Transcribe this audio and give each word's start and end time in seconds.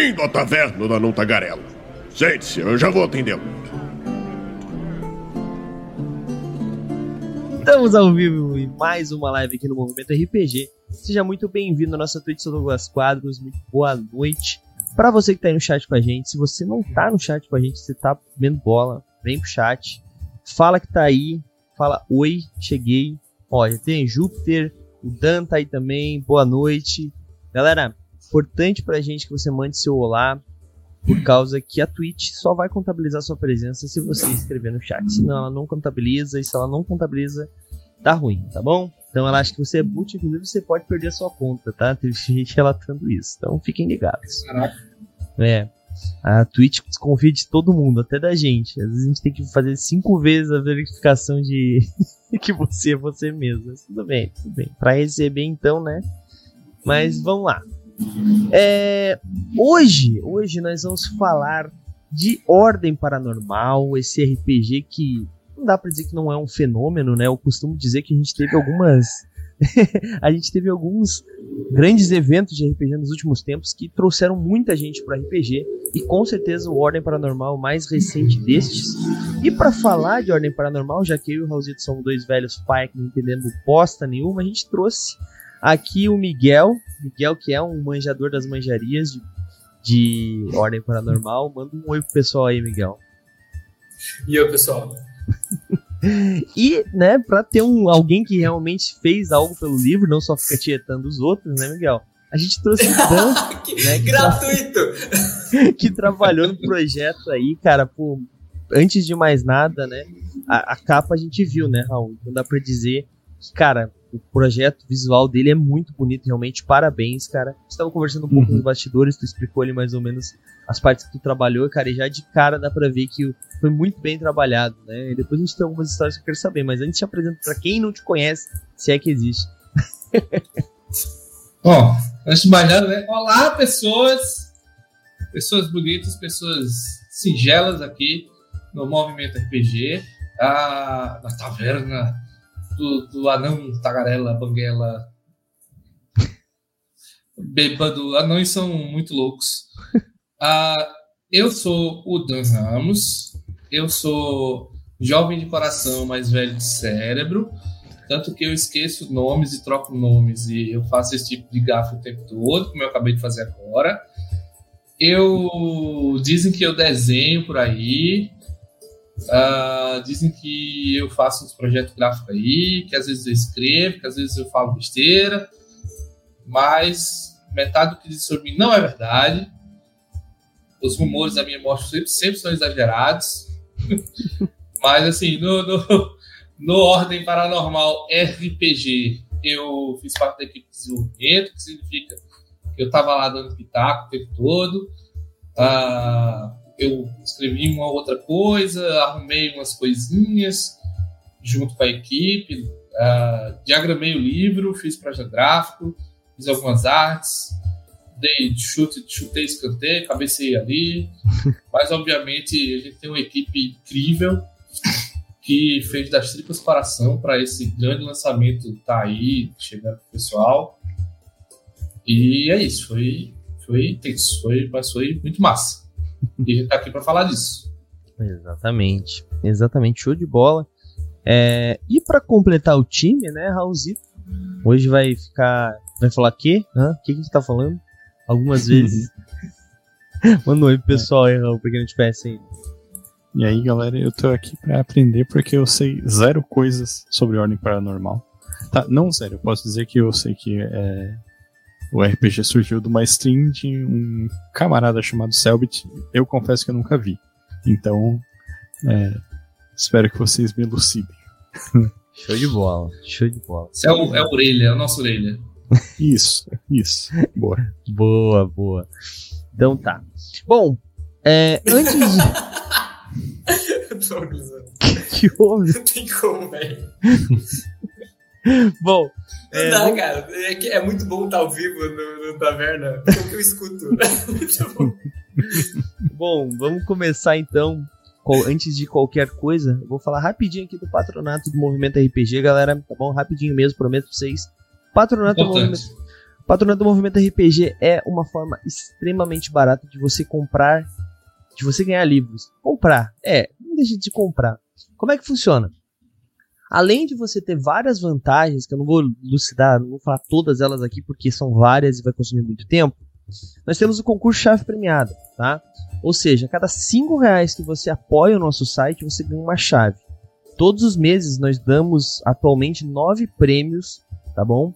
Bem-vindo 0.00 0.22
à 0.22 0.28
taverna 0.30 0.88
da 0.88 0.98
Não 0.98 1.12
Tagarela. 1.12 1.62
Sente-se, 2.08 2.60
eu 2.60 2.78
já 2.78 2.88
vou 2.88 3.04
atendê-lo. 3.04 3.42
Estamos 7.58 7.94
ao 7.94 8.10
vivo 8.14 8.58
em 8.58 8.66
mais 8.78 9.12
uma 9.12 9.30
live 9.32 9.56
aqui 9.56 9.68
no 9.68 9.74
Movimento 9.74 10.14
RPG. 10.14 10.70
Seja 10.90 11.22
muito 11.22 11.50
bem-vindo 11.50 11.96
à 11.96 11.98
nossa 11.98 12.18
Twitch 12.18 12.40
Sou 12.40 12.50
Douglas 12.50 12.88
Quadros. 12.88 13.38
Muito 13.42 13.58
boa 13.70 13.94
noite. 13.94 14.58
Para 14.96 15.10
você 15.10 15.34
que 15.34 15.38
está 15.38 15.48
aí 15.48 15.54
no 15.54 15.60
chat 15.60 15.86
com 15.86 15.94
a 15.94 16.00
gente, 16.00 16.30
se 16.30 16.38
você 16.38 16.64
não 16.64 16.82
tá 16.82 17.10
no 17.10 17.18
chat 17.18 17.46
com 17.46 17.56
a 17.56 17.60
gente, 17.60 17.78
você 17.78 17.92
tá 17.92 18.18
vendo 18.38 18.58
bola, 18.64 19.04
vem 19.22 19.38
pro 19.38 19.46
chat. 19.46 20.02
Fala 20.56 20.80
que 20.80 20.90
tá 20.90 21.02
aí. 21.02 21.42
Fala 21.76 22.02
oi, 22.08 22.38
cheguei. 22.58 23.18
Olha, 23.50 23.78
tem 23.78 24.06
Júpiter, 24.06 24.74
o 25.04 25.10
Dan 25.10 25.44
tá 25.44 25.56
aí 25.56 25.66
também. 25.66 26.22
Boa 26.22 26.46
noite. 26.46 27.12
Galera, 27.52 27.94
importante 28.30 28.82
pra 28.82 29.00
gente 29.00 29.26
que 29.26 29.32
você 29.32 29.50
mande 29.50 29.76
seu 29.76 29.96
olá, 29.96 30.40
por 31.04 31.20
causa 31.22 31.60
que 31.60 31.80
a 31.80 31.86
Twitch 31.86 32.30
só 32.32 32.54
vai 32.54 32.68
contabilizar 32.68 33.22
sua 33.22 33.36
presença 33.36 33.88
se 33.88 34.00
você 34.00 34.30
escrever 34.30 34.72
no 34.72 34.80
chat. 34.80 35.10
Senão 35.10 35.36
ela 35.38 35.50
não 35.50 35.66
contabiliza, 35.66 36.38
e 36.38 36.44
se 36.44 36.54
ela 36.54 36.68
não 36.68 36.84
contabiliza, 36.84 37.48
tá 38.02 38.12
ruim, 38.12 38.46
tá 38.52 38.62
bom? 38.62 38.90
Então 39.10 39.26
ela 39.26 39.40
acha 39.40 39.52
que 39.52 39.58
você 39.58 39.78
é 39.78 39.82
boot, 39.82 40.16
inclusive 40.16 40.46
você 40.46 40.60
pode 40.60 40.84
perder 40.86 41.08
a 41.08 41.12
sua 41.12 41.30
conta, 41.30 41.72
tá? 41.72 41.94
Teve 41.96 42.12
gente 42.14 42.54
relatando 42.54 43.10
isso. 43.10 43.36
Então 43.38 43.58
fiquem 43.60 43.88
ligados. 43.88 44.42
Caraca. 44.44 44.76
É. 45.38 45.68
A 46.22 46.44
Twitch 46.44 46.80
desconfia 46.86 47.32
de 47.32 47.48
todo 47.48 47.72
mundo, 47.72 48.00
até 48.00 48.20
da 48.20 48.34
gente. 48.34 48.80
Às 48.80 48.88
vezes 48.88 49.04
a 49.04 49.08
gente 49.08 49.22
tem 49.22 49.32
que 49.32 49.52
fazer 49.52 49.76
cinco 49.76 50.20
vezes 50.20 50.52
a 50.52 50.60
verificação 50.60 51.40
de 51.42 51.80
que 52.40 52.52
você 52.52 52.92
é 52.92 52.96
você 52.96 53.32
mesmo. 53.32 53.66
Mas 53.66 53.82
tudo 53.82 54.04
bem, 54.04 54.30
tudo 54.40 54.54
bem. 54.54 54.70
Pra 54.78 54.92
receber 54.92 55.42
então, 55.42 55.82
né? 55.82 56.00
Mas 56.84 57.20
vamos 57.20 57.46
lá. 57.46 57.60
É, 58.52 59.20
hoje, 59.56 60.20
hoje 60.22 60.60
nós 60.60 60.82
vamos 60.82 61.06
falar 61.18 61.70
de 62.10 62.40
Ordem 62.46 62.94
Paranormal, 62.94 63.96
esse 63.96 64.24
RPG 64.24 64.86
que 64.88 65.26
não 65.56 65.64
dá 65.64 65.78
pra 65.78 65.90
dizer 65.90 66.04
que 66.08 66.14
não 66.14 66.32
é 66.32 66.36
um 66.36 66.48
fenômeno, 66.48 67.14
né? 67.14 67.26
Eu 67.26 67.36
costumo 67.36 67.76
dizer 67.76 68.02
que 68.02 68.14
a 68.14 68.16
gente 68.16 68.34
teve 68.34 68.56
algumas. 68.56 69.06
a 70.22 70.32
gente 70.32 70.50
teve 70.50 70.70
alguns 70.70 71.22
grandes 71.70 72.10
eventos 72.10 72.56
de 72.56 72.66
RPG 72.66 72.96
nos 72.96 73.10
últimos 73.10 73.42
tempos 73.42 73.74
que 73.74 73.88
trouxeram 73.90 74.34
muita 74.34 74.74
gente 74.74 75.04
para 75.04 75.18
RPG 75.18 75.66
e 75.94 76.00
com 76.06 76.24
certeza 76.24 76.70
o 76.70 76.78
Ordem 76.78 77.02
Paranormal 77.02 77.58
mais 77.58 77.90
recente 77.90 78.40
destes. 78.40 78.94
E 79.42 79.50
para 79.50 79.70
falar 79.70 80.22
de 80.22 80.32
Ordem 80.32 80.52
Paranormal, 80.52 81.04
já 81.04 81.18
que 81.18 81.32
eu 81.32 81.40
e 81.40 81.42
o 81.42 81.46
Raulzito 81.46 81.82
somos 81.82 82.02
dois 82.02 82.26
velhos 82.26 82.56
pai 82.66 82.88
que 82.88 82.96
não 82.96 83.06
entendemos 83.06 83.44
bosta 83.66 84.06
nenhuma, 84.06 84.40
a 84.40 84.44
gente 84.44 84.68
trouxe 84.70 85.16
aqui 85.60 86.08
o 86.08 86.16
Miguel, 86.16 86.74
Miguel 87.02 87.36
que 87.36 87.52
é 87.52 87.60
um 87.60 87.82
manjador 87.82 88.30
das 88.30 88.46
manjarias 88.46 89.12
de, 89.12 89.20
de 89.82 90.56
Ordem 90.56 90.82
Paranormal. 90.82 91.52
Manda 91.54 91.76
um 91.76 91.82
oi 91.86 92.00
pro 92.00 92.12
pessoal 92.12 92.46
aí, 92.46 92.60
Miguel. 92.60 92.98
E 94.26 94.34
eu, 94.34 94.50
pessoal? 94.50 94.94
E, 96.56 96.82
né, 96.94 97.18
pra 97.18 97.44
ter 97.44 97.60
um, 97.60 97.90
alguém 97.90 98.24
que 98.24 98.38
realmente 98.38 98.98
fez 99.02 99.30
algo 99.30 99.54
pelo 99.58 99.76
livro, 99.76 100.08
não 100.08 100.20
só 100.20 100.34
fica 100.34 100.56
tietando 100.56 101.06
os 101.06 101.20
outros, 101.20 101.60
né, 101.60 101.68
Miguel? 101.68 102.00
A 102.32 102.38
gente 102.38 102.62
trouxe 102.62 102.86
o 102.88 102.96
Dan, 102.96 103.34
que 103.62 103.74
né, 103.84 103.98
que 103.98 104.04
gratuito! 104.06 104.80
que 105.76 105.90
trabalhou 105.90 106.48
no 106.48 106.58
projeto 106.58 107.30
aí, 107.30 107.54
cara, 107.62 107.84
pô, 107.84 108.18
antes 108.72 109.04
de 109.04 109.14
mais 109.14 109.44
nada, 109.44 109.86
né, 109.86 110.04
a, 110.48 110.72
a 110.72 110.76
capa 110.76 111.14
a 111.14 111.18
gente 111.18 111.44
viu, 111.44 111.68
né, 111.68 111.84
Raul? 111.88 112.16
Não 112.24 112.32
dá 112.32 112.42
pra 112.42 112.58
dizer 112.58 113.06
que, 113.38 113.52
cara, 113.52 113.92
o 114.12 114.18
projeto 114.18 114.84
visual 114.88 115.28
dele 115.28 115.50
é 115.50 115.54
muito 115.54 115.92
bonito, 115.92 116.26
realmente, 116.26 116.64
parabéns, 116.64 117.26
cara. 117.28 117.54
Você 117.68 117.78
tava 117.78 117.90
conversando 117.90 118.26
um 118.26 118.28
pouco 118.28 118.48
Uhum. 118.48 118.56
nos 118.56 118.64
bastidores, 118.64 119.16
tu 119.16 119.24
explicou 119.24 119.62
ali 119.62 119.72
mais 119.72 119.94
ou 119.94 120.00
menos 120.00 120.34
as 120.68 120.78
partes 120.80 121.04
que 121.06 121.12
tu 121.12 121.18
trabalhou, 121.20 121.68
cara, 121.70 121.88
e 121.88 121.94
já 121.94 122.08
de 122.08 122.22
cara 122.32 122.58
dá 122.58 122.70
pra 122.70 122.88
ver 122.88 123.06
que 123.08 123.32
foi 123.60 123.70
muito 123.70 124.00
bem 124.00 124.18
trabalhado, 124.18 124.76
né? 124.86 125.12
E 125.12 125.14
depois 125.16 125.40
a 125.40 125.44
gente 125.44 125.56
tem 125.56 125.64
algumas 125.64 125.90
histórias 125.90 126.16
que 126.16 126.22
eu 126.22 126.24
quero 126.26 126.36
saber, 126.36 126.62
mas 126.62 126.80
antes 126.80 126.98
te 126.98 127.04
apresento 127.04 127.38
pra 127.44 127.54
quem 127.54 127.80
não 127.80 127.92
te 127.92 128.02
conhece, 128.02 128.48
se 128.76 128.92
é 128.92 128.98
que 128.98 129.10
existe. 129.10 129.46
Bom, 131.62 131.94
antes 132.26 132.42
de 132.42 132.48
mais 132.48 132.68
nada, 132.68 132.86
né? 132.88 133.04
Olá, 133.08 133.50
pessoas! 133.50 134.50
Pessoas 135.32 135.70
bonitas, 135.70 136.16
pessoas 136.16 136.66
singelas 137.10 137.80
aqui 137.82 138.26
no 138.74 138.86
Movimento 138.86 139.38
RPG, 139.38 140.02
a, 140.40 141.20
na 141.22 141.36
taverna 141.36 142.14
do, 142.80 143.06
do 143.08 143.28
anão, 143.28 143.70
tagarela, 143.82 144.32
banguela, 144.32 145.06
bêbado. 147.36 148.16
Anões 148.16 148.48
são 148.48 148.68
muito 148.68 149.14
loucos. 149.14 149.66
Ah, 150.40 150.88
eu 151.30 151.50
sou 151.50 152.02
o 152.06 152.20
Dan 152.20 152.42
Ramos, 152.42 153.36
eu 153.70 153.90
sou 153.90 154.72
jovem 154.98 155.38
de 155.38 155.46
coração, 155.46 156.06
mais 156.06 156.30
velho 156.30 156.54
de 156.54 156.64
cérebro. 156.64 157.50
Tanto 158.08 158.34
que 158.34 158.44
eu 158.44 158.52
esqueço 158.52 159.12
nomes 159.12 159.52
e 159.52 159.62
troco 159.62 159.94
nomes 159.94 160.48
e 160.48 160.72
eu 160.72 160.82
faço 160.84 161.14
esse 161.14 161.28
tipo 161.28 161.52
de 161.52 161.60
gafe 161.60 161.94
o 161.94 162.00
tempo 162.00 162.24
todo, 162.26 162.70
como 162.70 162.82
eu 162.82 162.88
acabei 162.88 163.14
de 163.14 163.20
fazer 163.20 163.42
agora. 163.42 164.00
Eu 164.98 166.18
dizem 166.22 166.50
que 166.50 166.64
eu 166.64 166.74
desenho 166.74 167.46
por 167.46 167.58
aí, 167.58 168.30
ah, 169.28 170.02
dizem 170.04 170.30
que 170.30 170.96
eu 170.96 171.10
faço 171.10 171.44
uns 171.44 171.52
projetos 171.52 171.94
gráficos 171.94 172.28
aí, 172.30 172.86
que 172.88 172.96
às 172.96 173.06
vezes 173.06 173.26
eu 173.26 173.32
escrevo, 173.32 174.00
que 174.00 174.06
às 174.06 174.16
vezes 174.16 174.36
eu 174.36 174.48
falo 174.50 174.72
besteira, 174.72 175.48
mas 176.46 177.36
metade 177.52 177.94
do 177.94 178.00
que 178.00 178.08
diz 178.08 178.24
sobre 178.24 178.50
mim 178.50 178.56
não 178.56 178.72
é 178.72 178.80
verdade. 178.80 179.50
Os 180.82 180.96
rumores 180.96 181.34
da 181.34 181.44
minha 181.44 181.60
morte 181.60 181.88
sempre, 181.88 182.08
sempre 182.08 182.36
são 182.38 182.52
exagerados. 182.52 183.46
mas 184.82 185.04
assim, 185.04 185.38
no, 185.38 185.62
no, 185.62 186.16
no 186.58 186.76
Ordem 186.76 187.24
Paranormal 187.24 188.06
RPG, 188.06 189.24
eu 189.44 189.98
fiz 190.00 190.12
parte 190.14 190.38
da 190.38 190.44
equipe 190.44 190.66
de 190.66 190.76
desenvolvimento, 190.76 191.52
que 191.52 191.62
significa 191.62 192.16
que 192.74 192.82
eu 192.82 192.86
estava 192.86 193.14
lá 193.14 193.28
dando 193.28 193.56
pitaco 193.56 194.06
o 194.06 194.10
tempo 194.10 194.34
todo. 194.34 194.90
Ah, 195.58 196.56
eu 196.80 197.08
escrevi 197.22 197.68
uma 197.68 197.90
outra 197.90 198.16
coisa, 198.16 198.86
arrumei 199.02 199.54
umas 199.54 199.74
coisinhas 199.74 200.78
junto 201.42 201.74
com 201.74 201.82
a 201.82 201.86
equipe, 201.86 202.66
ah, 202.96 203.60
diagramei 203.64 204.14
o 204.14 204.18
livro, 204.18 204.74
fiz 204.74 204.96
projeto 204.96 205.30
gráfico, 205.30 205.94
fiz 206.36 206.48
algumas 206.48 206.84
artes, 206.86 207.50
dei 208.18 208.54
chute, 208.56 209.04
chutei 209.06 209.44
escanteio, 209.44 210.06
cabecei 210.06 210.56
ali. 210.56 211.08
Mas, 211.72 211.90
obviamente, 211.90 212.74
a 212.74 212.78
gente 212.78 212.96
tem 212.96 213.10
uma 213.10 213.20
equipe 213.20 213.78
incrível 213.78 214.42
que 215.42 215.80
fez 215.90 216.10
das 216.10 216.32
tripas 216.32 216.60
coração 216.60 217.20
para 217.20 217.42
esse 217.42 217.66
grande 217.78 218.04
lançamento 218.04 218.72
tá 218.84 219.02
aí, 219.02 219.50
chegando 219.58 219.96
pro 219.96 220.12
pessoal. 220.12 220.78
E 222.06 222.50
é 222.50 222.62
isso, 222.62 222.88
foi, 222.88 223.34
foi 223.66 223.90
intenso, 223.90 224.40
foi, 224.42 224.68
mas 224.68 224.90
foi 224.90 225.20
muito 225.22 225.40
massa. 225.40 225.89
E 226.46 226.52
a 226.52 226.56
gente 226.56 226.68
tá 226.68 226.76
aqui 226.76 226.90
para 226.90 227.02
falar 227.02 227.24
disso. 227.24 227.72
Exatamente, 228.18 229.26
exatamente, 229.42 230.02
show 230.02 230.14
de 230.14 230.26
bola. 230.26 230.66
É, 231.24 231.78
e 231.88 232.00
pra 232.00 232.20
completar 232.20 232.78
o 232.78 232.84
time, 232.84 233.30
né, 233.30 233.48
Raulzito? 233.48 234.00
Hoje 234.64 234.88
vai 234.88 235.14
ficar. 235.14 235.74
Vai 236.00 236.10
falar 236.10 236.32
quê? 236.32 236.62
Hã? 236.76 236.90
O 236.90 236.94
que, 237.02 237.06
que 237.06 237.12
a 237.12 237.14
gente 237.16 237.30
tá 237.30 237.42
falando? 237.42 237.78
Algumas 238.28 238.66
vezes. 238.66 239.10
Manda 240.46 240.64
um 240.64 240.68
oi 240.68 240.78
pro 240.78 240.86
pessoal 240.86 241.24
aí, 241.24 241.38
Raul, 241.38 241.58
pra 241.58 241.70
quem 241.70 241.80
não 241.80 241.86
te 241.86 241.96
conhece 241.96 242.28
ainda. 242.28 242.44
E 243.34 243.44
aí, 243.44 243.62
galera, 243.62 243.98
eu 243.98 244.10
tô 244.12 244.28
aqui 244.28 244.56
pra 244.56 244.80
aprender 244.80 245.24
porque 245.26 245.56
eu 245.56 245.64
sei 245.64 246.02
zero 246.06 246.42
coisas 246.42 247.04
sobre 247.10 247.38
ordem 247.38 247.56
paranormal. 247.56 248.26
Tá, 248.72 248.86
não 248.88 249.10
zero, 249.10 249.34
eu 249.34 249.38
posso 249.38 249.62
dizer 249.62 249.86
que 249.86 249.98
eu 249.98 250.12
sei 250.12 250.34
que 250.34 250.60
é, 250.60 251.16
o 251.92 252.02
RPG 252.02 252.44
surgiu 252.44 252.80
de 252.80 252.88
uma 252.88 253.02
stream 253.02 253.50
de 253.50 253.84
um 253.84 254.28
camarada 254.54 255.02
chamado 255.02 255.34
Selbit. 255.34 255.84
Eu 256.12 256.24
confesso 256.24 256.64
que 256.64 256.70
eu 256.70 256.74
nunca 256.74 256.96
vi. 256.96 257.18
Então, 257.66 258.20
é, 258.88 259.14
espero 259.76 260.10
que 260.10 260.18
vocês 260.18 260.54
me 260.54 260.64
elucidem. 260.64 261.14
Show 262.14 262.36
de 262.36 262.46
bola, 262.46 262.90
show 263.04 263.28
de 263.28 263.40
bola. 263.40 263.68
É, 263.84 263.92
o, 263.92 264.14
é 264.14 264.18
a 264.18 264.26
orelha, 264.26 264.64
é 264.64 264.68
a 264.68 264.74
nossa 264.74 265.00
orelha. 265.00 265.38
Isso, 265.98 266.50
isso. 266.68 267.12
Boa. 267.34 267.56
Boa, 267.88 268.46
boa. 268.46 268.88
Então 269.54 269.76
tá. 269.76 270.02
Bom, 270.46 270.76
é, 271.24 271.62
antes 271.66 271.94
de. 271.94 272.00
que 275.10 275.30
houve? 275.38 275.72
Não 275.72 275.84
tem 275.84 276.08
como, 276.08 276.50
velho. 276.50 276.88
Bom, 278.82 279.10
Não 279.52 279.60
É, 279.60 279.70
dá, 279.70 279.78
vamos- 279.84 279.96
cara. 280.00 280.28
É, 280.30 280.54
que 280.54 280.68
é 280.68 280.82
muito 280.82 281.04
bom 281.06 281.26
estar 281.26 281.38
ao 281.38 281.50
vivo 281.50 281.78
no, 281.78 282.32
no 282.32 282.38
taverna. 282.38 283.02
É 283.06 283.10
o 283.10 283.28
que 283.28 283.34
eu 283.34 283.40
escuto. 283.40 283.84
Muito 283.86 284.74
bom. 284.74 284.92
Bom, 286.14 286.50
vamos 286.58 286.84
começar 286.84 287.36
então. 287.36 287.82
Antes 288.46 288.76
de 288.76 288.86
qualquer 288.86 289.28
coisa, 289.30 289.76
eu 289.82 289.88
vou 289.88 289.98
falar 289.98 290.20
rapidinho 290.20 290.64
aqui 290.64 290.78
do 290.78 290.88
patronato 290.88 291.50
do 291.50 291.58
Movimento 291.58 291.98
RPG, 291.98 292.40
galera. 292.42 292.76
Tá 292.76 292.94
bom? 292.96 293.12
Rapidinho 293.12 293.54
mesmo, 293.56 293.76
prometo 293.76 294.04
pra 294.04 294.12
vocês. 294.12 294.42
Patronato 294.94 295.42
do. 295.42 295.48
Movimento. 295.48 295.80
Patronato 296.46 296.78
do 296.78 296.84
Movimento 296.84 297.18
RPG 297.18 297.74
é 297.80 298.00
uma 298.06 298.24
forma 298.24 298.56
extremamente 298.64 299.50
barata 299.50 299.86
de 299.88 299.98
você 299.98 300.24
comprar, 300.24 300.84
de 301.56 301.64
você 301.64 301.82
ganhar 301.84 302.04
livros. 302.04 302.42
Comprar, 302.62 303.10
é, 303.24 303.48
não 303.60 303.74
deixe 303.74 303.98
de 303.98 304.10
comprar. 304.12 304.58
Como 304.96 305.10
é 305.10 305.18
que 305.18 305.26
funciona? 305.26 305.70
Além 306.70 307.04
de 307.04 307.16
você 307.16 307.40
ter 307.40 307.58
várias 307.58 308.00
vantagens, 308.00 308.64
que 308.64 308.72
eu 308.72 308.78
não 308.78 308.86
vou 308.86 309.02
lucidar, 309.24 309.80
não 309.80 309.90
vou 309.90 309.98
falar 309.98 310.20
todas 310.28 310.60
elas 310.60 310.82
aqui 310.82 311.02
porque 311.02 311.30
são 311.32 311.52
várias 311.52 311.98
e 311.98 312.02
vai 312.02 312.12
consumir 312.12 312.42
muito 312.42 312.64
tempo, 312.68 312.96
nós 313.66 313.76
temos 313.76 313.98
o 313.98 314.04
concurso 314.04 314.40
chave 314.40 314.64
premiada, 314.64 315.12
tá? 315.36 315.60
Ou 316.02 316.12
seja, 316.12 316.46
a 316.46 316.48
cada 316.48 316.68
5 316.68 317.18
reais 317.18 317.54
que 317.54 317.62
você 317.62 317.90
apoia 317.90 318.36
o 318.36 318.40
nosso 318.40 318.64
site, 318.64 319.04
você 319.04 319.22
ganha 319.24 319.40
uma 319.40 319.56
chave. 319.56 319.98
Todos 320.56 320.82
os 320.82 320.96
meses 320.96 321.38
nós 321.38 321.58
damos 321.58 322.22
atualmente 322.24 322.86
nove 322.86 323.26
prêmios, 323.26 324.02
tá 324.34 324.44
bom? 324.44 324.72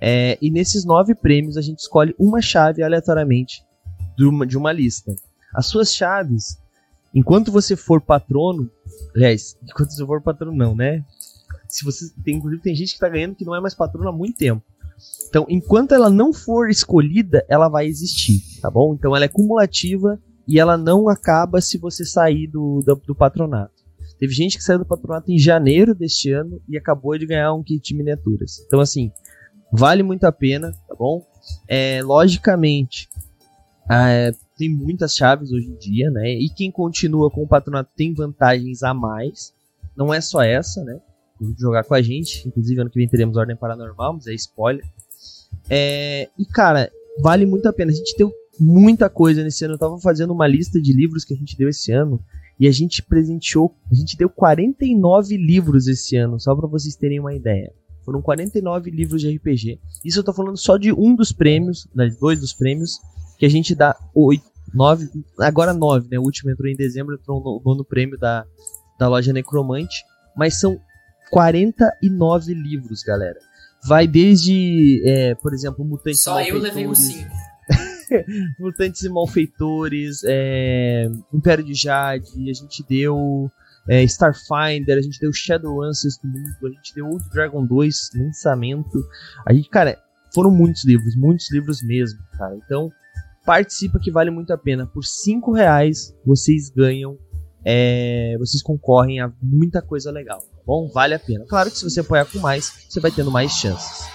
É, 0.00 0.38
e 0.40 0.50
nesses 0.50 0.84
nove 0.84 1.14
prêmios 1.14 1.56
a 1.56 1.62
gente 1.62 1.80
escolhe 1.80 2.14
uma 2.18 2.40
chave 2.40 2.82
aleatoriamente 2.82 3.62
de 4.16 4.24
uma, 4.24 4.46
de 4.46 4.56
uma 4.56 4.72
lista. 4.72 5.14
As 5.54 5.66
suas 5.66 5.94
chaves, 5.94 6.58
enquanto 7.14 7.50
você 7.50 7.76
for 7.76 8.00
patrono, 8.00 8.70
aliás, 9.14 9.56
enquanto 9.62 9.90
você 9.90 10.06
for 10.06 10.22
patrono 10.22 10.56
não, 10.56 10.74
né? 10.74 11.04
Se 11.74 11.84
você 11.84 12.08
tem, 12.22 12.36
inclusive 12.36 12.62
tem 12.62 12.72
gente 12.72 12.94
que 12.94 13.00
tá 13.00 13.08
ganhando 13.08 13.34
que 13.34 13.44
não 13.44 13.52
é 13.52 13.60
mais 13.60 13.74
patrono 13.74 14.08
há 14.08 14.12
muito 14.12 14.36
tempo. 14.36 14.62
Então, 15.28 15.44
enquanto 15.48 15.92
ela 15.92 16.08
não 16.08 16.32
for 16.32 16.70
escolhida, 16.70 17.44
ela 17.48 17.68
vai 17.68 17.88
existir, 17.88 18.40
tá 18.62 18.70
bom? 18.70 18.94
Então 18.94 19.16
ela 19.16 19.24
é 19.24 19.28
cumulativa 19.28 20.22
e 20.46 20.60
ela 20.60 20.76
não 20.76 21.08
acaba 21.08 21.60
se 21.60 21.76
você 21.76 22.04
sair 22.04 22.46
do, 22.46 22.80
do, 22.86 22.94
do 22.94 23.12
patronato. 23.12 23.74
Teve 24.20 24.32
gente 24.32 24.56
que 24.56 24.62
saiu 24.62 24.78
do 24.78 24.86
patronato 24.86 25.32
em 25.32 25.36
janeiro 25.36 25.96
deste 25.96 26.30
ano 26.30 26.62
e 26.68 26.78
acabou 26.78 27.18
de 27.18 27.26
ganhar 27.26 27.52
um 27.52 27.64
kit 27.64 27.82
de 27.82 27.96
miniaturas. 27.96 28.60
Então, 28.68 28.78
assim, 28.78 29.10
vale 29.72 30.04
muito 30.04 30.22
a 30.24 30.30
pena, 30.30 30.70
tá 30.86 30.94
bom? 30.94 31.26
É, 31.66 32.00
logicamente, 32.04 33.08
é, 33.90 34.30
tem 34.56 34.72
muitas 34.72 35.16
chaves 35.16 35.50
hoje 35.50 35.66
em 35.66 35.76
dia, 35.76 36.08
né? 36.12 36.34
E 36.34 36.48
quem 36.54 36.70
continua 36.70 37.32
com 37.32 37.42
o 37.42 37.48
patronato 37.48 37.90
tem 37.96 38.14
vantagens 38.14 38.84
a 38.84 38.94
mais. 38.94 39.52
Não 39.96 40.14
é 40.14 40.20
só 40.20 40.40
essa, 40.40 40.84
né? 40.84 41.00
Jogar 41.58 41.84
com 41.84 41.94
a 41.94 42.02
gente. 42.02 42.46
Inclusive, 42.46 42.80
ano 42.80 42.90
que 42.90 42.98
vem 42.98 43.08
teremos 43.08 43.36
Ordem 43.36 43.56
Paranormal, 43.56 44.14
mas 44.14 44.26
é 44.26 44.34
spoiler. 44.34 44.84
É, 45.68 46.28
e, 46.38 46.44
cara, 46.44 46.90
vale 47.20 47.46
muito 47.46 47.66
a 47.68 47.72
pena. 47.72 47.90
A 47.90 47.94
gente 47.94 48.16
deu 48.16 48.32
muita 48.58 49.08
coisa 49.08 49.42
nesse 49.42 49.64
ano. 49.64 49.74
Eu 49.74 49.78
tava 49.78 49.98
fazendo 49.98 50.32
uma 50.32 50.46
lista 50.46 50.80
de 50.80 50.92
livros 50.92 51.24
que 51.24 51.34
a 51.34 51.36
gente 51.36 51.56
deu 51.56 51.68
esse 51.68 51.92
ano. 51.92 52.20
E 52.58 52.68
a 52.68 52.72
gente 52.72 53.02
presenteou, 53.02 53.74
a 53.90 53.94
gente 53.94 54.16
deu 54.16 54.28
49 54.28 55.36
livros 55.36 55.88
esse 55.88 56.16
ano, 56.16 56.38
só 56.38 56.54
para 56.54 56.68
vocês 56.68 56.94
terem 56.94 57.18
uma 57.18 57.34
ideia. 57.34 57.72
Foram 58.04 58.22
49 58.22 58.90
livros 58.90 59.22
de 59.22 59.34
RPG. 59.34 59.80
Isso 60.04 60.20
eu 60.20 60.24
tô 60.24 60.32
falando 60.32 60.56
só 60.56 60.76
de 60.76 60.92
um 60.92 61.16
dos 61.16 61.32
prêmios, 61.32 61.88
né, 61.94 62.14
dois 62.20 62.38
dos 62.38 62.52
prêmios, 62.52 62.98
que 63.38 63.46
a 63.46 63.48
gente 63.48 63.74
dá 63.74 63.96
oito, 64.14 64.44
nove, 64.72 65.08
agora 65.40 65.72
nove, 65.72 66.08
né? 66.10 66.18
O 66.18 66.22
último 66.22 66.50
entrou 66.50 66.68
em 66.68 66.76
dezembro, 66.76 67.14
entrou 67.14 67.40
no 67.40 67.62
nono 67.64 67.84
prêmio 67.84 68.18
da, 68.18 68.46
da 68.98 69.08
loja 69.08 69.32
Necromante. 69.32 70.04
Mas 70.36 70.60
são 70.60 70.78
49 71.30 72.54
livros, 72.54 73.02
galera. 73.02 73.38
Vai 73.86 74.06
desde, 74.06 75.02
é, 75.04 75.34
por 75.34 75.52
exemplo, 75.52 75.84
Mutantes 75.84 76.22
Só 76.22 76.40
eu 76.40 76.58
levei 76.58 76.92
5. 76.94 77.28
Mutantes 78.58 79.02
e 79.02 79.08
Malfeitores, 79.08 80.22
é, 80.24 81.10
Império 81.32 81.64
de 81.64 81.74
Jade, 81.74 82.50
a 82.50 82.54
gente 82.54 82.84
deu 82.88 83.50
é, 83.88 84.02
Starfinder, 84.04 84.98
a 84.98 85.02
gente 85.02 85.20
deu 85.20 85.32
Shadowrunners 85.32 86.18
do 86.22 86.28
mundo, 86.28 86.56
a 86.62 86.70
gente 86.70 86.94
deu 86.94 87.06
Old 87.06 87.28
Dragon 87.30 87.64
2, 87.64 88.10
lançamento. 88.16 89.06
A 89.46 89.52
gente, 89.52 89.68
cara, 89.68 89.98
foram 90.34 90.50
muitos 90.50 90.84
livros, 90.84 91.14
muitos 91.16 91.50
livros 91.52 91.82
mesmo, 91.82 92.20
cara. 92.38 92.56
Então, 92.56 92.90
participa 93.44 93.98
que 93.98 94.10
vale 94.10 94.30
muito 94.30 94.52
a 94.52 94.58
pena. 94.58 94.86
Por 94.86 95.04
5 95.04 95.52
reais, 95.52 96.14
vocês 96.24 96.70
ganham, 96.70 97.18
é, 97.64 98.36
vocês 98.38 98.62
concorrem 98.62 99.20
a 99.20 99.32
muita 99.42 99.82
coisa 99.82 100.10
legal, 100.10 100.42
bom? 100.66 100.88
Vale 100.92 101.14
a 101.14 101.18
pena. 101.18 101.44
Claro 101.46 101.70
que 101.70 101.78
se 101.78 101.84
você 101.84 102.00
apoiar 102.00 102.24
com 102.26 102.38
mais, 102.38 102.72
você 102.88 103.00
vai 103.00 103.10
tendo 103.10 103.30
mais 103.30 103.52
chances. 103.52 104.06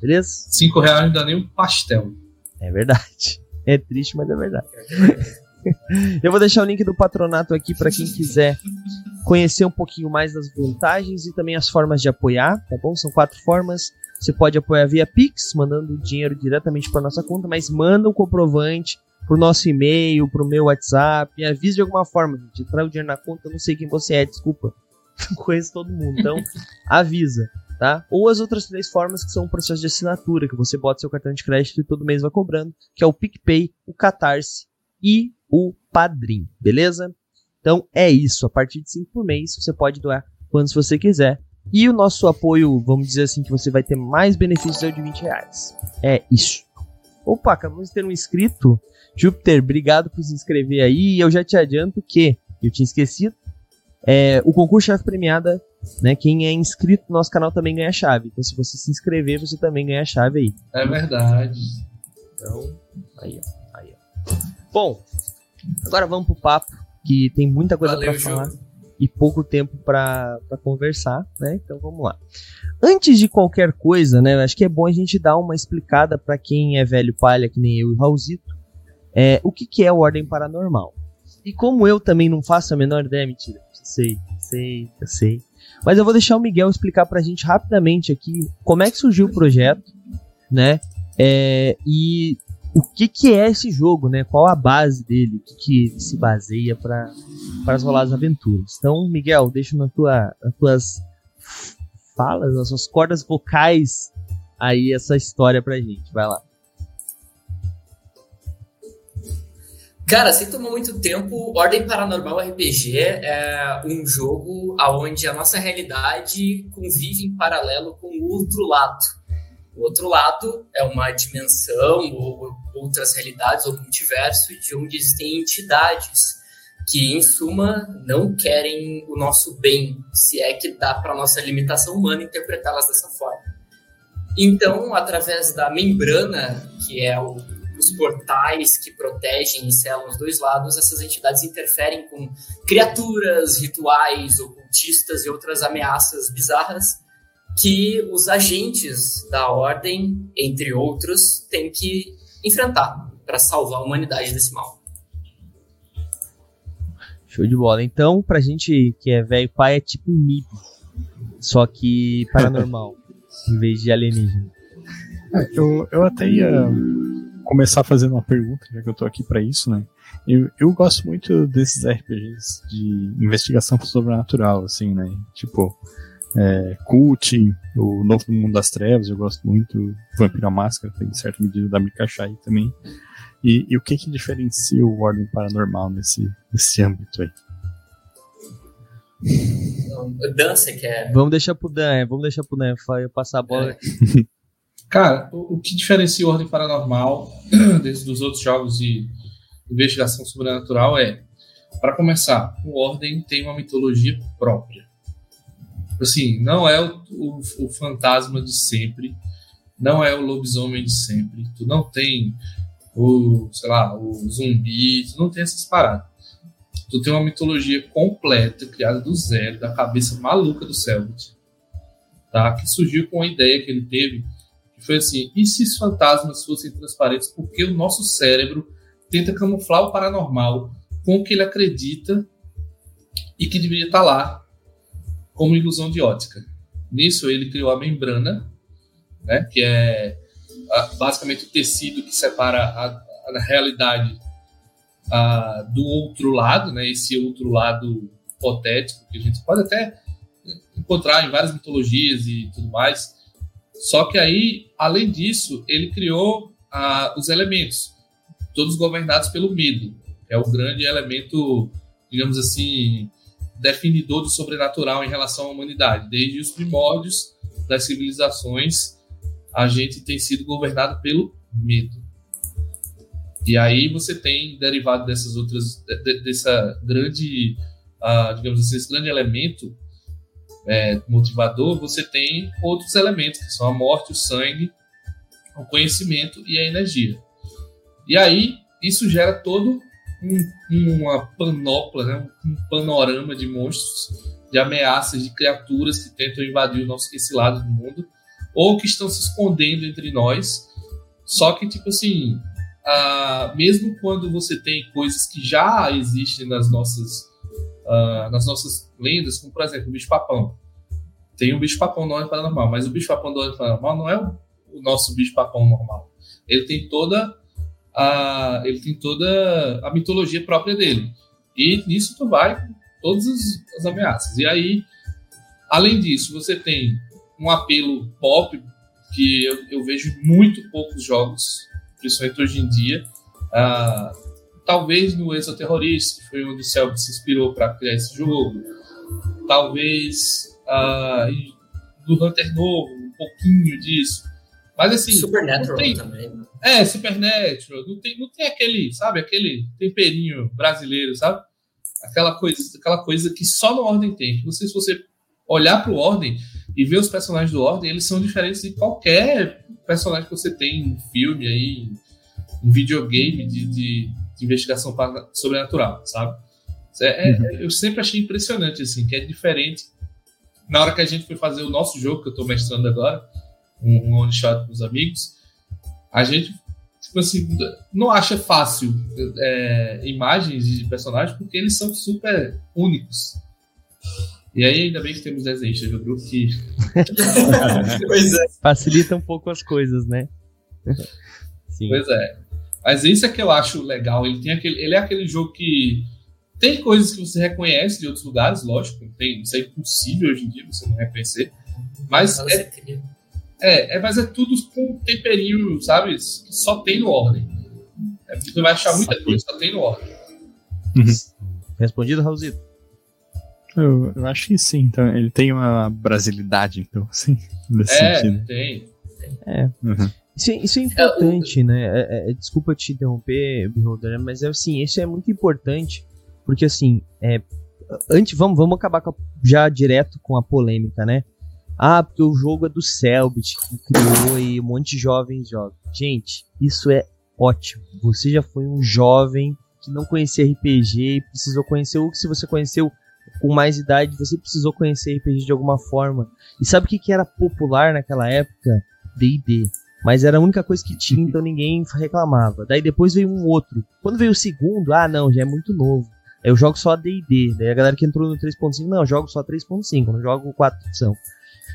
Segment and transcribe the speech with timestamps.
[0.00, 0.28] Beleza?
[0.48, 2.12] 5 reais não dá nem um pastel.
[2.60, 3.40] É verdade.
[3.66, 4.66] É triste, mas é verdade.
[6.22, 8.58] Eu vou deixar o link do patronato aqui para quem quiser
[9.24, 12.96] conhecer um pouquinho mais das vantagens e também as formas de apoiar, tá bom?
[12.96, 13.90] São quatro formas.
[14.18, 18.98] Você pode apoiar via Pix, mandando dinheiro diretamente para nossa conta, mas manda um comprovante
[19.26, 22.62] pro nosso e-mail, pro meu WhatsApp, me avise de alguma forma, gente.
[22.62, 24.74] Entrar o dinheiro na conta, eu não sei quem você é, desculpa.
[25.36, 26.36] Conheço todo mundo, então
[26.86, 27.48] avisa
[27.80, 28.06] tá?
[28.10, 31.08] Ou as outras três formas que são o processo de assinatura, que você bota seu
[31.08, 34.66] cartão de crédito e todo mês vai cobrando, que é o PicPay, o Catarse
[35.02, 37.12] e o Padrim, beleza?
[37.58, 41.40] Então é isso, a partir de 5 por mês você pode doar quantos você quiser.
[41.72, 44.92] E o nosso apoio, vamos dizer assim, que você vai ter mais benefícios é o
[44.92, 45.74] de 20 reais.
[46.02, 46.64] É isso.
[47.24, 48.78] Opa, acabamos de ter um inscrito.
[49.16, 51.18] Júpiter, obrigado por se inscrever aí.
[51.18, 53.34] Eu já te adianto que, eu tinha esquecido,
[54.06, 55.60] é, o concurso chave premiada
[56.02, 56.14] né?
[56.14, 58.28] Quem é inscrito no nosso canal também ganha chave.
[58.28, 60.54] Então, se você se inscrever, você também ganha chave aí.
[60.74, 61.60] É verdade.
[62.34, 62.76] Então,
[63.22, 63.78] aí, ó.
[63.78, 64.34] Aí, ó.
[64.72, 65.02] Bom,
[65.86, 66.66] agora vamos pro papo,
[67.04, 68.50] que tem muita coisa para falar
[68.98, 71.58] e pouco tempo para conversar, né?
[71.64, 72.18] Então vamos lá.
[72.82, 74.34] Antes de qualquer coisa, né?
[74.42, 77.58] Acho que é bom a gente dar uma explicada para quem é velho palha, que
[77.58, 78.54] nem eu e o Raulzito,
[79.14, 80.92] é, o que, que é o Ordem Paranormal.
[81.42, 85.42] E como eu também não faço a menor ideia, mentira, sei, sei, eu sei.
[85.84, 89.26] Mas eu vou deixar o Miguel explicar pra gente rapidamente aqui como é que surgiu
[89.26, 89.92] o projeto,
[90.50, 90.80] né?
[91.18, 92.38] É, e
[92.74, 94.24] o que, que é esse jogo, né?
[94.24, 95.54] Qual a base dele, o que,
[95.90, 97.12] que se baseia para
[97.66, 98.76] as aventuras.
[98.78, 101.02] Então, Miguel, deixa na tua, nas tuas
[102.16, 104.12] falas, nas suas cordas vocais
[104.58, 106.12] aí essa história pra gente.
[106.12, 106.40] Vai lá.
[110.10, 116.68] Cara, sem tomar muito tempo, Ordem Paranormal RPG é um jogo onde a nossa realidade
[116.72, 118.98] convive em paralelo com o outro lado.
[119.72, 126.40] O outro lado é uma dimensão ou outras realidades ou multiverso de onde existem entidades
[126.88, 131.94] que, em suma, não querem o nosso bem, se é que dá para nossa limitação
[131.94, 133.44] humana interpretá-las dessa forma.
[134.36, 140.38] Então, através da membrana, que é o os portais que protegem e selam os dois
[140.38, 142.28] lados, essas entidades interferem com
[142.66, 146.98] criaturas, rituais, ocultistas e outras ameaças bizarras
[147.60, 154.52] que os agentes da ordem, entre outros, têm que enfrentar para salvar a humanidade desse
[154.52, 154.80] mal.
[157.26, 157.82] Show de bola.
[157.82, 160.46] Então, pra gente que é velho pai, é tipo um MIB,
[161.38, 162.96] só que paranormal,
[163.48, 164.50] em vez de alienígena.
[165.34, 166.50] É, eu, eu até ia
[167.50, 169.84] começar fazendo uma pergunta, já que eu tô aqui para isso, né?
[170.26, 175.04] Eu, eu gosto muito desses RPGs de investigação sobrenatural, assim, né?
[175.34, 175.76] Tipo,
[176.38, 177.36] é, Cult,
[177.76, 182.36] o Novo Mundo das Trevas, eu gosto muito, Vampiro Máscara, tem certa medida da Mikachai
[182.44, 182.72] também.
[183.42, 187.30] E, e, o que que diferencia o Ordem Paranormal nesse, nesse âmbito aí?
[190.36, 191.10] Dan, você quer?
[191.12, 192.76] Vamos deixar pro Dan, é, vamos deixar pro Dan
[193.12, 193.72] passar a bola.
[193.72, 193.76] É.
[194.90, 197.30] Cara, o, que diferencia o Ordem Paranormal
[197.80, 199.08] dos outros jogos de
[199.70, 201.22] investigação sobrenatural é,
[201.80, 204.84] para começar, o Ordem tem uma mitologia própria.
[206.00, 209.14] Assim, não é o, o, o fantasma de sempre,
[209.78, 212.34] não é o lobisomem de sempre, tu não tem
[212.92, 216.04] o, sei lá, o zumbi, tu não tem essas paradas.
[216.90, 221.36] Tu tem uma mitologia completa, criada do zero, da cabeça maluca do Selbit,
[222.32, 222.52] tá?
[222.54, 224.24] Que surgiu com a ideia que ele teve,
[224.84, 228.68] foi assim, e se os fantasmas fossem transparentes, porque o nosso cérebro
[229.10, 232.26] tenta camuflar o paranormal com o que ele acredita
[233.38, 234.44] e que deveria estar lá
[235.34, 236.44] como ilusão de ótica.
[236.92, 238.50] Nisso ele criou a membrana,
[239.24, 240.18] né, que é
[240.98, 244.18] basicamente o tecido que separa a, a realidade
[245.10, 250.00] a, do outro lado, né, esse outro lado hipotético que a gente pode até
[250.76, 253.14] encontrar em várias mitologias e tudo mais.
[253.80, 256.54] Só que aí, além disso, ele criou
[257.16, 257.90] os elementos,
[258.54, 259.94] todos governados pelo medo.
[260.28, 261.70] É o grande elemento,
[262.10, 263.10] digamos assim,
[263.58, 266.10] definidor do sobrenatural em relação à humanidade.
[266.10, 267.32] Desde os primórdios
[267.66, 268.98] das civilizações,
[269.54, 271.96] a gente tem sido governado pelo medo.
[273.46, 277.56] E aí você tem derivado dessas outras, de, dessa grande,
[278.02, 279.74] uh, digamos assim, esse grande elemento
[280.66, 284.70] é, motivador, você tem outros elementos que são a morte, o sangue,
[285.56, 287.18] o conhecimento e a energia.
[288.08, 289.80] E aí isso gera todo
[290.22, 294.08] um, uma panopla, né, um panorama de monstros,
[294.50, 298.06] de ameaças, de criaturas que tentam invadir o nosso esse lado do mundo
[298.54, 300.68] ou que estão se escondendo entre nós.
[301.24, 307.24] Só que, tipo assim, uh, mesmo quando você tem coisas que já existem nas nossas,
[307.90, 310.54] uh, nas nossas lendas, como por exemplo o bicho-papão.
[311.36, 314.38] Tem o bicho-papão no Ordem Paranormal, mas o bicho-papão do Ordem Paranormal não é o,
[314.78, 316.10] o nosso bicho-papão normal.
[316.46, 317.36] Ele tem toda
[317.94, 321.10] a, ele tem toda a mitologia própria dele.
[321.56, 323.40] E nisso tu vai com todas as,
[323.78, 324.38] as ameaças.
[324.38, 324.84] E aí,
[325.68, 326.96] além disso, você tem
[327.38, 328.62] um apelo pop
[329.14, 331.66] que eu, eu vejo muito poucos jogos,
[331.98, 333.02] principalmente hoje em dia.
[333.52, 334.29] Uh,
[334.70, 338.62] talvez no Exoterrorista, que foi onde o Selbit se inspirou para criar esse jogo.
[339.48, 344.22] Talvez uh, do Hunter Novo, um pouquinho disso.
[344.78, 345.12] Mas assim.
[345.12, 346.30] Supernatural tem, também.
[346.62, 347.84] É, Supernatural.
[347.84, 351.42] Não tem, não tem aquele, sabe, aquele temperinho brasileiro, sabe?
[352.04, 354.38] Aquela coisa, aquela coisa que só no Ordem tem.
[354.38, 355.00] Que você, se você
[355.48, 356.38] olhar para o Ordem
[356.76, 360.80] e ver os personagens do Ordem, eles são diferentes de qualquer personagem que você tem
[360.80, 361.88] em filme aí,
[362.62, 364.96] em videogame de, de, de investigação
[365.32, 366.36] sobrenatural, sabe?
[367.00, 367.50] É, é, uhum.
[367.60, 369.84] Eu sempre achei impressionante, assim, que é diferente.
[370.68, 373.22] Na hora que a gente foi fazer o nosso jogo, que eu estou mestrando agora,
[373.82, 375.36] um, um one shot com os amigos,
[376.12, 376.52] a gente,
[377.00, 377.48] tipo assim,
[377.92, 378.92] não acha fácil
[379.38, 383.34] é, imagens de personagens porque eles são super únicos.
[384.54, 386.48] E aí, ainda bem que temos desenhos no grupo que.
[388.06, 388.46] pois é.
[388.60, 390.28] Facilita um pouco as coisas, né?
[391.68, 391.88] Sim.
[391.88, 392.38] Pois é.
[392.84, 394.26] Mas isso é que eu acho legal.
[394.26, 396.02] Ele, tem aquele, ele é aquele jogo que
[396.58, 399.06] tem coisas que você reconhece de outros lugares, lógico.
[399.16, 401.52] Tem, isso é impossível hoje em dia você não reconhecer.
[402.08, 402.70] Mas é,
[403.60, 406.14] é, é, mas é tudo com temperinho, sabe?
[406.14, 407.48] Que só tem no Ordem.
[408.28, 410.08] É porque tu vai achar muita coisa, só tem no Ordem.
[410.96, 411.04] Uhum.
[411.78, 412.58] Respondido, Raulzito?
[413.76, 418.46] Eu, eu, acho que sim, então ele tem uma brasilidade, então, sim, nesse é, sentido.
[418.46, 418.88] Tem.
[419.46, 419.70] É.
[419.82, 420.10] Uhum.
[420.36, 421.84] Isso, é, isso é importante, né?
[421.84, 426.06] É, é, desculpa te interromper, Beholder, mas é assim, isso é muito importante,
[426.46, 427.42] porque assim, é,
[428.10, 429.12] antes, vamos, vamos acabar a,
[429.44, 431.24] já direto com a polêmica, né?
[431.78, 435.74] Ah, porque o jogo é do Selbit, que criou e um monte de jovens jogam.
[435.94, 437.04] Gente, isso é
[437.38, 437.82] ótimo.
[438.02, 442.28] Você já foi um jovem que não conhecia RPG e precisou conhecer, ou que se
[442.28, 442.90] você conheceu
[443.40, 446.30] com mais idade, você precisou conhecer RPG de alguma forma.
[446.60, 448.82] E sabe o que, que era popular naquela época?
[449.16, 449.64] D&D.
[450.04, 452.64] Mas era a única coisa que tinha, então ninguém reclamava.
[452.66, 453.84] Daí depois veio um outro.
[454.02, 456.08] Quando veio o segundo, ah não, já é muito novo.
[456.42, 457.54] Eu jogo só D&D.
[457.58, 460.88] Daí a galera que entrou no 3.5, não, eu jogo só 3.5, não jogo 4
[460.88, 461.14] edição.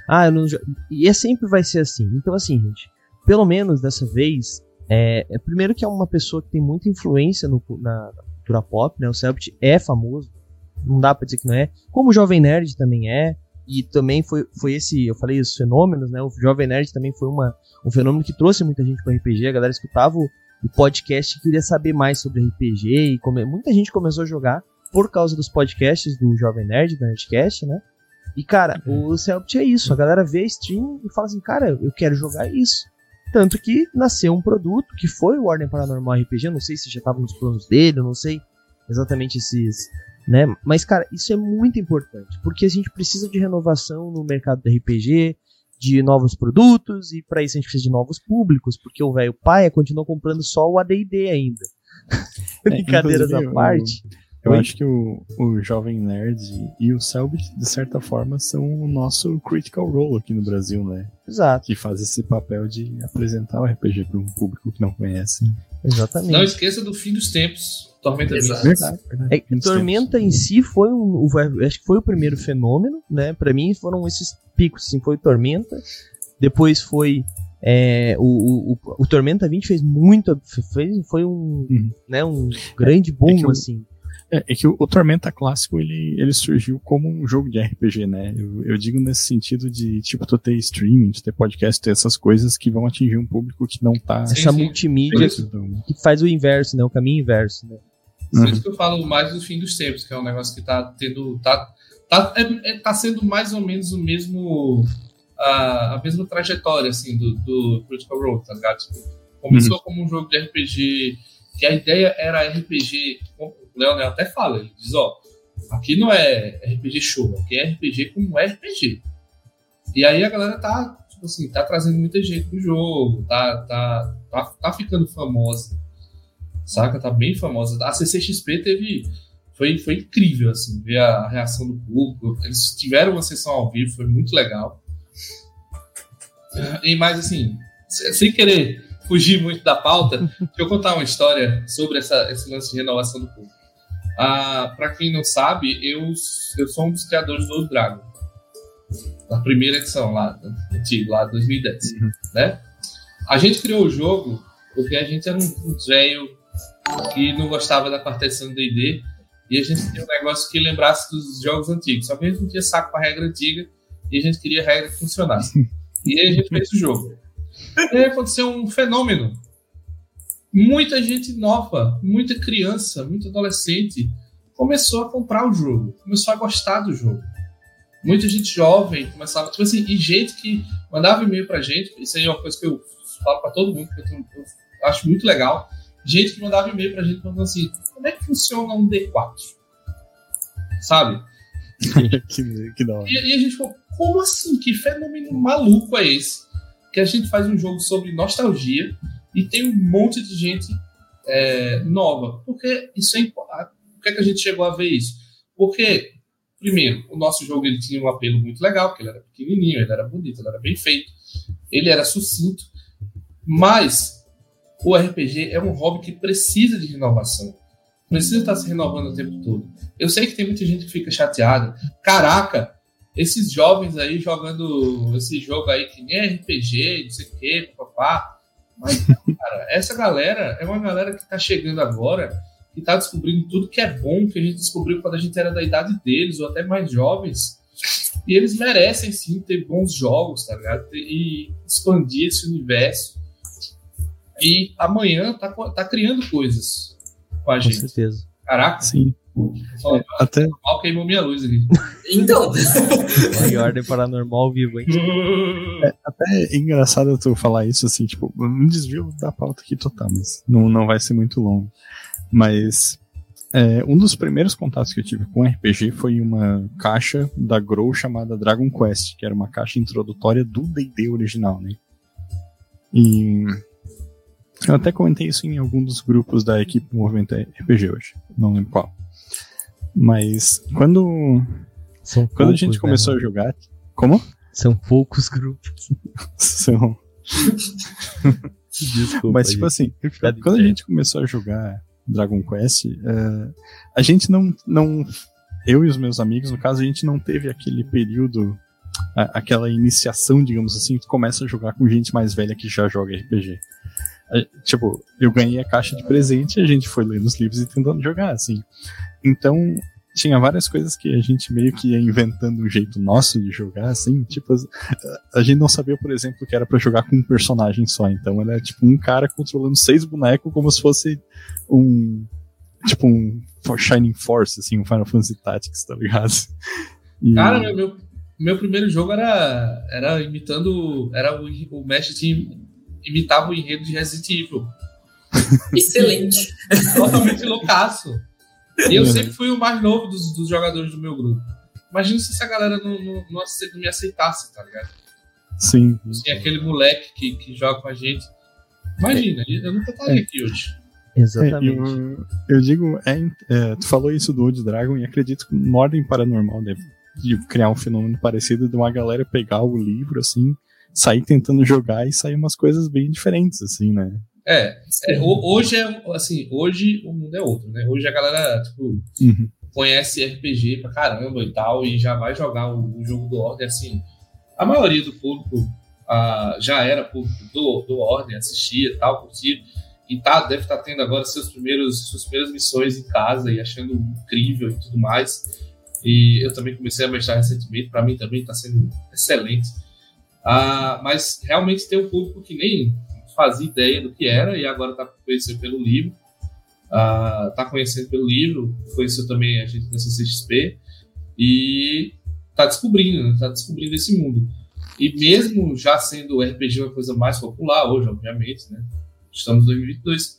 [0.10, 0.64] Ah, eu não jogo...
[0.90, 2.06] E é sempre vai ser assim.
[2.16, 2.90] Então assim, gente,
[3.26, 7.48] pelo menos dessa vez, é, é primeiro que é uma pessoa que tem muita influência
[7.48, 9.10] no, na, na cultura pop, né?
[9.10, 10.32] O Selbit é famoso,
[10.84, 11.70] não dá pra dizer que não é.
[11.92, 13.36] Como o Jovem Nerd também é,
[13.68, 16.22] e também foi, foi esse, eu falei os fenômenos, né?
[16.22, 17.54] O Jovem Nerd também foi uma,
[17.86, 20.30] um fenômeno que trouxe muita gente para RPG, a galera escutava o,
[20.64, 24.64] o podcast e queria saber mais sobre RPG, e come, muita gente começou a jogar
[24.92, 27.82] por causa dos podcasts do Jovem Nerd, da Nerdcast, né?
[28.36, 29.08] E, cara, uhum.
[29.08, 29.94] o Celpt é isso.
[29.94, 32.86] A galera vê a stream e fala assim, cara, eu quero jogar isso.
[33.32, 36.48] Tanto que nasceu um produto que foi o Ordem Paranormal RPG.
[36.48, 38.40] Eu não sei se já estava nos planos dele, eu não sei
[38.90, 39.90] exatamente esses.
[40.28, 40.46] Né?
[40.66, 42.40] Mas, cara, isso é muito importante.
[42.44, 45.38] Porque a gente precisa de renovação no mercado do RPG,
[45.80, 48.78] de novos produtos, e para isso a gente precisa de novos públicos.
[48.82, 51.66] Porque o velho pai continua comprando só o ADD ainda.
[52.66, 54.04] É, Brincadeiras à parte.
[54.46, 54.60] Eu Oi?
[54.60, 56.40] acho que o, o Jovem Nerd
[56.80, 61.10] e o Selbit, de certa forma, são o nosso Critical Role aqui no Brasil, né?
[61.28, 61.66] Exato.
[61.66, 65.46] Que faz esse papel de apresentar o RPG para um público que não conhece.
[65.86, 66.32] Exatamente.
[66.32, 67.94] Não esqueça do fim dos tempos.
[68.02, 68.68] Tormenta Exato.
[69.32, 71.28] É, Tormenta em si foi um.
[71.66, 73.34] Acho que foi o primeiro fenômeno, né?
[73.34, 75.76] Para mim foram esses picos, assim, foi Tormenta.
[76.40, 77.24] Depois foi
[77.68, 80.40] é, o, o, o, Tormenta 20 fez muito.
[80.72, 81.92] Fez, foi um, uhum.
[82.08, 83.84] né, um grande boom, é assim.
[84.32, 88.08] É, é que o, o, Tormenta clássico ele, ele surgiu como um jogo de RPG,
[88.08, 88.34] né?
[88.36, 92.18] Eu, eu, digo nesse sentido de, tipo, tu ter streaming, tu ter podcast, ter essas
[92.18, 94.26] coisas que vão atingir um público que não tá.
[94.26, 94.64] Sim, Essa sim.
[94.64, 96.84] multimídia que faz o inverso, né?
[96.84, 97.78] O caminho inverso, né?
[98.32, 98.46] Por uhum.
[98.46, 100.84] isso que eu falo mais do fim dos tempos, que é um negócio que tá
[100.98, 101.40] tendo.
[101.40, 101.68] tá,
[102.10, 104.84] tá, é, é, tá sendo mais ou menos o mesmo.
[105.38, 108.78] A, a mesma trajetória, assim, do, do Critical Role, tá ligado?
[108.78, 109.00] Tipo,
[109.42, 109.84] começou uhum.
[109.84, 111.18] como um jogo de RPG,
[111.60, 113.20] que a ideia era RPG
[113.76, 115.16] Leonel até fala, ele diz, ó,
[115.72, 119.02] aqui não é RPG show, aqui é RPG como RPG.
[119.96, 124.16] E aí a galera tá, tipo assim, tá trazendo muita gente pro jogo, tá, tá,
[124.32, 125.80] tá, tá ficando famosa.
[126.66, 127.00] Saca?
[127.00, 127.84] Tá bem famosa.
[127.86, 129.04] A CCXP teve.
[129.54, 132.44] Foi, foi incrível, assim, ver a reação do público.
[132.44, 134.84] Eles tiveram uma sessão ao vivo, foi muito legal.
[136.84, 137.58] E mais assim,
[137.88, 142.72] sem querer fugir muito da pauta, deixa eu contar uma história sobre essa, esse lance
[142.72, 143.54] de renovação do público.
[144.18, 146.12] Ah, para quem não sabe, eu,
[146.58, 148.02] eu sou um dos criadores do Dragon.
[149.30, 150.40] Da primeira edição lá,
[150.72, 151.84] antigo, lá 2010.
[151.94, 152.12] Uhum.
[152.34, 152.62] Né?
[153.28, 156.30] A gente criou o jogo porque a gente era um, um velho
[157.14, 159.02] que não gostava da quarta edição do D&D
[159.50, 162.08] e a gente tinha um negócio que lembrasse dos jogos antigos.
[162.08, 163.68] Só que a gente não tinha saco para regra antiga
[164.12, 165.68] e a gente queria regra que funcionasse.
[166.08, 167.18] E aí a gente fez o jogo.
[167.92, 169.34] E aí aconteceu um fenômeno
[170.56, 174.10] muita gente nova, muita criança, muito adolescente
[174.54, 177.22] começou a comprar o jogo, começou a gostar do jogo.
[178.02, 182.24] Muita gente jovem começava, tipo assim, e gente que mandava e-mail pra gente, isso aí
[182.24, 182.82] é uma coisa que eu
[183.22, 184.20] falo pra todo mundo, que eu,
[184.82, 185.68] eu acho muito legal.
[186.06, 189.34] Gente que mandava e-mail pra gente falando assim: como é que funciona um D4?
[190.82, 191.22] Sabe?
[192.30, 193.10] que, que da hora.
[193.10, 194.58] E, e a gente falou: como assim?
[194.60, 196.46] Que fenômeno maluco é esse?
[196.94, 198.96] Que a gente faz um jogo sobre nostalgia
[199.36, 200.68] e tem um monte de gente
[201.28, 202.42] é, nova.
[202.46, 205.14] Porque isso é Por que, é que a gente chegou a ver isso?
[205.56, 206.12] Porque,
[206.60, 209.92] primeiro, o nosso jogo ele tinha um apelo muito legal, porque ele era pequenininho, ele
[209.92, 211.12] era bonito, ele era bem feito,
[211.72, 212.64] ele era sucinto,
[213.46, 214.24] mas
[214.84, 217.56] o RPG é um hobby que precisa de renovação.
[218.08, 219.68] Precisa estar se renovando o tempo todo.
[219.98, 221.76] Eu sei que tem muita gente que fica chateada.
[222.04, 222.76] Caraca,
[223.16, 228.35] esses jovens aí jogando esse jogo aí que nem RPG, não sei o quê, papá.
[228.78, 232.30] Mas, cara, essa galera é uma galera que tá chegando agora,
[232.74, 235.52] que tá descobrindo tudo que é bom, que a gente descobriu quando a gente era
[235.52, 237.60] da idade deles, ou até mais jovens.
[238.28, 240.88] E eles merecem sim ter bons jogos, tá ligado?
[240.94, 243.20] E expandir esse universo.
[244.42, 246.98] E amanhã tá, tá criando coisas
[247.44, 247.82] com a gente.
[247.82, 248.26] Com certeza.
[248.46, 248.82] Caraca.
[248.82, 249.14] Sim.
[249.78, 251.68] Só, é, até mal queimou minha luz aqui.
[252.08, 252.54] Então.
[253.50, 254.86] Em ordem paranormal vivo, hein?
[255.84, 260.08] É, até é engraçado tu falar isso, assim, tipo, um desvio da pauta aqui total,
[260.10, 261.70] mas não, não vai ser muito longo.
[262.32, 263.00] Mas
[263.54, 267.94] é, um dos primeiros contatos que eu tive com RPG foi uma caixa da Grow
[267.94, 271.72] chamada Dragon Quest, que era uma caixa introdutória do D&D original, né?
[272.94, 273.46] E
[274.68, 278.72] eu até comentei isso em algum dos grupos da equipe Movimento RPG hoje, não lembro
[278.72, 278.94] qual.
[279.96, 281.42] Mas quando.
[282.04, 283.56] São quando poucos, a gente começou né, a jogar.
[283.96, 284.22] Como?
[284.52, 285.72] São poucos grupos.
[286.38, 286.98] São.
[288.78, 289.94] Desculpa, Mas, tipo assim,
[290.44, 293.54] quando a gente começou a jogar Dragon Quest, uh,
[293.96, 295.06] a gente não, não.
[295.66, 298.56] Eu e os meus amigos, no caso, a gente não teve aquele período
[299.16, 302.88] a, aquela iniciação, digamos assim, tu começa a jogar com gente mais velha que já
[302.88, 303.60] joga RPG.
[304.64, 307.66] tipo, eu ganhei a caixa de presente e a gente foi lendo os livros e
[307.66, 308.62] tentando jogar, assim.
[309.26, 309.76] Então,
[310.16, 313.90] tinha várias coisas que a gente meio que ia inventando um jeito nosso de jogar,
[313.90, 314.56] assim, tipo,
[315.34, 318.42] a gente não sabia, por exemplo, que era para jogar com um personagem só, então
[318.42, 321.20] era tipo um cara controlando seis bonecos como se fosse
[321.70, 322.26] um,
[322.88, 323.42] tipo um
[323.78, 326.32] Shining Force, assim, um Final Fantasy Tactics, tá ligado?
[327.22, 327.34] E...
[327.34, 327.98] Cara, meu, meu,
[328.40, 332.16] meu, primeiro jogo era, era imitando, era o, o mestre
[333.04, 334.66] imitava o enredo de Resident Evil.
[335.74, 336.54] Excelente.
[336.96, 338.10] Totalmente loucaço.
[338.78, 339.10] E eu uhum.
[339.10, 341.42] sempre fui o mais novo dos, dos jogadores do meu grupo.
[341.92, 343.44] Imagina se essa galera não, não, não,
[343.76, 344.90] me aceitasse, tá ligado?
[345.58, 345.98] Sim.
[346.10, 348.26] Assim, aquele moleque que, que joga com a gente.
[349.00, 350.24] Imagina, eu nunca estaria é.
[350.24, 350.76] aqui hoje.
[351.16, 351.68] Exatamente.
[351.68, 355.56] É, eu, eu, digo, é, é, tu falou isso do Old Dragon e acredito que
[355.56, 356.82] uma ordem paranormal deve
[357.16, 360.54] de criar um fenômeno parecido de uma galera pegar o livro, assim,
[360.94, 364.12] sair tentando jogar e sair umas coisas bem diferentes, assim, né?
[364.48, 364.78] É,
[365.08, 367.84] é, hoje é assim, hoje o mundo é outro, né?
[367.90, 368.84] Hoje a galera, tipo,
[369.22, 369.50] uhum.
[369.74, 373.66] conhece RPG pra caramba e tal, e já vai jogar o, o jogo do Ordem,
[373.66, 374.02] assim.
[374.56, 379.58] A maioria do público uh, já era público do, do Ordem, assistia e tal, curtia.
[380.08, 383.60] E tá, deve estar tá tendo agora seus primeiros, suas primeiras missões em casa e
[383.60, 385.44] achando incrível e tudo mais.
[386.04, 389.68] E eu também comecei a mestrar recentemente, para mim também está sendo excelente.
[390.46, 392.96] Uh, mas realmente tem um público que nem
[393.36, 396.14] fazia ideia do que era e agora está conhecendo pelo livro.
[396.86, 400.78] Está uh, conhecendo pelo livro, conheceu também a gente da CCXP
[401.38, 402.14] e
[402.52, 404.48] está descobrindo, está descobrindo esse mundo.
[405.00, 408.82] E mesmo já sendo o RPG uma coisa mais popular hoje, obviamente, né?
[409.32, 410.38] Estamos em 2022.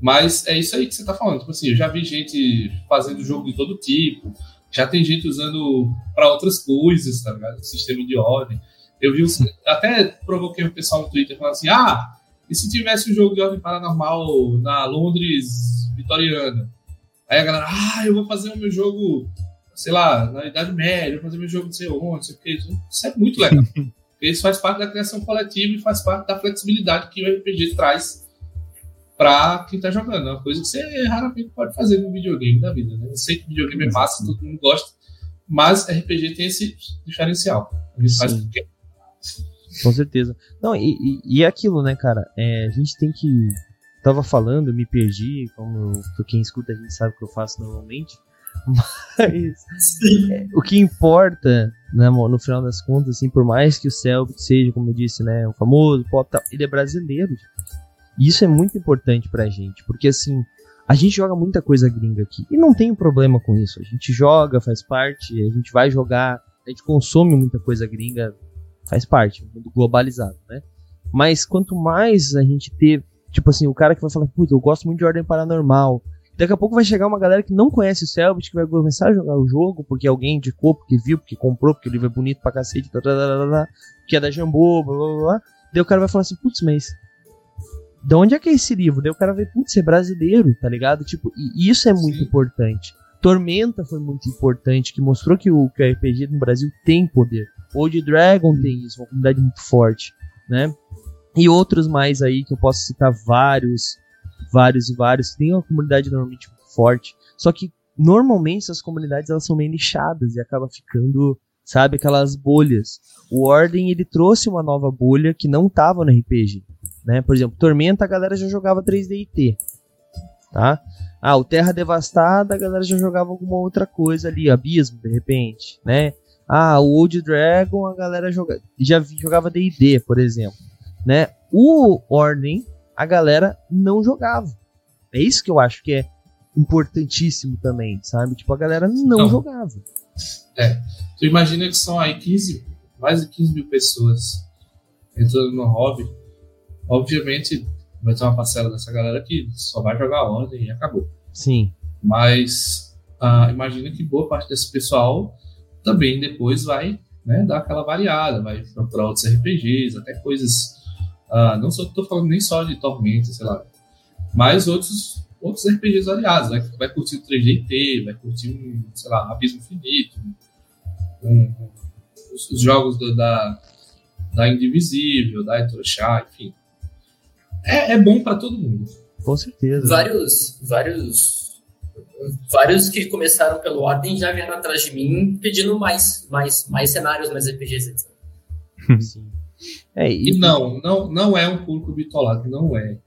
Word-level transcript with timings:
Mas 0.00 0.46
é 0.46 0.56
isso 0.58 0.76
aí 0.76 0.86
que 0.86 0.94
você 0.94 1.02
está 1.02 1.14
falando. 1.14 1.40
Tipo 1.40 1.50
assim, 1.50 1.70
eu 1.70 1.76
já 1.76 1.88
vi 1.88 2.04
gente 2.04 2.70
fazendo 2.88 3.24
jogo 3.24 3.46
de 3.46 3.56
todo 3.56 3.78
tipo, 3.78 4.32
já 4.70 4.86
tem 4.86 5.04
gente 5.04 5.26
usando 5.26 5.90
para 6.14 6.30
outras 6.30 6.58
coisas, 6.58 7.22
tá 7.22 7.32
ligado? 7.32 7.64
Sistema 7.64 8.04
de 8.06 8.16
ordem. 8.16 8.60
Eu 9.00 9.12
vi 9.12 9.22
os, 9.22 9.38
até 9.66 10.04
provoquei 10.24 10.64
o 10.64 10.72
pessoal 10.72 11.02
no 11.02 11.10
Twitter 11.10 11.36
falando 11.36 11.52
assim: 11.52 11.68
ah, 11.68 12.14
e 12.48 12.54
se 12.54 12.70
tivesse 12.70 13.10
um 13.10 13.14
jogo 13.14 13.34
de 13.34 13.40
ordem 13.40 13.60
paranormal 13.60 14.58
na 14.58 14.84
Londres 14.84 15.90
vitoriana? 15.96 16.70
Aí 17.28 17.38
a 17.38 17.44
galera, 17.44 17.66
ah, 17.68 18.06
eu 18.06 18.14
vou 18.14 18.26
fazer 18.26 18.50
o 18.52 18.58
meu 18.58 18.70
jogo, 18.70 19.28
sei 19.74 19.92
lá, 19.92 20.30
na 20.30 20.46
Idade 20.46 20.72
Média, 20.72 21.14
vou 21.14 21.22
fazer 21.22 21.38
meu 21.38 21.48
jogo 21.48 21.68
de 21.68 21.76
sei 21.76 21.88
onde, 21.88 22.02
não 22.02 22.22
sei 22.22 22.34
o 22.34 22.38
que. 22.38 22.58
Isso 22.90 23.06
é 23.06 23.14
muito 23.16 23.40
legal. 23.40 23.64
Isso 24.20 24.42
faz 24.42 24.58
parte 24.58 24.78
da 24.78 24.86
criação 24.86 25.20
coletiva 25.20 25.74
e 25.74 25.78
faz 25.80 26.02
parte 26.02 26.26
da 26.26 26.38
flexibilidade 26.38 27.10
que 27.10 27.22
o 27.22 27.38
RPG 27.38 27.74
traz 27.74 28.24
para 29.16 29.64
quem 29.64 29.80
tá 29.80 29.90
jogando. 29.90 30.28
É 30.28 30.32
uma 30.32 30.42
coisa 30.42 30.60
que 30.60 30.66
você 30.66 31.06
raramente 31.06 31.50
pode 31.50 31.74
fazer 31.74 31.98
no 31.98 32.10
videogame 32.10 32.60
da 32.60 32.72
vida. 32.72 32.96
Né? 32.96 33.08
Eu 33.10 33.16
sei 33.16 33.36
que 33.36 33.48
videogame 33.48 33.86
é 33.86 33.90
massa, 33.90 34.24
todo 34.24 34.42
mundo 34.42 34.58
gosta, 34.60 34.92
mas 35.46 35.86
RPG 35.88 36.34
tem 36.34 36.46
esse 36.46 36.74
diferencial. 37.06 37.70
Ele 37.98 38.08
faz 38.08 38.32
porque 38.32 38.66
com 39.82 39.92
certeza. 39.92 40.36
Não, 40.62 40.74
e, 40.76 40.92
e, 40.92 41.38
e 41.38 41.42
é 41.42 41.46
aquilo, 41.46 41.82
né, 41.82 41.96
cara? 41.96 42.24
É, 42.36 42.66
a 42.66 42.70
gente 42.70 42.96
tem 42.98 43.10
que. 43.12 43.48
Tava 44.02 44.22
falando, 44.22 44.74
me 44.74 44.84
perdi, 44.84 45.46
como 45.56 45.92
quem 46.28 46.40
escuta 46.40 46.72
a 46.72 46.74
gente 46.74 46.92
sabe 46.92 47.16
que 47.16 47.24
eu 47.24 47.28
faço 47.28 47.62
normalmente. 47.62 48.14
Mas 49.18 50.30
é, 50.30 50.46
o 50.54 50.60
que 50.60 50.78
importa, 50.78 51.72
né, 51.92 52.10
no 52.10 52.38
final 52.38 52.62
das 52.62 52.82
contas, 52.82 53.16
assim, 53.16 53.30
por 53.30 53.44
mais 53.44 53.78
que 53.78 53.88
o 53.88 53.90
Celtic 53.90 54.38
seja, 54.38 54.72
como 54.72 54.90
eu 54.90 54.94
disse, 54.94 55.24
né, 55.24 55.48
o 55.48 55.52
famoso 55.54 56.04
pop, 56.10 56.30
ele 56.52 56.64
é 56.64 56.66
brasileiro. 56.66 57.34
E 58.18 58.28
isso 58.28 58.44
é 58.44 58.48
muito 58.48 58.76
importante 58.78 59.28
pra 59.28 59.48
gente, 59.48 59.82
porque 59.86 60.08
assim, 60.08 60.44
a 60.86 60.94
gente 60.94 61.16
joga 61.16 61.34
muita 61.34 61.60
coisa 61.62 61.88
gringa 61.88 62.22
aqui 62.22 62.46
e 62.50 62.56
não 62.56 62.72
tem 62.74 62.94
problema 62.94 63.40
com 63.40 63.56
isso. 63.56 63.80
A 63.80 63.84
gente 63.84 64.12
joga, 64.12 64.60
faz 64.60 64.82
parte, 64.82 65.32
a 65.42 65.52
gente 65.52 65.72
vai 65.72 65.90
jogar, 65.90 66.40
a 66.66 66.70
gente 66.70 66.84
consome 66.84 67.34
muita 67.34 67.58
coisa 67.58 67.86
gringa 67.86 68.34
faz 68.88 69.04
parte, 69.04 69.44
mundo 69.54 69.70
globalizado, 69.74 70.36
né? 70.48 70.62
Mas 71.12 71.44
quanto 71.44 71.76
mais 71.76 72.34
a 72.34 72.42
gente 72.42 72.70
ter, 72.76 73.04
tipo 73.30 73.50
assim, 73.50 73.66
o 73.66 73.74
cara 73.74 73.94
que 73.94 74.00
vai 74.00 74.10
falar, 74.10 74.26
putz, 74.26 74.50
eu 74.52 74.60
gosto 74.60 74.86
muito 74.86 74.98
de 74.98 75.04
Ordem 75.04 75.24
Paranormal, 75.24 76.02
daqui 76.36 76.52
a 76.52 76.56
pouco 76.56 76.74
vai 76.74 76.84
chegar 76.84 77.06
uma 77.06 77.18
galera 77.18 77.42
que 77.42 77.52
não 77.52 77.70
conhece 77.70 78.04
o 78.04 78.06
Selbit, 78.06 78.50
que 78.50 78.56
vai 78.56 78.66
começar 78.66 79.08
a 79.08 79.14
jogar 79.14 79.36
o 79.36 79.46
jogo, 79.46 79.84
porque 79.84 80.08
alguém 80.08 80.36
indicou, 80.36 80.74
porque 80.74 80.96
viu, 81.04 81.18
porque 81.18 81.36
comprou, 81.36 81.74
porque 81.74 81.88
o 81.88 81.92
livro 81.92 82.06
é 82.06 82.10
bonito 82.10 82.40
pra 82.42 82.52
cacete, 82.52 82.90
tá, 82.90 83.00
tá, 83.00 83.10
tá, 83.10 83.68
que 84.08 84.16
é 84.16 84.20
da 84.20 84.30
Jambô, 84.30 84.82
blá 84.84 84.96
blá 84.96 85.18
blá. 85.18 85.42
Daí 85.72 85.80
o 85.80 85.84
cara 85.84 86.00
vai 86.00 86.08
falar 86.08 86.22
assim, 86.22 86.36
putz, 86.36 86.60
mas 86.62 86.88
de 88.02 88.14
onde 88.14 88.34
é 88.34 88.38
que 88.38 88.48
é 88.48 88.52
esse 88.52 88.74
livro? 88.74 89.00
Daí 89.00 89.10
o 89.10 89.16
cara 89.16 89.32
vai, 89.32 89.46
putz, 89.46 89.76
é 89.76 89.82
brasileiro, 89.82 90.54
tá 90.60 90.68
ligado? 90.68 91.04
Tipo, 91.04 91.32
e 91.56 91.70
isso 91.70 91.88
é 91.88 91.92
muito 91.92 92.18
Sim. 92.18 92.24
importante. 92.24 92.92
Tormenta 93.20 93.84
foi 93.84 93.98
muito 93.98 94.28
importante, 94.28 94.92
que 94.92 95.00
mostrou 95.00 95.38
que 95.38 95.50
o, 95.50 95.70
que 95.70 95.82
o 95.82 95.92
RPG 95.92 96.26
no 96.26 96.38
Brasil 96.38 96.68
tem 96.84 97.06
poder. 97.06 97.46
Old 97.74 98.00
Dragon 98.02 98.60
tem 98.60 98.84
isso, 98.84 99.00
uma 99.00 99.06
comunidade 99.08 99.40
muito 99.40 99.60
forte, 99.60 100.12
né? 100.48 100.74
E 101.36 101.48
outros 101.48 101.88
mais 101.88 102.22
aí 102.22 102.44
que 102.44 102.54
eu 102.54 102.58
posso 102.58 102.80
citar 102.80 103.12
vários, 103.26 103.98
vários 104.52 104.88
e 104.88 104.94
vários, 104.94 105.34
tem 105.34 105.52
uma 105.52 105.62
comunidade 105.62 106.10
normalmente 106.10 106.48
muito 106.48 106.74
forte. 106.74 107.14
Só 107.36 107.50
que 107.50 107.72
normalmente 107.98 108.64
essas 108.64 108.80
comunidades 108.80 109.30
elas 109.30 109.44
são 109.44 109.56
meio 109.56 109.70
nichadas 109.70 110.34
e 110.34 110.40
acaba 110.40 110.68
ficando, 110.68 111.38
sabe, 111.64 111.96
aquelas 111.96 112.36
bolhas. 112.36 113.00
O 113.30 113.46
Ordem 113.46 113.90
ele 113.90 114.04
trouxe 114.04 114.48
uma 114.48 114.62
nova 114.62 114.90
bolha 114.90 115.34
que 115.34 115.48
não 115.48 115.68
tava 115.68 116.04
no 116.04 116.10
RPG, 116.10 116.64
né? 117.04 117.20
Por 117.22 117.34
exemplo, 117.34 117.56
Tormenta 117.58 118.04
a 118.04 118.08
galera 118.08 118.36
já 118.36 118.48
jogava 118.48 118.82
3D 118.82 119.22
e 119.22 119.26
T, 119.26 119.56
tá? 120.52 120.80
Ah, 121.20 121.36
o 121.36 121.44
Terra 121.44 121.72
Devastada, 121.72 122.54
a 122.54 122.58
galera 122.58 122.84
já 122.84 122.98
jogava 122.98 123.30
alguma 123.30 123.56
outra 123.56 123.86
coisa 123.86 124.28
ali, 124.28 124.50
Abismo, 124.50 125.00
de 125.00 125.08
repente, 125.08 125.80
né? 125.84 126.12
Ah, 126.48 126.78
o 126.80 126.92
Old 126.92 127.22
Dragon, 127.22 127.86
a 127.86 127.94
galera 127.94 128.30
joga, 128.30 128.60
já 128.78 129.00
jogava 129.00 129.50
D&D, 129.50 130.00
por 130.00 130.18
exemplo, 130.18 130.58
né? 131.04 131.28
O 131.50 132.00
Ordem, 132.08 132.66
a 132.96 133.06
galera 133.06 133.56
não 133.70 134.02
jogava. 134.02 134.52
É 135.12 135.20
isso 135.20 135.42
que 135.42 135.50
eu 135.50 135.58
acho 135.58 135.82
que 135.82 135.92
é 135.92 136.08
importantíssimo 136.56 137.56
também, 137.62 137.98
sabe? 138.02 138.34
Tipo, 138.34 138.52
a 138.52 138.56
galera 138.56 138.88
não, 138.88 139.18
não. 139.18 139.28
jogava. 139.28 139.72
É. 140.56 140.80
Tu 141.18 141.26
imagina 141.26 141.66
que 141.66 141.74
são 141.74 141.98
aí 141.98 142.18
15, 142.18 142.64
mais 142.98 143.22
de 143.22 143.28
15 143.28 143.54
mil 143.54 143.68
pessoas 143.68 144.44
entrando 145.16 145.52
no 145.52 145.66
hobby. 145.66 146.04
Obviamente, 146.88 147.66
vai 148.02 148.14
ter 148.14 148.24
uma 148.24 148.36
parcela 148.36 148.70
dessa 148.70 148.92
galera 148.92 149.22
que 149.22 149.48
só 149.52 149.80
vai 149.80 149.96
jogar 149.96 150.24
ordem 150.24 150.64
e 150.64 150.70
acabou. 150.70 151.08
Sim. 151.32 151.72
Mas 152.02 152.94
uh, 153.20 153.50
imagina 153.50 153.90
que 153.90 154.04
boa 154.04 154.28
parte 154.28 154.48
desse 154.48 154.70
pessoal 154.70 155.34
também 155.84 156.18
depois 156.18 156.64
vai 156.64 156.98
né, 157.24 157.44
dar 157.44 157.58
aquela 157.58 157.84
variada, 157.84 158.42
vai 158.42 158.62
procurar 158.74 159.06
outros 159.06 159.26
RPGs, 159.26 159.98
até 159.98 160.14
coisas. 160.14 160.82
Uh, 161.30 161.58
não 161.60 161.70
só 161.70 161.84
estou 161.84 162.04
falando 162.06 162.28
nem 162.28 162.40
só 162.40 162.64
de 162.64 162.76
Tormenta, 162.76 163.26
sei 163.26 163.46
lá, 163.46 163.64
mas 164.34 164.66
outros, 164.66 165.24
outros 165.40 165.64
RPGs 165.66 166.06
variados. 166.06 166.50
Vai, 166.50 166.60
vai 166.60 166.88
curtir 166.88 167.16
o 167.16 167.22
3DT, 167.22 168.04
vai 168.04 168.14
curtir 168.14 168.50
um, 168.50 168.84
sei 168.94 169.10
lá, 169.10 169.30
Abismo 169.30 169.58
Infinito, 169.58 170.18
um, 171.22 171.28
um, 171.28 171.54
os, 172.34 172.50
os, 172.50 172.60
jogos 172.60 172.98
do, 172.98 173.14
da, 173.14 173.60
da 174.34 174.48
Indivisível, 174.48 175.44
da 175.44 175.60
Etrochá, 175.60 176.26
enfim 176.28 176.52
é, 177.64 177.92
é 177.92 177.98
bom 178.02 178.22
para 178.22 178.36
todo 178.36 178.58
mundo. 178.58 178.84
Com 179.24 179.36
certeza. 179.36 179.88
Vários, 179.88 180.60
vários 180.62 181.43
vários 182.50 182.88
que 182.88 183.06
começaram 183.06 183.60
pelo 183.60 183.80
Ordem 183.80 184.16
já 184.16 184.32
vieram 184.32 184.54
atrás 184.54 184.84
de 184.84 184.92
mim 184.92 185.36
pedindo 185.40 185.78
mais, 185.78 186.26
mais, 186.30 186.68
mais 186.68 186.90
cenários, 186.90 187.30
mais 187.30 187.48
RPGs, 187.48 187.90
etc. 187.90 188.08
Sim. 189.00 189.26
É, 189.94 190.10
E 190.10 190.30
e, 190.30 190.38
não, 190.38 190.80
não, 190.80 191.10
não 191.10 191.38
é 191.38 191.48
um 191.48 191.64
público 191.64 191.92
bitolado, 191.92 192.48
não 192.50 192.76
é. 192.76 192.98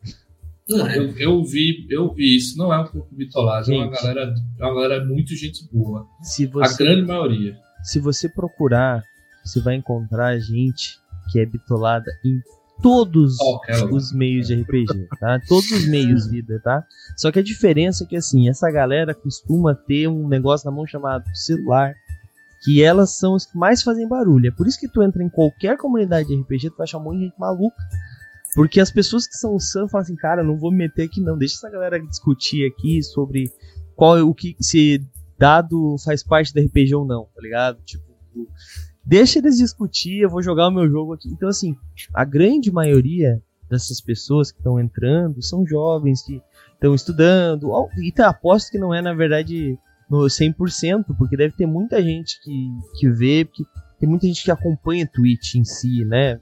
Não 0.68 0.88
é? 0.88 0.98
Eu, 0.98 1.18
eu 1.18 1.44
vi, 1.44 1.86
eu 1.90 2.14
vi 2.14 2.36
isso, 2.36 2.58
não 2.58 2.74
é 2.74 2.80
um 2.80 2.86
público 2.86 3.16
bitolado, 3.16 3.72
é 3.72 3.78
uma 3.78 3.90
galera, 3.90 4.34
é 4.60 4.66
uma 4.66 4.74
galera 4.74 5.06
muito 5.06 5.36
gente 5.36 5.68
boa. 5.72 6.06
se 6.22 6.46
A 6.46 6.50
você 6.50 6.84
grande 6.84 7.04
maioria. 7.08 7.58
se 7.84 8.00
você 8.00 8.28
procurar, 8.28 9.04
você 9.46 9.60
vai 9.62 9.76
encontrar 9.76 10.38
gente 10.40 10.98
que 11.32 11.40
é 11.40 11.46
bitolada 11.46 12.10
em 12.26 12.42
todos 12.82 13.38
lugar. 13.40 13.92
os 13.92 14.14
meios 14.14 14.48
de 14.48 14.56
RPG, 14.56 15.08
tá? 15.20 15.40
Todos 15.48 15.72
os 15.72 15.88
meios 15.88 16.28
vida, 16.28 16.60
tá? 16.64 16.86
Só 17.16 17.32
que 17.32 17.40
a 17.40 17.44
diferença 17.44 18.04
é 18.04 18.08
que 18.08 18.16
assim, 18.16 18.50
essa 18.50 18.70
galera 18.72 19.14
costuma 19.14 19.74
ter 19.74 20.08
um 20.08 20.28
negócio 20.28 20.70
na 20.70 20.76
mão 20.76 20.86
chamado 20.86 21.24
celular, 21.34 21.94
que 22.64 22.84
elas 22.84 23.18
são 23.18 23.36
os 23.36 23.46
que 23.46 23.58
mais 23.58 23.82
fazem 23.82 24.08
barulho. 24.08 24.48
É 24.48 24.52
por 24.52 24.68
isso 24.68 24.80
que 24.80 24.88
tu 24.88 25.02
entra 25.02 25.24
em 25.24 25.30
qualquer 25.30 25.78
comunidade 25.78 26.28
de 26.28 26.36
RPG, 26.40 26.72
tu 26.72 26.78
vai 26.78 26.86
achar 26.86 26.98
um 26.98 27.04
monte 27.04 27.18
de 27.20 27.26
gente 27.26 27.40
maluca. 27.40 27.78
Porque 28.56 28.80
as 28.80 28.92
pessoas 28.92 29.28
que 29.28 29.36
são 29.36 29.60
sã 29.60 29.88
falam 29.88 30.04
assim, 30.04 30.16
cara, 30.16 30.44
não 30.44 30.58
vou 30.58 30.72
me 30.72 30.80
meter 30.80 31.04
aqui 31.04 31.22
não, 31.22 31.38
deixa 31.38 31.56
essa 31.56 31.70
galera 31.70 32.00
discutir 32.00 32.66
aqui 32.66 33.04
sobre 33.04 33.52
qual 33.96 34.18
é 34.18 34.24
o 34.24 34.34
que 34.34 34.56
se 34.60 35.06
dado 35.38 35.96
faz 36.04 36.24
parte 36.24 36.54
da 36.54 36.62
RPG 36.62 36.96
ou 36.96 37.06
não, 37.06 37.26
tá 37.36 37.42
ligado? 37.42 37.80
Tipo, 37.84 38.04
deixa 39.08 39.40
eles 39.40 39.58
discutir, 39.58 40.20
eu 40.20 40.30
vou 40.30 40.44
jogar 40.44 40.68
o 40.68 40.72
meu 40.72 40.90
jogo 40.90 41.14
aqui. 41.14 41.30
Então 41.30 41.48
assim, 41.50 41.76
a 42.14 42.26
grande 42.26 42.72
maioria 42.72 43.42
dessas 43.70 44.02
pessoas 44.02 44.52
que 44.52 44.60
estão 44.60 44.80
entrando 44.80 45.42
são 45.42 45.66
jovens 45.66 46.22
que 46.24 46.42
estão 46.74 46.94
estudando, 46.94 47.70
e 48.02 48.12
tá, 48.12 48.30
aposto 48.30 48.72
que 48.72 48.78
não 48.78 48.94
é 48.94 49.02
na 49.02 49.14
verdade 49.14 49.78
no 50.10 50.20
100%, 50.20 51.06
porque 51.18 51.36
deve 51.36 51.56
ter 51.56 51.66
muita 51.66 52.02
gente 52.02 52.42
que, 52.42 52.70
que 53.00 53.10
vê, 53.10 53.46
porque 53.46 53.64
tem 54.00 54.08
muita 54.08 54.28
gente 54.28 54.44
que 54.44 54.52
acompanha 54.52 55.08
Twitch 55.08 55.56
em 55.56 55.66
si, 55.66 56.06
né? 56.06 56.40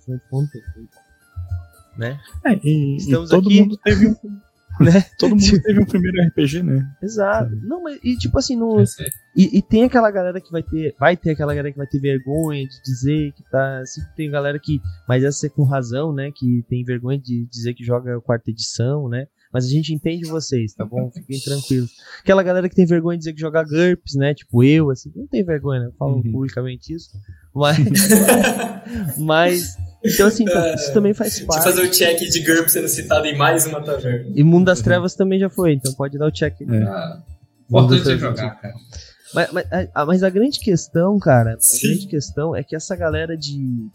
Né? 1.97 2.19
É, 2.43 2.53
e, 2.63 2.93
e 2.93 2.97
Estamos 2.97 3.29
todo 3.29 3.47
aqui. 3.47 3.61
mundo 3.61 3.77
teve 3.83 4.07
um. 4.07 4.15
Né? 4.79 5.01
Todo 5.17 5.31
mundo 5.35 5.61
teve 5.61 5.79
um 5.79 5.85
primeiro 5.85 6.21
RPG, 6.27 6.61
né? 6.63 6.85
Exato. 7.01 7.55
Não, 7.63 7.83
mas 7.83 7.99
e 8.03 8.15
tipo 8.17 8.37
assim, 8.37 8.55
é- 8.57 9.09
E, 9.35 9.57
e 9.57 9.61
tem 9.61 9.83
aquela 9.83 10.09
galera 10.11 10.39
que 10.41 10.51
vai 10.51 10.63
ter. 10.63 10.95
Vai 10.99 11.15
ter 11.17 11.31
aquela 11.31 11.53
galera 11.53 11.71
que 11.71 11.77
vai 11.77 11.87
ter 11.87 11.99
vergonha 11.99 12.65
de 12.67 12.81
dizer 12.83 13.31
que 13.33 13.43
tá. 13.49 13.83
Sempre 13.85 14.15
tem 14.15 14.31
galera 14.31 14.59
que. 14.59 14.79
Mas 15.07 15.23
essa 15.23 15.45
é 15.47 15.49
com 15.49 15.63
razão, 15.63 16.13
né? 16.13 16.31
Que 16.33 16.63
tem 16.69 16.83
vergonha 16.83 17.17
de 17.19 17.45
dizer 17.47 17.73
que 17.73 17.83
joga 17.83 18.19
quarta 18.21 18.49
edição, 18.51 19.07
né? 19.09 19.27
Mas 19.53 19.65
a 19.65 19.69
gente 19.69 19.93
entende 19.93 20.27
vocês, 20.29 20.73
tá 20.73 20.83
bom? 20.83 21.09
Fiquem 21.11 21.39
tranquilos. 21.39 21.91
Aquela 22.21 22.43
galera 22.43 22.67
que 22.67 22.75
tem 22.75 22.85
vergonha 22.85 23.17
de 23.17 23.19
dizer 23.23 23.33
que 23.33 23.39
joga 23.39 23.63
GURPS, 23.63 24.15
né? 24.15 24.33
Tipo 24.33 24.61
eu, 24.63 24.89
assim, 24.89 25.09
não 25.15 25.27
tem 25.27 25.45
vergonha, 25.45 25.79
né? 25.81 25.85
Eu 25.87 25.93
falo 25.93 26.15
Uhum. 26.17 26.31
publicamente 26.31 26.93
isso. 26.93 27.11
Mas. 27.53 27.77
mas. 29.17 29.77
Então, 30.05 30.27
assim, 30.27 30.45
tá, 30.45 30.73
isso 30.75 30.93
também 30.93 31.13
faz 31.13 31.31
Deixa 31.31 31.43
eu 31.43 31.47
parte. 31.47 31.63
fazer 31.63 31.81
o 31.81 31.91
check 31.91 32.19
de 32.19 32.39
GURP 32.41 32.69
sendo 32.69 32.87
citado 32.87 33.25
em 33.25 33.35
mais 33.35 33.65
uma 33.65 33.81
taverna. 33.81 34.31
E 34.35 34.43
Mundo 34.43 34.65
das 34.65 34.81
Trevas 34.81 35.15
também 35.15 35.39
já 35.39 35.49
foi, 35.49 35.73
então 35.73 35.91
pode 35.93 36.17
dar 36.17 36.27
o 36.27 36.31
check. 36.31 36.61
É. 36.61 36.83
Ah, 36.83 37.21
importante 37.69 38.11
é 38.11 38.17
jogar, 38.17 38.61
cara. 38.61 38.75
Mas, 39.33 39.51
mas, 39.51 39.65
a, 39.93 40.05
mas 40.05 40.23
a 40.23 40.29
grande 40.29 40.59
questão, 40.59 41.17
cara, 41.19 41.55
a 41.55 41.59
Sim. 41.59 41.87
grande 41.87 42.07
questão 42.07 42.55
é 42.55 42.63
que 42.63 42.75
essa 42.75 42.95
galera 42.95 43.35
de. 43.35 43.89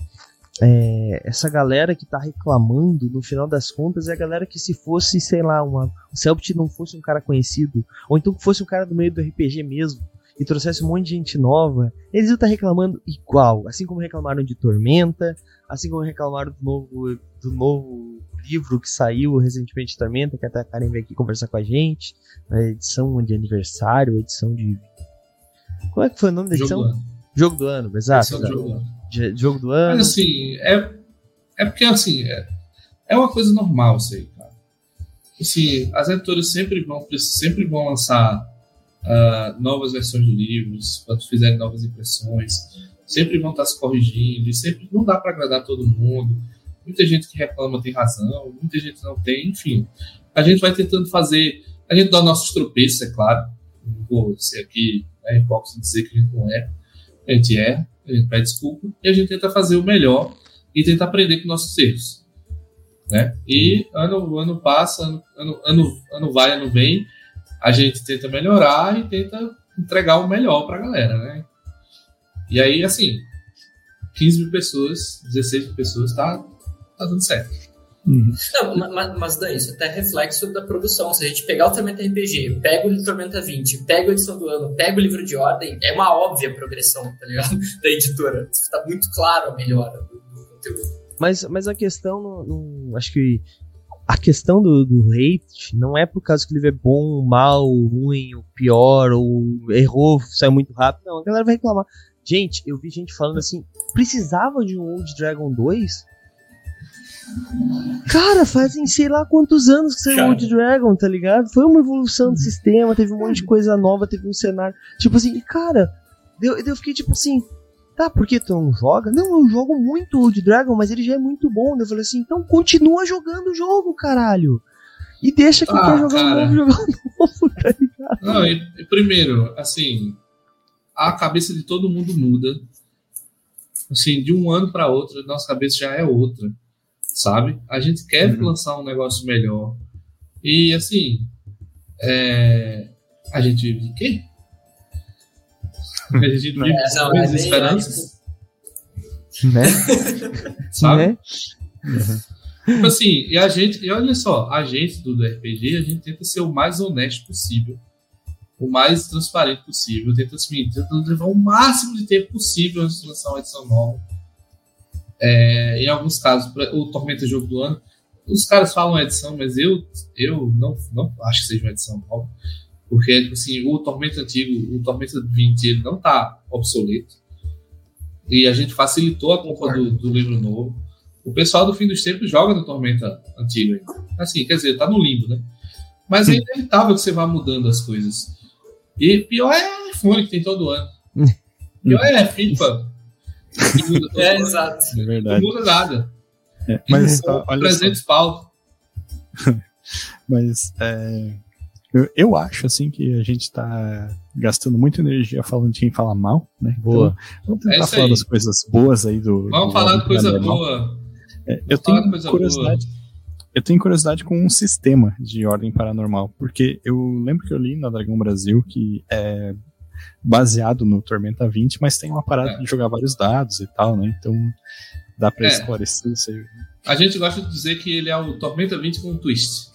é, 0.60 1.22
essa 1.24 1.48
galera 1.48 1.94
que 1.94 2.04
tá 2.04 2.18
reclamando, 2.18 3.08
no 3.10 3.22
final 3.22 3.46
das 3.46 3.70
contas, 3.70 4.08
é 4.08 4.12
a 4.12 4.16
galera 4.16 4.44
que 4.44 4.58
se 4.58 4.74
fosse, 4.74 5.20
sei 5.20 5.42
lá, 5.42 5.62
uma. 5.62 5.90
Se 6.12 6.28
não 6.54 6.68
fosse 6.68 6.96
um 6.96 7.00
cara 7.00 7.20
conhecido, 7.20 7.84
ou 8.08 8.18
então 8.18 8.34
que 8.34 8.42
fosse 8.42 8.62
um 8.62 8.66
cara 8.66 8.84
do 8.84 8.94
meio 8.94 9.12
do 9.12 9.20
RPG 9.20 9.62
mesmo, 9.62 10.00
e 10.40 10.44
trouxesse 10.46 10.82
um 10.82 10.88
monte 10.88 11.04
de 11.04 11.10
gente 11.10 11.36
nova, 11.36 11.92
eles 12.10 12.28
iam 12.28 12.34
estar 12.34 12.46
reclamando 12.46 13.00
igual. 13.06 13.68
Assim 13.68 13.84
como 13.84 14.00
reclamaram 14.00 14.42
de 14.42 14.54
Tormenta, 14.54 15.36
assim 15.68 15.90
como 15.90 16.02
reclamaram 16.02 16.50
do 16.50 16.64
novo, 16.64 17.18
do 17.42 17.52
novo 17.52 18.22
livro 18.48 18.80
que 18.80 18.88
saiu 18.88 19.36
recentemente 19.36 19.92
de 19.92 19.98
Tormenta, 19.98 20.38
que 20.38 20.46
até 20.46 20.60
a 20.60 20.64
Karen 20.64 20.88
veio 20.88 21.04
aqui 21.04 21.14
conversar 21.14 21.46
com 21.46 21.58
a 21.58 21.62
gente, 21.62 22.14
a 22.50 22.58
edição 22.62 23.22
de 23.22 23.34
aniversário, 23.34 24.18
edição 24.18 24.54
de. 24.54 24.78
Como 25.92 26.06
é 26.06 26.08
que 26.08 26.18
foi 26.18 26.30
o 26.30 26.32
nome 26.32 26.48
da 26.48 26.56
edição? 26.56 26.78
Jogo 26.78 26.88
do 26.88 26.94
ano. 26.94 27.04
Jogo 27.36 27.56
do 27.56 27.66
ano, 27.66 27.98
exato. 27.98 28.24
Esse 28.24 28.32
é 28.32 28.36
o 28.36 28.40
exato. 28.40 28.52
jogo 28.54 28.68
do 28.68 28.72
ano. 28.72 28.86
De- 29.10 29.36
Jogo 29.36 29.58
do 29.58 29.70
ano. 29.72 29.96
Mas 29.98 30.08
assim, 30.08 30.56
é, 30.60 30.94
é 31.58 31.64
porque 31.66 31.84
assim, 31.84 32.24
é, 32.24 32.48
é 33.10 33.18
uma 33.18 33.30
coisa 33.30 33.52
normal 33.52 33.98
isso 33.98 34.14
aí, 34.14 34.24
cara. 34.38 34.50
Assim, 35.38 35.90
as 35.94 36.08
editoras 36.08 36.50
sempre 36.50 36.82
vão, 36.82 37.06
sempre 37.18 37.66
vão 37.66 37.90
lançar 37.90 38.49
ah, 39.04 39.56
novas 39.58 39.92
versões 39.92 40.24
de 40.24 40.34
livros, 40.34 41.02
quando 41.06 41.26
fizerem 41.26 41.58
novas 41.58 41.84
impressões, 41.84 42.54
sempre 43.06 43.38
vão 43.38 43.50
estar 43.50 43.64
se 43.64 43.78
corrigindo, 43.78 44.48
e 44.48 44.54
sempre 44.54 44.88
não 44.92 45.04
dá 45.04 45.18
para 45.18 45.32
agradar 45.32 45.64
todo 45.64 45.86
mundo. 45.86 46.36
Muita 46.84 47.04
gente 47.06 47.28
que 47.28 47.38
reclama 47.38 47.82
tem 47.82 47.92
razão, 47.92 48.54
muita 48.60 48.78
gente 48.78 49.02
não 49.02 49.18
tem, 49.20 49.48
enfim. 49.48 49.86
A 50.34 50.42
gente 50.42 50.60
vai 50.60 50.74
tentando 50.74 51.06
fazer, 51.08 51.62
a 51.88 51.94
gente 51.94 52.10
dá 52.10 52.22
nossos 52.22 52.52
tropeços, 52.52 53.02
é 53.02 53.12
claro. 53.12 53.50
Não 53.84 54.06
vou 54.08 54.34
ser 54.38 54.60
aqui 54.60 55.06
né, 55.24 55.38
hipócrita 55.38 55.80
dizer 55.80 56.04
que 56.04 56.18
a 56.18 56.20
gente 56.20 56.32
não 56.32 56.50
é, 56.50 56.70
a 57.28 57.32
gente 57.32 57.58
erra, 57.58 57.88
a 58.06 58.12
gente 58.12 58.28
pede 58.28 58.42
desculpa 58.42 58.88
e 59.02 59.08
a 59.08 59.12
gente 59.12 59.28
tenta 59.28 59.50
fazer 59.50 59.76
o 59.76 59.82
melhor 59.82 60.34
e 60.74 60.84
tenta 60.84 61.04
aprender 61.04 61.38
com 61.38 61.48
nossos 61.48 61.76
erros. 61.78 62.24
Né? 63.10 63.36
E 63.46 63.86
ano, 63.94 64.38
ano 64.38 64.60
passa, 64.60 65.04
ano, 65.36 65.60
ano, 65.64 66.02
ano 66.12 66.32
vai, 66.32 66.52
ano 66.52 66.70
vem, 66.70 67.04
a 67.62 67.72
gente 67.72 68.04
tenta 68.04 68.28
melhorar 68.28 68.98
e 68.98 69.08
tenta 69.08 69.38
entregar 69.78 70.18
o 70.18 70.28
melhor 70.28 70.66
pra 70.66 70.78
galera, 70.78 71.16
né? 71.18 71.44
E 72.50 72.60
aí, 72.60 72.82
assim, 72.84 73.16
15 74.14 74.42
mil 74.42 74.50
pessoas, 74.50 75.20
16 75.32 75.66
mil 75.66 75.74
pessoas, 75.76 76.14
tá, 76.14 76.38
tá 76.98 77.04
dando 77.06 77.22
certo. 77.24 77.50
Uhum. 78.06 78.32
Não, 78.54 78.76
ma- 78.76 78.88
ma- 78.88 79.14
mas 79.18 79.36
daí, 79.38 79.56
isso 79.56 79.74
até 79.74 79.86
é 79.86 79.90
reflexo 79.90 80.52
da 80.52 80.62
produção. 80.62 81.12
Se 81.12 81.24
a 81.24 81.28
gente 81.28 81.44
pegar 81.44 81.68
o 81.68 81.70
Tormenta 81.72 82.02
RPG, 82.02 82.58
pega 82.62 82.88
o 82.88 83.04
Tormenta 83.04 83.40
20, 83.42 83.84
pega 83.84 84.08
a 84.08 84.12
edição 84.12 84.38
do 84.38 84.48
ano, 84.48 84.74
pega 84.74 84.96
o 84.96 85.00
livro 85.00 85.24
de 85.24 85.36
ordem, 85.36 85.78
é 85.82 85.92
uma 85.92 86.12
óbvia 86.14 86.52
progressão, 86.54 87.04
tá 87.18 87.26
ligado? 87.26 87.56
Da 87.82 87.88
editora. 87.88 88.50
Tá 88.70 88.84
muito 88.86 89.08
claro 89.12 89.50
a 89.52 89.54
melhora 89.54 90.00
do, 90.02 90.14
do 90.18 90.46
conteúdo. 90.48 90.80
Mas, 91.20 91.44
mas 91.44 91.68
a 91.68 91.74
questão, 91.74 92.22
não, 92.22 92.44
não- 92.44 92.96
acho 92.96 93.12
que 93.12 93.42
a 94.10 94.16
questão 94.16 94.60
do, 94.60 94.84
do 94.84 95.04
hate 95.12 95.76
não 95.76 95.96
é 95.96 96.04
por 96.04 96.20
causa 96.20 96.44
que 96.44 96.52
livro 96.52 96.66
é 96.66 96.72
bom, 96.72 97.24
mal, 97.24 97.64
ruim, 97.64 98.34
ou 98.34 98.44
pior, 98.56 99.12
ou 99.12 99.70
errou, 99.70 100.20
saiu 100.20 100.50
muito 100.50 100.72
rápido. 100.72 101.04
Não, 101.06 101.18
a 101.18 101.24
galera 101.24 101.44
vai 101.44 101.54
reclamar. 101.54 101.84
Gente, 102.24 102.60
eu 102.66 102.76
vi 102.76 102.90
gente 102.90 103.14
falando 103.14 103.38
assim, 103.38 103.64
precisava 103.94 104.64
de 104.64 104.76
um 104.76 104.82
Old 104.82 105.14
Dragon 105.16 105.52
2? 105.52 106.04
Cara, 108.10 108.44
fazem 108.44 108.84
sei 108.84 109.08
lá 109.08 109.24
quantos 109.24 109.68
anos 109.68 109.94
que 109.94 110.00
saiu 110.00 110.24
o. 110.24 110.28
Old 110.30 110.48
Dragon, 110.48 110.96
tá 110.96 111.06
ligado? 111.06 111.48
Foi 111.52 111.64
uma 111.64 111.78
evolução 111.78 112.32
do 112.32 112.38
sistema, 112.38 112.96
teve 112.96 113.12
um 113.12 113.18
monte 113.18 113.36
de 113.36 113.44
coisa 113.44 113.76
nova, 113.76 114.08
teve 114.08 114.28
um 114.28 114.32
cenário. 114.32 114.74
Tipo 114.98 115.18
assim, 115.18 115.38
cara, 115.42 115.88
eu, 116.42 116.58
eu 116.58 116.74
fiquei 116.74 116.94
tipo 116.94 117.12
assim, 117.12 117.40
Tá, 118.00 118.08
por 118.08 118.26
que 118.26 118.40
tu 118.40 118.54
não 118.54 118.72
joga? 118.72 119.12
Não, 119.12 119.42
eu 119.42 119.48
jogo 119.50 119.78
muito 119.78 120.18
Old 120.18 120.40
Dragon, 120.40 120.74
mas 120.74 120.90
ele 120.90 121.02
já 121.02 121.16
é 121.16 121.18
muito 121.18 121.50
bom. 121.50 121.76
Eu 121.78 121.84
falei 121.86 122.00
assim, 122.00 122.20
então 122.20 122.42
continua 122.42 123.04
jogando 123.04 123.48
o 123.48 123.54
jogo, 123.54 123.92
caralho. 123.92 124.58
E 125.22 125.30
deixa 125.30 125.66
quem 125.66 125.76
Ah, 125.76 125.84
quer 125.84 125.98
jogar 125.98 126.22
cara. 126.22 126.40
novo 126.46 126.54
jogar 126.54 126.78
novo, 127.18 127.54
tá 127.62 127.74
ligado? 127.78 128.18
Não, 128.22 128.46
e, 128.46 128.54
e 128.78 128.84
primeiro, 128.86 129.52
assim, 129.58 130.16
a 130.96 131.12
cabeça 131.12 131.52
de 131.52 131.62
todo 131.62 131.90
mundo 131.90 132.16
muda. 132.16 132.48
Assim, 133.90 134.22
de 134.22 134.32
um 134.32 134.50
ano 134.50 134.72
para 134.72 134.86
outro, 134.88 135.22
nossa 135.26 135.46
cabeça 135.46 135.76
já 135.80 135.94
é 135.94 136.02
outra, 136.02 136.50
sabe? 137.02 137.60
A 137.68 137.80
gente 137.80 138.06
quer 138.06 138.34
Uhum. 138.34 138.46
lançar 138.46 138.78
um 138.80 138.82
negócio 138.82 139.26
melhor. 139.26 139.76
E, 140.42 140.72
assim, 140.72 141.18
é, 142.00 142.88
a 143.30 143.42
gente 143.42 143.60
vive 143.60 143.80
de 143.80 143.92
quê? 143.92 144.22
A 146.14 146.18
gente 146.28 146.52
vive 146.52 146.70
É, 146.70 146.72
não, 146.72 146.88
sonhos 146.88 147.30
é 147.30 147.32
e 147.32 147.36
esperanças, 147.36 148.20
Né? 149.44 149.64
sabe? 150.72 151.06
Né? 151.06 151.18
Tipo 152.66 152.86
assim, 152.86 153.26
e 153.28 153.38
a 153.38 153.48
gente, 153.48 153.84
e 153.84 153.90
olha 153.90 154.14
só, 154.14 154.48
a 154.50 154.64
gente 154.64 155.02
do 155.02 155.14
RPG, 155.14 155.76
a 155.76 155.82
gente 155.82 156.00
tenta 156.00 156.24
ser 156.24 156.40
o 156.40 156.52
mais 156.52 156.80
honesto 156.80 157.26
possível, 157.26 157.78
o 158.58 158.70
mais 158.70 159.08
transparente 159.08 159.64
possível, 159.64 160.14
tenta, 160.14 160.36
assim, 160.36 160.68
tenta 160.68 160.94
levar 161.06 161.26
o 161.26 161.34
máximo 161.34 161.96
de 161.96 162.06
tempo 162.06 162.32
possível 162.32 162.82
antes 162.82 163.00
de 163.00 163.08
lançar 163.08 163.30
uma 163.30 163.38
edição 163.38 163.66
nova. 163.66 164.00
É, 165.18 165.82
em 165.82 165.88
alguns 165.88 166.18
casos, 166.18 166.52
o 166.72 166.86
Tormenta 166.90 167.26
Jogo 167.26 167.46
do 167.46 167.62
Ano, 167.62 167.80
os 168.26 168.44
caras 168.44 168.72
falam 168.72 168.98
edição, 168.98 169.36
mas 169.36 169.56
eu, 169.56 169.82
eu 170.16 170.52
não, 170.54 170.76
não 170.92 171.12
acho 171.24 171.40
que 171.42 171.48
seja 171.48 171.64
uma 171.64 171.72
edição 171.72 172.02
nova, 172.08 172.28
porque 172.90 173.22
tipo 173.22 173.34
assim, 173.34 173.64
o 173.66 173.78
Tormenta 173.78 174.20
antigo, 174.20 174.76
o 174.76 174.82
Tormenta 174.82 175.22
20, 175.24 175.64
ele 175.64 175.82
não 175.82 175.96
tá 175.96 176.42
obsoleto, 176.50 177.14
e 178.28 178.46
a 178.48 178.52
gente 178.52 178.74
facilitou 178.74 179.32
a 179.32 179.42
compra 179.42 179.74
do, 179.74 179.92
do 179.92 180.12
livro 180.12 180.40
novo. 180.40 180.76
O 181.24 181.32
pessoal 181.32 181.66
do 181.66 181.74
fim 181.74 181.86
dos 181.86 182.02
tempos 182.02 182.30
joga 182.30 182.52
no 182.52 182.64
Tormenta 182.64 183.22
antigo 183.38 183.74
ainda. 183.74 183.84
Assim, 184.18 184.44
quer 184.44 184.56
dizer, 184.56 184.76
tá 184.76 184.88
no 184.88 185.02
limbo, 185.02 185.28
né? 185.28 185.40
Mas 186.08 186.28
é 186.28 186.34
inevitável 186.34 186.94
que 186.94 187.00
você 187.00 187.12
vá 187.12 187.26
mudando 187.26 187.68
as 187.68 187.80
coisas. 187.80 188.36
E 188.98 189.18
pior 189.18 189.52
é 189.52 189.90
iPhone 189.90 190.24
que 190.24 190.30
tem 190.30 190.42
todo 190.42 190.70
ano. 190.70 190.88
pior 191.82 192.04
é 192.04 192.26
FIFA. 192.26 192.90
muda 193.88 194.08
É, 194.16 194.36
exato. 194.36 194.84
É 194.94 194.96
Não 194.96 195.06
verdade. 195.06 195.44
muda 195.44 195.64
nada. 195.64 196.12
É, 196.68 196.82
mas 196.88 197.20
ó, 197.26 197.44
olha 197.48 197.70
só, 197.70 197.78
300 197.78 198.02
pau. 198.02 198.54
mas 200.28 200.72
é, 200.80 201.34
eu, 201.92 202.08
eu 202.16 202.36
acho 202.36 202.66
assim 202.66 202.90
que 202.90 203.14
a 203.14 203.22
gente 203.22 203.50
tá 203.52 204.16
gastando 204.36 204.78
muita 204.78 205.00
energia 205.00 205.42
falando 205.42 205.72
de 205.72 205.80
quem 205.80 205.90
fala 205.92 206.14
mal, 206.14 206.48
né? 206.60 206.76
Boa. 206.78 207.16
Então, 207.42 207.56
vamos 207.56 207.64
tentar 207.64 207.84
É 207.84 207.86
falar 207.86 208.02
aí. 208.04 208.10
das 208.10 208.22
coisas 208.22 208.66
boas 208.70 209.06
aí 209.06 209.20
do. 209.20 209.48
Vamos 209.50 209.66
do 209.68 209.72
falar 209.72 209.96
de 209.96 210.06
coisa 210.06 210.30
Paranormal. 210.32 210.56
boa. 210.58 210.98
É, 211.46 211.62
eu 211.68 211.78
falar 211.78 211.98
tenho 212.00 212.04
de 212.04 212.10
coisa 212.10 212.30
curiosidade. 212.30 212.86
Eu 213.52 213.62
tenho 213.62 213.80
curiosidade 213.80 214.22
com 214.24 214.44
um 214.44 214.48
sistema 214.48 215.14
de 215.18 215.44
ordem 215.44 215.72
paranormal, 215.72 216.28
porque 216.38 216.80
eu 216.84 216.96
lembro 217.24 217.44
que 217.46 217.52
eu 217.52 217.58
li 217.58 217.74
na 217.74 217.90
Dragão 217.90 218.16
Brasil 218.16 218.62
que 218.68 219.04
é 219.10 219.54
baseado 220.22 220.84
no 220.84 221.02
Tormenta 221.02 221.48
20, 221.48 221.78
mas 221.80 221.98
tem 221.98 222.10
uma 222.10 222.22
parada 222.22 222.50
É. 222.52 222.58
de 222.58 222.66
jogar 222.66 222.88
vários 222.88 223.16
dados 223.16 223.58
e 223.60 223.66
tal, 223.74 223.96
né? 223.96 224.14
Então 224.18 224.32
dá 225.18 225.30
pra 225.30 225.46
É. 225.46 225.48
esclarecer 225.48 226.12
isso 226.12 226.30
aí. 226.30 226.44
A 226.86 226.94
gente 226.94 227.18
gosta 227.18 227.42
de 227.42 227.50
dizer 227.50 227.76
que 227.76 227.90
ele 227.90 228.08
é 228.08 228.16
o 228.16 228.38
Tormenta 228.38 228.78
20 228.78 229.00
com 229.02 229.10
um 229.12 229.18
twist. 229.18 229.69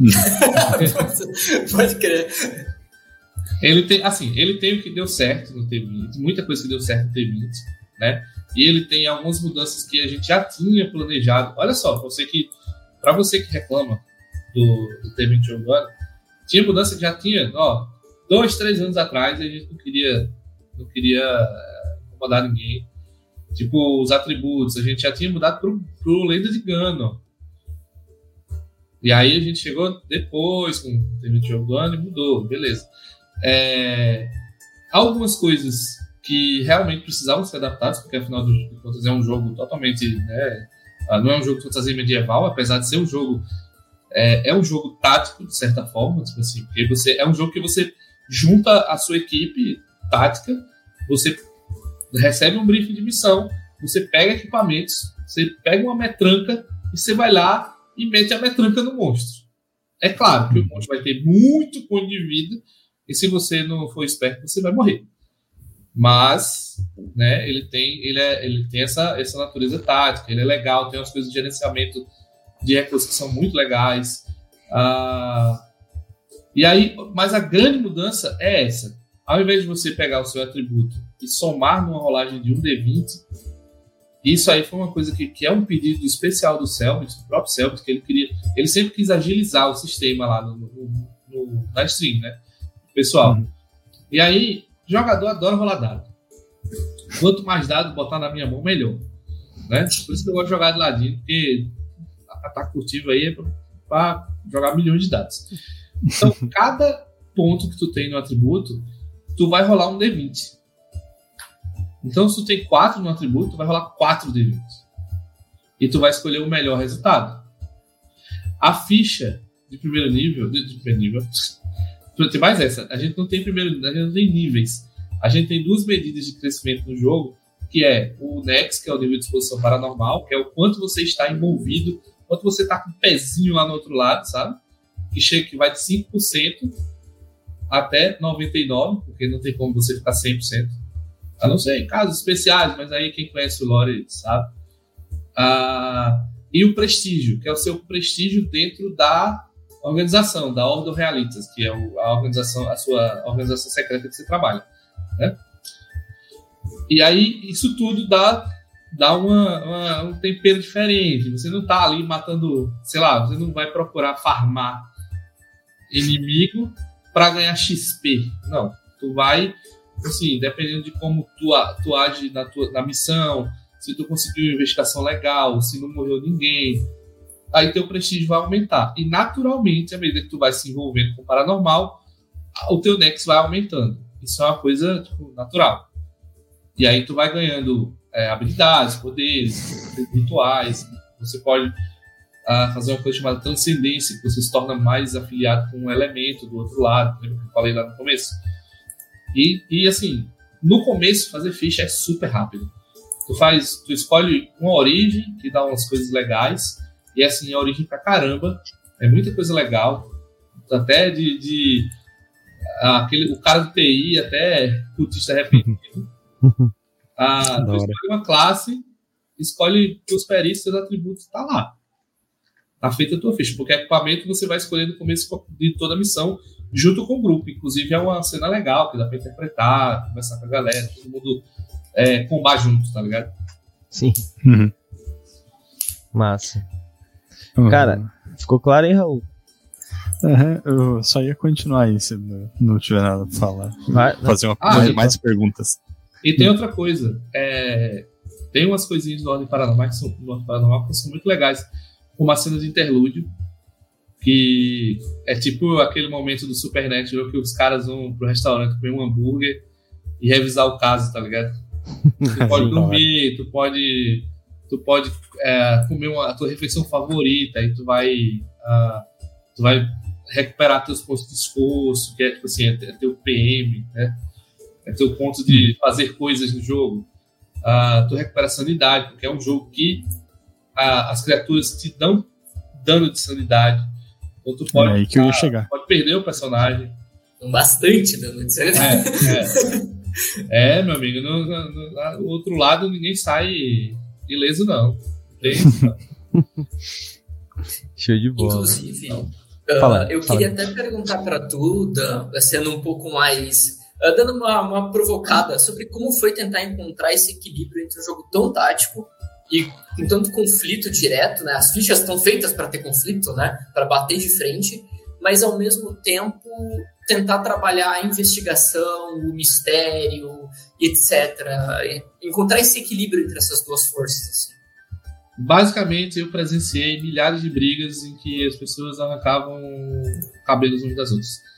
Pode 1.70 1.94
crer. 1.96 2.28
Ele 3.62 3.82
tem, 3.82 4.02
assim, 4.02 4.36
ele 4.38 4.58
tem 4.58 4.78
o 4.78 4.82
que 4.82 4.90
deu 4.90 5.06
certo 5.06 5.52
no 5.54 5.68
T20, 5.68 6.16
muita 6.18 6.44
coisa 6.44 6.62
que 6.62 6.68
deu 6.68 6.80
certo 6.80 7.08
no 7.08 7.12
T20, 7.12 7.50
né? 7.98 8.24
E 8.56 8.68
ele 8.68 8.86
tem 8.86 9.06
algumas 9.06 9.40
mudanças 9.42 9.84
que 9.84 10.00
a 10.00 10.06
gente 10.06 10.26
já 10.26 10.42
tinha 10.44 10.90
planejado. 10.90 11.54
Olha 11.56 11.74
só, 11.74 12.00
você 12.00 12.26
que, 12.26 12.48
para 13.00 13.12
você 13.12 13.40
que 13.40 13.52
reclama 13.52 14.00
do, 14.54 14.88
do 15.02 15.14
T20 15.14 15.42
jogando, 15.42 15.88
tinha 16.48 16.62
mudança 16.62 16.94
que 16.94 17.02
já 17.02 17.14
tinha, 17.14 17.50
ó, 17.54 17.86
dois, 18.28 18.56
três 18.56 18.80
anos 18.80 18.96
atrás 18.96 19.40
a 19.40 19.44
gente 19.44 19.70
não 19.70 19.76
queria, 19.76 20.30
não 20.76 20.86
queria 20.86 21.22
eh, 21.22 21.98
incomodar 22.08 22.48
ninguém. 22.48 22.86
Tipo, 23.54 24.02
os 24.02 24.10
atributos, 24.10 24.76
a 24.76 24.82
gente 24.82 25.02
já 25.02 25.12
tinha 25.12 25.30
mudado 25.30 25.60
pro, 25.60 25.80
pro 26.02 26.24
Lenda 26.24 26.50
de 26.50 26.60
Gano. 26.60 27.20
E 29.02 29.12
aí 29.12 29.36
a 29.36 29.40
gente 29.40 29.58
chegou 29.58 30.00
depois 30.08 30.80
com 30.80 30.88
o 30.88 31.20
T20 31.22 31.46
jogando 31.46 31.94
e 31.94 31.98
mudou, 31.98 32.46
beleza. 32.46 32.86
É, 33.42 34.28
algumas 34.92 35.36
coisas 35.36 35.96
que 36.22 36.62
realmente 36.62 37.04
precisavam 37.04 37.44
ser 37.44 37.56
adaptadas, 37.56 38.00
porque 38.00 38.16
afinal 38.16 38.44
de 38.44 38.70
contas 38.82 39.06
é 39.06 39.10
um 39.10 39.22
jogo 39.22 39.54
totalmente. 39.54 40.14
Né, 40.14 40.68
ah, 41.08 41.18
não 41.18 41.30
é 41.30 41.38
um 41.38 41.42
jogo 41.42 41.58
de 41.58 41.64
fantasia 41.64 41.96
medieval, 41.96 42.46
apesar 42.46 42.78
de 42.78 42.88
ser 42.88 42.98
um 42.98 43.06
jogo. 43.06 43.42
É, 44.12 44.50
é 44.50 44.54
um 44.54 44.62
jogo 44.62 44.98
tático, 45.00 45.46
de 45.46 45.56
certa 45.56 45.86
forma, 45.86 46.22
tipo 46.24 46.40
assim, 46.40 46.64
porque 46.64 46.86
você, 46.88 47.16
é 47.16 47.26
um 47.26 47.32
jogo 47.32 47.52
que 47.52 47.60
você 47.60 47.92
junta 48.28 48.80
a 48.82 48.96
sua 48.96 49.16
equipe 49.16 49.78
tática, 50.10 50.52
você 51.08 51.38
recebe 52.16 52.56
um 52.56 52.66
briefing 52.66 52.92
de 52.92 53.02
missão, 53.02 53.48
você 53.80 54.00
pega 54.00 54.34
equipamentos, 54.34 55.14
você 55.26 55.46
pega 55.62 55.84
uma 55.84 55.94
metranca 55.94 56.66
e 56.92 56.98
você 56.98 57.14
vai 57.14 57.30
lá 57.30 57.76
e 58.00 58.06
mete 58.06 58.32
a 58.32 58.40
metranca 58.40 58.82
no 58.82 58.94
monstro. 58.94 59.44
É 60.02 60.08
claro 60.08 60.52
que 60.52 60.58
o 60.58 60.66
monstro 60.66 60.96
vai 60.96 61.04
ter 61.04 61.22
muito 61.22 61.86
ponto 61.86 62.08
de 62.08 62.26
vida, 62.26 62.56
e 63.06 63.14
se 63.14 63.26
você 63.28 63.62
não 63.62 63.88
for 63.88 64.04
esperto, 64.04 64.48
você 64.48 64.62
vai 64.62 64.72
morrer. 64.72 65.04
Mas, 65.94 66.76
né, 67.14 67.46
ele 67.48 67.66
tem, 67.66 67.98
ele 68.04 68.18
é, 68.18 68.46
ele 68.46 68.68
tem 68.68 68.82
essa, 68.82 69.20
essa 69.20 69.38
natureza 69.38 69.78
tática, 69.78 70.30
ele 70.32 70.40
é 70.40 70.44
legal, 70.44 70.88
tem 70.88 70.98
umas 70.98 71.10
coisas 71.10 71.30
de 71.30 71.38
gerenciamento 71.38 72.06
de 72.62 72.74
recursos 72.74 73.08
que 73.08 73.14
são 73.14 73.30
muito 73.32 73.54
legais. 73.54 74.24
Ah, 74.72 75.60
e 76.54 76.64
aí, 76.64 76.96
mas 77.14 77.34
a 77.34 77.40
grande 77.40 77.78
mudança 77.78 78.36
é 78.40 78.64
essa. 78.64 78.98
Ao 79.26 79.40
invés 79.40 79.62
de 79.62 79.68
você 79.68 79.90
pegar 79.90 80.20
o 80.20 80.24
seu 80.24 80.42
atributo 80.42 80.96
e 81.20 81.28
somar 81.28 81.84
numa 81.84 82.00
rolagem 82.00 82.40
de 82.40 82.54
1d20, 82.54 83.06
isso 84.24 84.50
aí 84.50 84.62
foi 84.62 84.78
uma 84.78 84.92
coisa 84.92 85.14
que, 85.14 85.28
que 85.28 85.46
é 85.46 85.52
um 85.52 85.64
pedido 85.64 86.04
especial 86.04 86.58
do 86.58 86.66
Selbit, 86.66 87.16
do 87.18 87.26
próprio 87.26 87.52
Selbit, 87.52 87.82
que 87.82 87.90
ele 87.90 88.00
queria. 88.00 88.28
Ele 88.56 88.66
sempre 88.66 88.94
quis 88.94 89.10
agilizar 89.10 89.70
o 89.70 89.74
sistema 89.74 90.26
lá 90.26 90.42
no, 90.42 90.56
no, 90.56 90.90
no, 91.28 91.68
na 91.74 91.84
stream, 91.84 92.20
né? 92.20 92.38
Pessoal. 92.94 93.34
Uhum. 93.34 93.48
E 94.12 94.20
aí, 94.20 94.64
jogador 94.86 95.28
adora 95.28 95.56
rolar 95.56 95.76
dado. 95.76 96.10
Quanto 97.18 97.44
mais 97.44 97.66
dado 97.66 97.94
botar 97.94 98.18
na 98.18 98.30
minha 98.30 98.46
mão, 98.46 98.62
melhor. 98.62 98.98
Né? 99.68 99.86
Por 100.06 100.14
isso 100.14 100.24
que 100.24 100.30
eu 100.30 100.34
gosto 100.34 100.46
de 100.46 100.50
jogar 100.50 100.72
de 100.72 100.78
ladinho, 100.78 101.16
porque 101.18 101.68
ataque 102.44 102.72
furtivo 102.72 103.10
aí 103.10 103.26
é 103.26 103.36
pra 103.88 104.28
jogar 104.50 104.76
milhões 104.76 105.04
de 105.04 105.10
dados. 105.10 105.46
Então, 106.02 106.34
cada 106.50 107.06
ponto 107.34 107.70
que 107.70 107.78
tu 107.78 107.90
tem 107.92 108.10
no 108.10 108.18
atributo, 108.18 108.82
tu 109.36 109.48
vai 109.48 109.64
rolar 109.64 109.88
um 109.88 109.98
D20. 109.98 110.59
Então, 112.04 112.28
se 112.28 112.36
tu 112.36 112.44
tem 112.44 112.64
4 112.64 113.02
no 113.02 113.08
atributo, 113.08 113.52
tu 113.52 113.56
vai 113.56 113.66
rolar 113.66 113.90
4 113.90 114.32
D20. 114.32 114.58
E 115.80 115.88
tu 115.88 115.98
vai 115.98 116.10
escolher 116.10 116.42
o 116.42 116.48
melhor 116.48 116.78
resultado. 116.78 117.42
A 118.60 118.74
ficha 118.74 119.42
de 119.70 119.78
primeiro 119.78 120.10
nível, 120.10 120.50
de, 120.50 120.66
de 120.66 120.74
primeiro 120.76 121.00
nível, 121.00 121.22
tem 122.30 122.40
mais 122.40 122.60
essa. 122.60 122.86
A 122.90 122.96
gente 122.96 123.16
não 123.16 123.26
tem 123.26 123.42
primeiro, 123.42 123.70
a 123.86 123.92
gente 123.92 124.06
não 124.06 124.12
tem 124.12 124.32
níveis. 124.32 124.88
A 125.22 125.28
gente 125.28 125.48
tem 125.48 125.62
duas 125.62 125.84
medidas 125.84 126.26
de 126.26 126.32
crescimento 126.32 126.88
no 126.88 126.96
jogo, 126.96 127.36
que 127.70 127.84
é 127.84 128.16
o 128.18 128.42
Nex, 128.42 128.80
que 128.80 128.90
é 128.90 128.94
o 128.94 128.98
nível 128.98 129.18
de 129.18 129.24
exposição 129.24 129.60
paranormal, 129.60 130.26
que 130.26 130.34
é 130.34 130.38
o 130.38 130.46
quanto 130.46 130.80
você 130.80 131.02
está 131.02 131.30
envolvido, 131.30 132.02
quanto 132.26 132.42
você 132.42 132.62
está 132.62 132.78
com 132.78 132.90
o 132.90 132.94
pezinho 132.94 133.54
lá 133.54 133.66
no 133.66 133.74
outro 133.74 133.94
lado, 133.94 134.24
sabe? 134.24 134.58
Que 135.12 135.20
chega 135.20 135.48
que 135.48 135.56
vai 135.56 135.70
de 135.70 135.78
5% 135.78 136.06
até 137.70 138.18
99%, 138.18 139.04
porque 139.04 139.28
não 139.28 139.40
tem 139.40 139.56
como 139.56 139.74
você 139.74 139.96
ficar 139.96 140.12
100%. 140.12 140.68
A 141.42 141.48
não 141.48 141.58
ser 141.58 141.78
em 141.78 141.86
casos 141.86 142.18
especiais, 142.18 142.76
mas 142.76 142.92
aí 142.92 143.12
quem 143.12 143.30
conhece 143.30 143.64
o 143.64 143.66
lore 143.66 144.04
sabe. 144.08 144.52
Ah, 145.36 146.24
e 146.52 146.64
o 146.64 146.74
prestígio, 146.74 147.40
que 147.40 147.48
é 147.48 147.52
o 147.52 147.56
seu 147.56 147.78
prestígio 147.78 148.48
dentro 148.50 148.94
da 148.96 149.46
organização, 149.82 150.52
da 150.52 150.66
Ordo 150.66 150.92
Realitas, 150.92 151.46
que 151.54 151.64
é 151.66 151.68
a 151.70 152.12
organização, 152.12 152.68
a 152.68 152.76
sua 152.76 153.22
organização 153.26 153.70
secreta 153.70 154.08
que 154.08 154.14
você 154.14 154.26
trabalha. 154.26 154.62
Né? 155.18 155.36
E 156.90 157.00
aí, 157.00 157.40
isso 157.48 157.76
tudo 157.76 158.06
dá, 158.08 158.44
dá 158.98 159.16
uma, 159.16 159.64
uma- 159.64 160.02
um 160.02 160.20
tempero 160.20 160.60
diferente. 160.60 161.30
Você 161.30 161.48
não 161.48 161.64
tá 161.66 161.84
ali 161.84 162.02
matando, 162.02 162.70
sei 162.82 163.00
lá, 163.00 163.24
você 163.26 163.38
não 163.38 163.52
vai 163.52 163.70
procurar 163.72 164.16
farmar 164.16 164.82
inimigo 165.92 166.72
para 167.14 167.30
ganhar 167.30 167.54
XP. 167.56 168.24
Não. 168.48 168.70
Tu 168.98 169.14
vai, 169.14 169.54
assim, 170.04 170.38
dependendo 170.38 170.82
de 170.82 170.90
como 170.92 171.26
tu, 171.38 171.50
tu 171.82 171.94
age 171.94 172.30
na, 172.30 172.44
tua, 172.44 172.70
na 172.72 172.84
missão, 172.84 173.48
se 173.80 173.96
tu 173.96 174.04
conseguiu 174.04 174.46
uma 174.46 174.54
investigação 174.54 175.02
legal, 175.02 175.60
se 175.60 175.80
não 175.80 175.92
morreu 175.92 176.20
ninguém, 176.20 176.80
aí 177.52 177.72
teu 177.72 177.86
prestígio 177.88 178.28
vai 178.28 178.38
aumentar. 178.38 178.94
E 178.96 179.08
naturalmente, 179.08 179.94
à 179.94 179.98
medida 179.98 180.22
que 180.22 180.28
tu 180.28 180.38
vai 180.38 180.52
se 180.52 180.70
envolvendo 180.70 181.14
com 181.16 181.22
o 181.22 181.26
paranormal, 181.26 182.00
o 182.70 182.80
teu 182.80 182.98
Nex 182.98 183.24
vai 183.24 183.38
aumentando. 183.38 183.98
Isso 184.22 184.42
é 184.42 184.46
uma 184.46 184.58
coisa 184.58 185.02
tipo, 185.02 185.32
natural. 185.34 185.88
E 186.76 186.86
aí 186.86 187.04
tu 187.04 187.14
vai 187.14 187.32
ganhando 187.32 187.94
é, 188.12 188.28
habilidades, 188.28 188.96
poderes, 188.96 189.94
rituais. 190.12 190.86
Você 191.18 191.38
pode 191.40 191.72
ah, 192.46 192.70
fazer 192.74 192.92
uma 192.92 193.02
coisa 193.02 193.18
chamada 193.18 193.40
transcendência, 193.40 194.16
que 194.16 194.28
você 194.28 194.42
se 194.42 194.50
torna 194.50 194.74
mais 194.74 195.14
afiliado 195.14 195.70
com 195.70 195.78
um 195.78 195.90
elemento 195.90 196.46
do 196.46 196.56
outro 196.56 196.80
lado, 196.80 197.20
lembra 197.22 197.38
que 197.38 197.46
eu 197.46 197.52
falei 197.52 197.72
lá 197.72 197.88
no 197.88 197.96
começo? 197.96 198.30
E, 199.34 199.62
e 199.70 199.86
assim, 199.86 200.28
no 200.62 200.84
começo 200.84 201.30
fazer 201.30 201.52
ficha 201.52 201.82
é 201.82 201.88
super 201.88 202.28
rápido. 202.28 202.70
Tu 203.26 203.34
faz, 203.34 203.76
tu 203.84 203.92
escolhe 203.92 204.48
uma 204.60 204.72
origem 204.72 205.24
que 205.40 205.50
dá 205.50 205.64
umas 205.64 205.88
coisas 205.88 206.10
legais, 206.10 206.78
e 207.16 207.22
assim, 207.22 207.52
a 207.52 207.58
origem 207.58 207.86
pra 207.86 207.98
caramba, 207.98 208.60
é 209.00 209.08
muita 209.08 209.34
coisa 209.34 209.54
legal, 209.54 210.10
até 210.70 211.10
de, 211.10 211.38
de 211.38 211.88
ah, 212.80 213.04
aquele, 213.04 213.32
o 213.32 213.40
cara 213.40 213.60
do 213.60 213.72
TI 213.72 214.18
até 214.18 214.82
cultista 214.96 215.32
arrependido. 215.32 215.78
Ah, 217.22 217.62
tu 217.62 217.76
escolhe 217.76 218.08
uma 218.08 218.24
classe, 218.24 218.82
escolhe 219.38 220.00
os 220.10 220.24
perícios, 220.24 220.62
seus 220.62 220.74
atributos, 220.74 221.26
tá 221.26 221.44
lá. 221.44 221.76
Tá 222.80 222.90
feita 222.90 223.16
a 223.16 223.20
tua 223.20 223.36
ficha, 223.36 223.54
porque 223.58 223.74
equipamento 223.74 224.26
você 224.26 224.46
vai 224.46 224.56
escolher 224.56 224.86
no 224.86 224.96
começo 224.96 225.28
de 225.50 225.76
toda 225.76 225.92
a 225.92 225.98
missão, 225.98 226.38
junto 226.72 227.06
com 227.06 227.18
o 227.18 227.22
grupo. 227.22 227.48
Inclusive 227.50 227.92
é 227.94 227.98
uma 227.98 228.22
cena 228.22 228.46
legal, 228.48 228.90
que 228.90 228.98
dá 228.98 229.06
pra 229.06 229.18
interpretar, 229.18 230.08
conversar 230.08 230.38
com 230.38 230.46
a 230.46 230.48
galera, 230.48 230.88
todo 230.94 231.10
mundo 231.10 231.42
é, 231.94 232.24
combar 232.24 232.56
junto, 232.58 232.92
tá 232.92 233.00
ligado? 233.02 233.32
Sim, 233.88 234.12
Uhum. 234.44 234.70
massa. 236.12 236.64
Cara, 237.70 238.10
Ficou 238.38 238.58
claro, 238.58 238.86
hein, 238.86 238.94
Raul? 238.94 239.22
Aham, 240.24 240.62
eu 240.64 241.02
só 241.02 241.20
ia 241.20 241.34
continuar 241.34 241.84
aí 241.84 242.00
se 242.00 242.16
não, 242.16 242.50
não 242.60 242.78
tiver 242.78 243.02
nada 243.02 243.26
pra 243.26 243.38
falar. 243.38 243.70
Vai. 243.88 244.16
Fazer 244.16 244.46
uma, 244.46 244.56
Ah, 244.60 244.74
mais, 244.76 244.82
então. 244.84 244.94
mais 244.96 245.16
perguntas. 245.16 245.78
E 246.24 246.34
tem 246.34 246.48
outra 246.48 246.68
coisa, 246.68 247.20
é, 247.34 248.06
tem 248.52 248.66
umas 248.66 248.86
coisinhas 248.86 249.22
do 249.22 249.30
Ordem 249.30 249.46
Paranormal 249.46 249.88
que 249.88 249.94
são, 249.96 250.10
do 250.10 250.30
Ordem 250.30 250.46
Paranormal 250.46 250.86
que 250.86 250.94
são 250.94 251.10
muito 251.10 251.26
legais, 251.26 251.62
como 252.16 252.30
a 252.30 252.36
cena 252.36 252.58
de 252.58 252.66
interlúdio. 252.68 253.28
Que 254.20 254.98
é 255.26 255.34
tipo 255.34 255.78
aquele 255.78 256.08
momento 256.08 256.46
do 256.46 256.54
Supernatural 256.54 257.30
que 257.30 257.38
os 257.38 257.52
caras 257.52 257.86
vão 257.86 258.12
pro 258.12 258.28
restaurante 258.28 258.76
comer 258.76 258.92
um 258.92 259.02
hambúrguer 259.02 259.64
e 260.20 260.28
revisar 260.28 260.66
o 260.66 260.76
caso, 260.76 261.12
tá 261.12 261.20
ligado? 261.20 261.56
Tu 262.18 262.48
pode 262.48 262.70
dormir, 262.70 263.36
tu 263.36 263.46
pode, 263.46 264.24
tu 264.68 264.78
pode 264.78 265.10
é, 265.40 265.84
comer 265.88 266.08
uma, 266.08 266.28
a 266.28 266.34
tua 266.34 266.48
refeição 266.48 266.84
favorita 266.84 267.60
e 267.60 267.74
tu 267.74 267.84
vai, 267.84 268.14
uh, 268.14 269.00
tu 269.56 269.62
vai 269.62 269.88
recuperar 270.30 270.84
teus 270.84 271.00
pontos 271.00 271.26
de 271.26 271.34
esforço, 271.34 272.14
que 272.16 272.22
é 272.22 272.32
tipo 272.32 272.46
assim, 272.46 272.66
é, 272.66 272.74
é 272.74 272.92
teu 272.92 273.14
PM, 273.16 273.86
né? 273.94 274.14
É 274.86 274.92
teu 274.92 275.16
ponto 275.16 275.44
de 275.44 275.76
fazer 275.80 276.16
coisas 276.16 276.52
no 276.52 276.62
jogo. 276.62 277.06
Uh, 277.58 278.08
tu 278.08 278.14
recupera 278.14 278.46
a 278.46 278.50
sanidade, 278.50 279.10
porque 279.10 279.26
é 279.26 279.30
um 279.30 279.40
jogo 279.40 279.70
que 279.70 280.04
uh, 280.76 281.08
as 281.10 281.22
criaturas 281.24 281.80
te 281.80 281.96
dão 281.98 282.24
dano 282.84 283.10
de 283.10 283.18
sanidade. 283.18 283.89
Então 284.40 284.56
tu 284.56 284.64
pode, 284.72 284.90
é 284.90 284.94
aí 284.94 285.06
que 285.06 285.18
eu 285.18 285.24
ia 285.24 285.32
chegar. 285.32 285.68
pode 285.68 285.86
perder 285.86 286.14
o 286.16 286.24
personagem. 286.24 286.90
Bastante 287.50 288.20
dano 288.20 288.44
de 288.44 288.52
sanidade. 288.52 289.08
É, 290.50 290.76
é. 290.76 290.78
é 290.78 290.82
meu 290.82 290.94
amigo, 290.94 291.22
no, 291.22 291.46
no, 291.46 292.18
no, 292.18 292.26
outro 292.26 292.54
lado 292.54 292.90
ninguém 292.90 293.14
sai 293.14 293.94
ileso, 294.28 294.64
não. 294.66 294.98
Tem, 295.40 295.54
Show 297.96 298.18
de 298.18 298.30
bola. 298.30 298.52
Inclusive, 298.54 299.12
uh, 299.12 299.28
fala, 299.80 300.10
eu 300.10 300.22
fala. 300.22 300.40
queria 300.40 300.52
até 300.52 300.66
perguntar 300.72 301.18
para 301.18 301.46
tu, 301.46 301.92
Dan, 301.94 302.30
sendo 302.40 302.74
um 302.74 302.80
pouco 302.80 303.10
mais. 303.10 303.78
Uh, 304.02 304.16
dando 304.16 304.32
uma, 304.32 304.62
uma 304.62 304.90
provocada 304.90 305.58
sobre 305.58 305.86
como 305.86 306.12
foi 306.12 306.32
tentar 306.32 306.62
encontrar 306.64 307.12
esse 307.12 307.32
equilíbrio 307.32 307.84
entre 307.84 308.00
um 308.00 308.04
jogo 308.04 308.28
tão 308.32 308.50
tático 308.52 309.06
e 309.50 309.64
com 309.96 310.06
tanto 310.06 310.30
conflito 310.30 310.90
direto, 310.90 311.44
né? 311.44 311.52
As 311.54 311.72
fichas 311.72 312.00
estão 312.00 312.18
feitas 312.18 312.52
para 312.52 312.68
ter 312.68 312.78
conflito, 312.78 313.32
né? 313.34 313.58
Para 313.74 313.86
bater 313.86 314.18
de 314.18 314.28
frente, 314.36 314.80
mas 315.20 315.42
ao 315.42 315.58
mesmo 315.58 315.94
tempo 316.02 316.48
tentar 317.06 317.40
trabalhar 317.40 317.90
a 317.90 318.06
investigação, 318.06 319.18
o 319.18 319.34
mistério, 319.34 320.48
etc. 320.80 321.44
Encontrar 322.22 322.60
esse 322.60 322.78
equilíbrio 322.78 323.24
entre 323.24 323.38
essas 323.38 323.64
duas 323.64 323.86
forças. 323.86 324.28
Assim. 324.28 324.60
Basicamente, 325.38 326.20
eu 326.20 326.30
presenciei 326.30 327.00
milhares 327.00 327.42
de 327.42 327.50
brigas 327.50 328.02
em 328.04 328.16
que 328.18 328.46
as 328.46 328.56
pessoas 328.56 329.00
arrancavam 329.00 329.60
cabelos 330.46 330.82
uns 330.82 330.94
das 330.94 331.10
outras. 331.10 331.50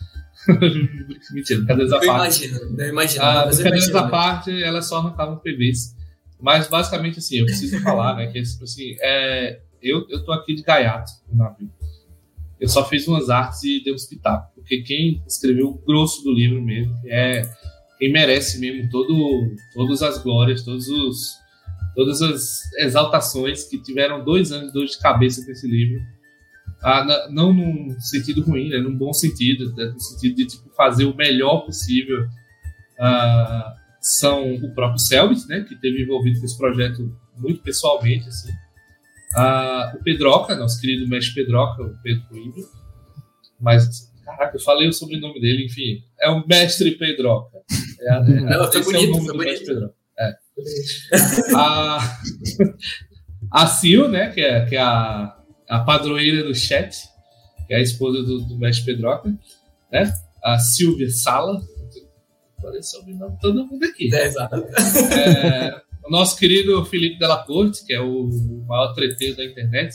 Mentira, 1.33 1.65
cadê 1.67 1.85
essa 1.85 2.01
parte? 2.01 2.47
Imagino, 2.47 2.81
eu 2.81 2.89
imagino. 2.89 3.25
Ah, 3.25 3.51
cadê 3.51 4.11
parte, 4.11 4.63
elas 4.63 4.89
só 4.89 4.99
arrancavam 4.99 5.39
PVs. 5.39 5.95
Mas 6.43 6.67
basicamente, 6.67 7.21
assim, 7.21 7.37
eu 7.37 7.47
preciso 7.47 7.81
falar, 7.81 8.17
né, 8.17 8.27
que 8.27 8.41
assim, 8.41 8.97
é, 9.01 9.61
eu, 9.81 10.05
eu 10.11 10.25
tô 10.25 10.33
aqui 10.33 10.57
de 10.57 10.63
gaiato 10.63 11.13
no 11.31 11.39
navio. 11.39 11.71
Eu 12.61 12.69
só 12.69 12.85
fiz 12.85 13.07
umas 13.07 13.31
artes 13.31 13.63
e 13.63 13.83
dei 13.83 13.95
uns 13.95 14.07
pitacos, 14.07 14.53
porque 14.55 14.83
quem 14.83 15.23
escreveu 15.25 15.69
o 15.69 15.79
grosso 15.79 16.23
do 16.25 16.33
livro 16.33 16.61
mesmo, 16.61 16.93
é 17.07 17.43
quem 17.97 18.11
merece 18.13 18.59
mesmo 18.59 18.91
todo, 18.91 19.55
todas 19.73 20.03
as 20.03 20.19
glórias, 20.19 20.65
todos 20.65 20.89
os, 20.89 21.35
todas 21.95 22.21
as 22.21 22.73
exaltações 22.79 23.65
que 23.65 23.79
tiveram 23.79 24.25
dois 24.25 24.51
anos 24.51 24.69
de 24.69 24.73
dor 24.73 24.87
de 24.87 24.99
cabeça 24.99 25.45
com 25.45 25.53
esse 25.53 25.69
livro. 25.69 26.01
Ah, 26.83 27.29
não 27.31 27.53
num 27.53 28.01
sentido 28.01 28.43
ruim, 28.43 28.69
né, 28.69 28.79
num 28.79 28.97
bom 28.97 29.13
sentido, 29.13 29.73
né, 29.77 29.85
no 29.85 30.01
sentido 30.01 30.35
de 30.35 30.47
tipo, 30.47 30.69
fazer 30.77 31.05
o 31.05 31.15
melhor 31.15 31.65
possível. 31.65 32.27
Ah, 32.99 33.75
são 34.03 34.55
o 34.57 34.75
próprio 34.75 34.99
Selbit, 34.99 35.47
né, 35.47 35.61
que 35.61 35.77
teve 35.77 36.03
envolvido 36.03 36.41
com 36.41 36.45
esse 36.45 36.59
projeto 36.59 37.17
muito 37.39 37.63
pessoalmente, 37.63 38.29
assim. 38.29 38.51
Ah, 39.35 39.93
o 39.95 40.03
Pedroca, 40.03 40.57
nosso 40.57 40.81
querido 40.81 41.09
mestre 41.09 41.35
Pedroca, 41.35 41.83
o 41.83 41.97
Pedro 42.03 42.25
Coimbra. 42.29 42.63
Mas, 43.61 44.13
caraca, 44.25 44.57
eu 44.57 44.61
falei 44.61 44.89
o 44.89 44.93
sobrenome 44.93 45.41
dele, 45.41 45.67
enfim. 45.67 46.03
É 46.21 46.29
o 46.29 46.45
mestre 46.47 46.91
Pedroca. 46.99 47.59
É, 48.01 48.15
é, 48.17 48.21
Não, 48.21 48.69
esse 48.69 48.83
bonito, 48.83 49.05
é 49.05 49.07
o 49.07 49.11
nome 49.13 49.27
do 49.29 49.39
mestre 49.39 49.67
Pedroca. 49.67 49.95
É. 50.19 50.35
a, 51.57 52.19
a 53.63 53.67
Sil, 53.71 54.09
né, 54.09 54.31
que 54.31 54.41
é, 54.41 54.67
que 54.67 54.77
é 54.77 54.83
a, 54.83 55.39
a 55.69 55.81
padroeira 55.81 56.43
do 56.43 56.55
chat, 56.55 57.09
que 57.67 57.73
é 57.73 57.77
a 57.77 57.81
esposa 57.81 58.23
do, 58.23 58.41
do 58.41 58.59
mestre 58.59 58.85
Pedroca, 58.85 59.33
né? 59.91 60.13
A 60.43 60.59
Silvia 60.59 61.09
Sala, 61.09 61.63
falei 62.63 62.83
sobrenome 62.83 63.37
todo 63.41 63.67
mundo 63.67 63.85
aqui. 63.85 64.15
É, 64.15 64.27
exatamente. 64.27 64.73
É, 65.13 65.83
o 66.05 66.11
nosso 66.11 66.39
querido 66.39 66.85
Felipe 66.85 67.19
Della 67.19 67.45
Corte, 67.45 67.85
que 67.85 67.93
é 67.93 68.01
o 68.01 68.31
maior 68.67 68.95
treteiro 68.95 69.37
da 69.37 69.45
internet. 69.45 69.95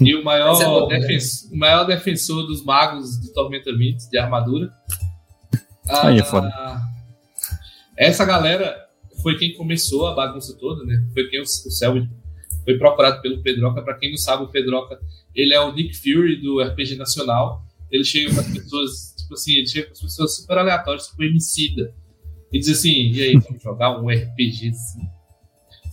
e 0.00 0.14
o 0.14 0.24
maior, 0.24 0.60
é 0.60 0.64
bom, 0.64 0.88
né? 0.88 0.98
defensor, 0.98 1.50
né? 1.50 1.56
o 1.56 1.58
maior 1.58 1.84
defensor 1.84 2.46
dos 2.46 2.64
magos 2.64 3.20
de 3.20 3.32
Tormenta 3.32 3.76
20, 3.76 4.10
de 4.10 4.18
armadura. 4.18 4.72
Aí 5.86 6.18
é 6.18 6.24
foda. 6.24 6.50
Essa 7.96 8.24
galera 8.24 8.88
foi 9.22 9.36
quem 9.36 9.54
começou 9.54 10.06
a 10.06 10.14
bagunça 10.14 10.56
toda, 10.58 10.84
né? 10.84 11.06
Foi 11.12 11.28
quem 11.28 11.40
o, 11.40 11.42
o 11.42 11.46
Selby 11.46 12.08
foi 12.64 12.78
procurado 12.78 13.20
pelo 13.20 13.42
Pedroca. 13.42 13.82
Para 13.82 13.94
quem 13.94 14.10
não 14.10 14.16
sabe, 14.16 14.44
o 14.44 14.48
Pedroca 14.48 14.98
ele 15.34 15.54
é 15.54 15.60
o 15.60 15.72
Nick 15.72 15.96
Fury 15.96 16.36
do 16.36 16.60
RPG 16.60 16.96
Nacional. 16.96 17.62
Ele 17.90 18.04
chega 18.04 18.32
para 18.32 18.40
as 18.42 18.48
pessoas 18.48 19.18
Tipo 19.28 19.34
assim, 19.34 19.52
ele 19.56 19.66
chega 19.66 19.86
com 19.88 19.92
as 19.92 20.00
pessoas 20.00 20.36
super 20.36 20.56
aleatórias, 20.56 21.08
tipo 21.08 21.22
Emicida. 21.22 21.94
E 22.50 22.58
diz 22.58 22.70
assim, 22.70 23.12
e 23.12 23.20
aí, 23.20 23.36
vamos 23.36 23.62
jogar 23.62 24.00
um 24.00 24.08
RPGzinho? 24.08 25.06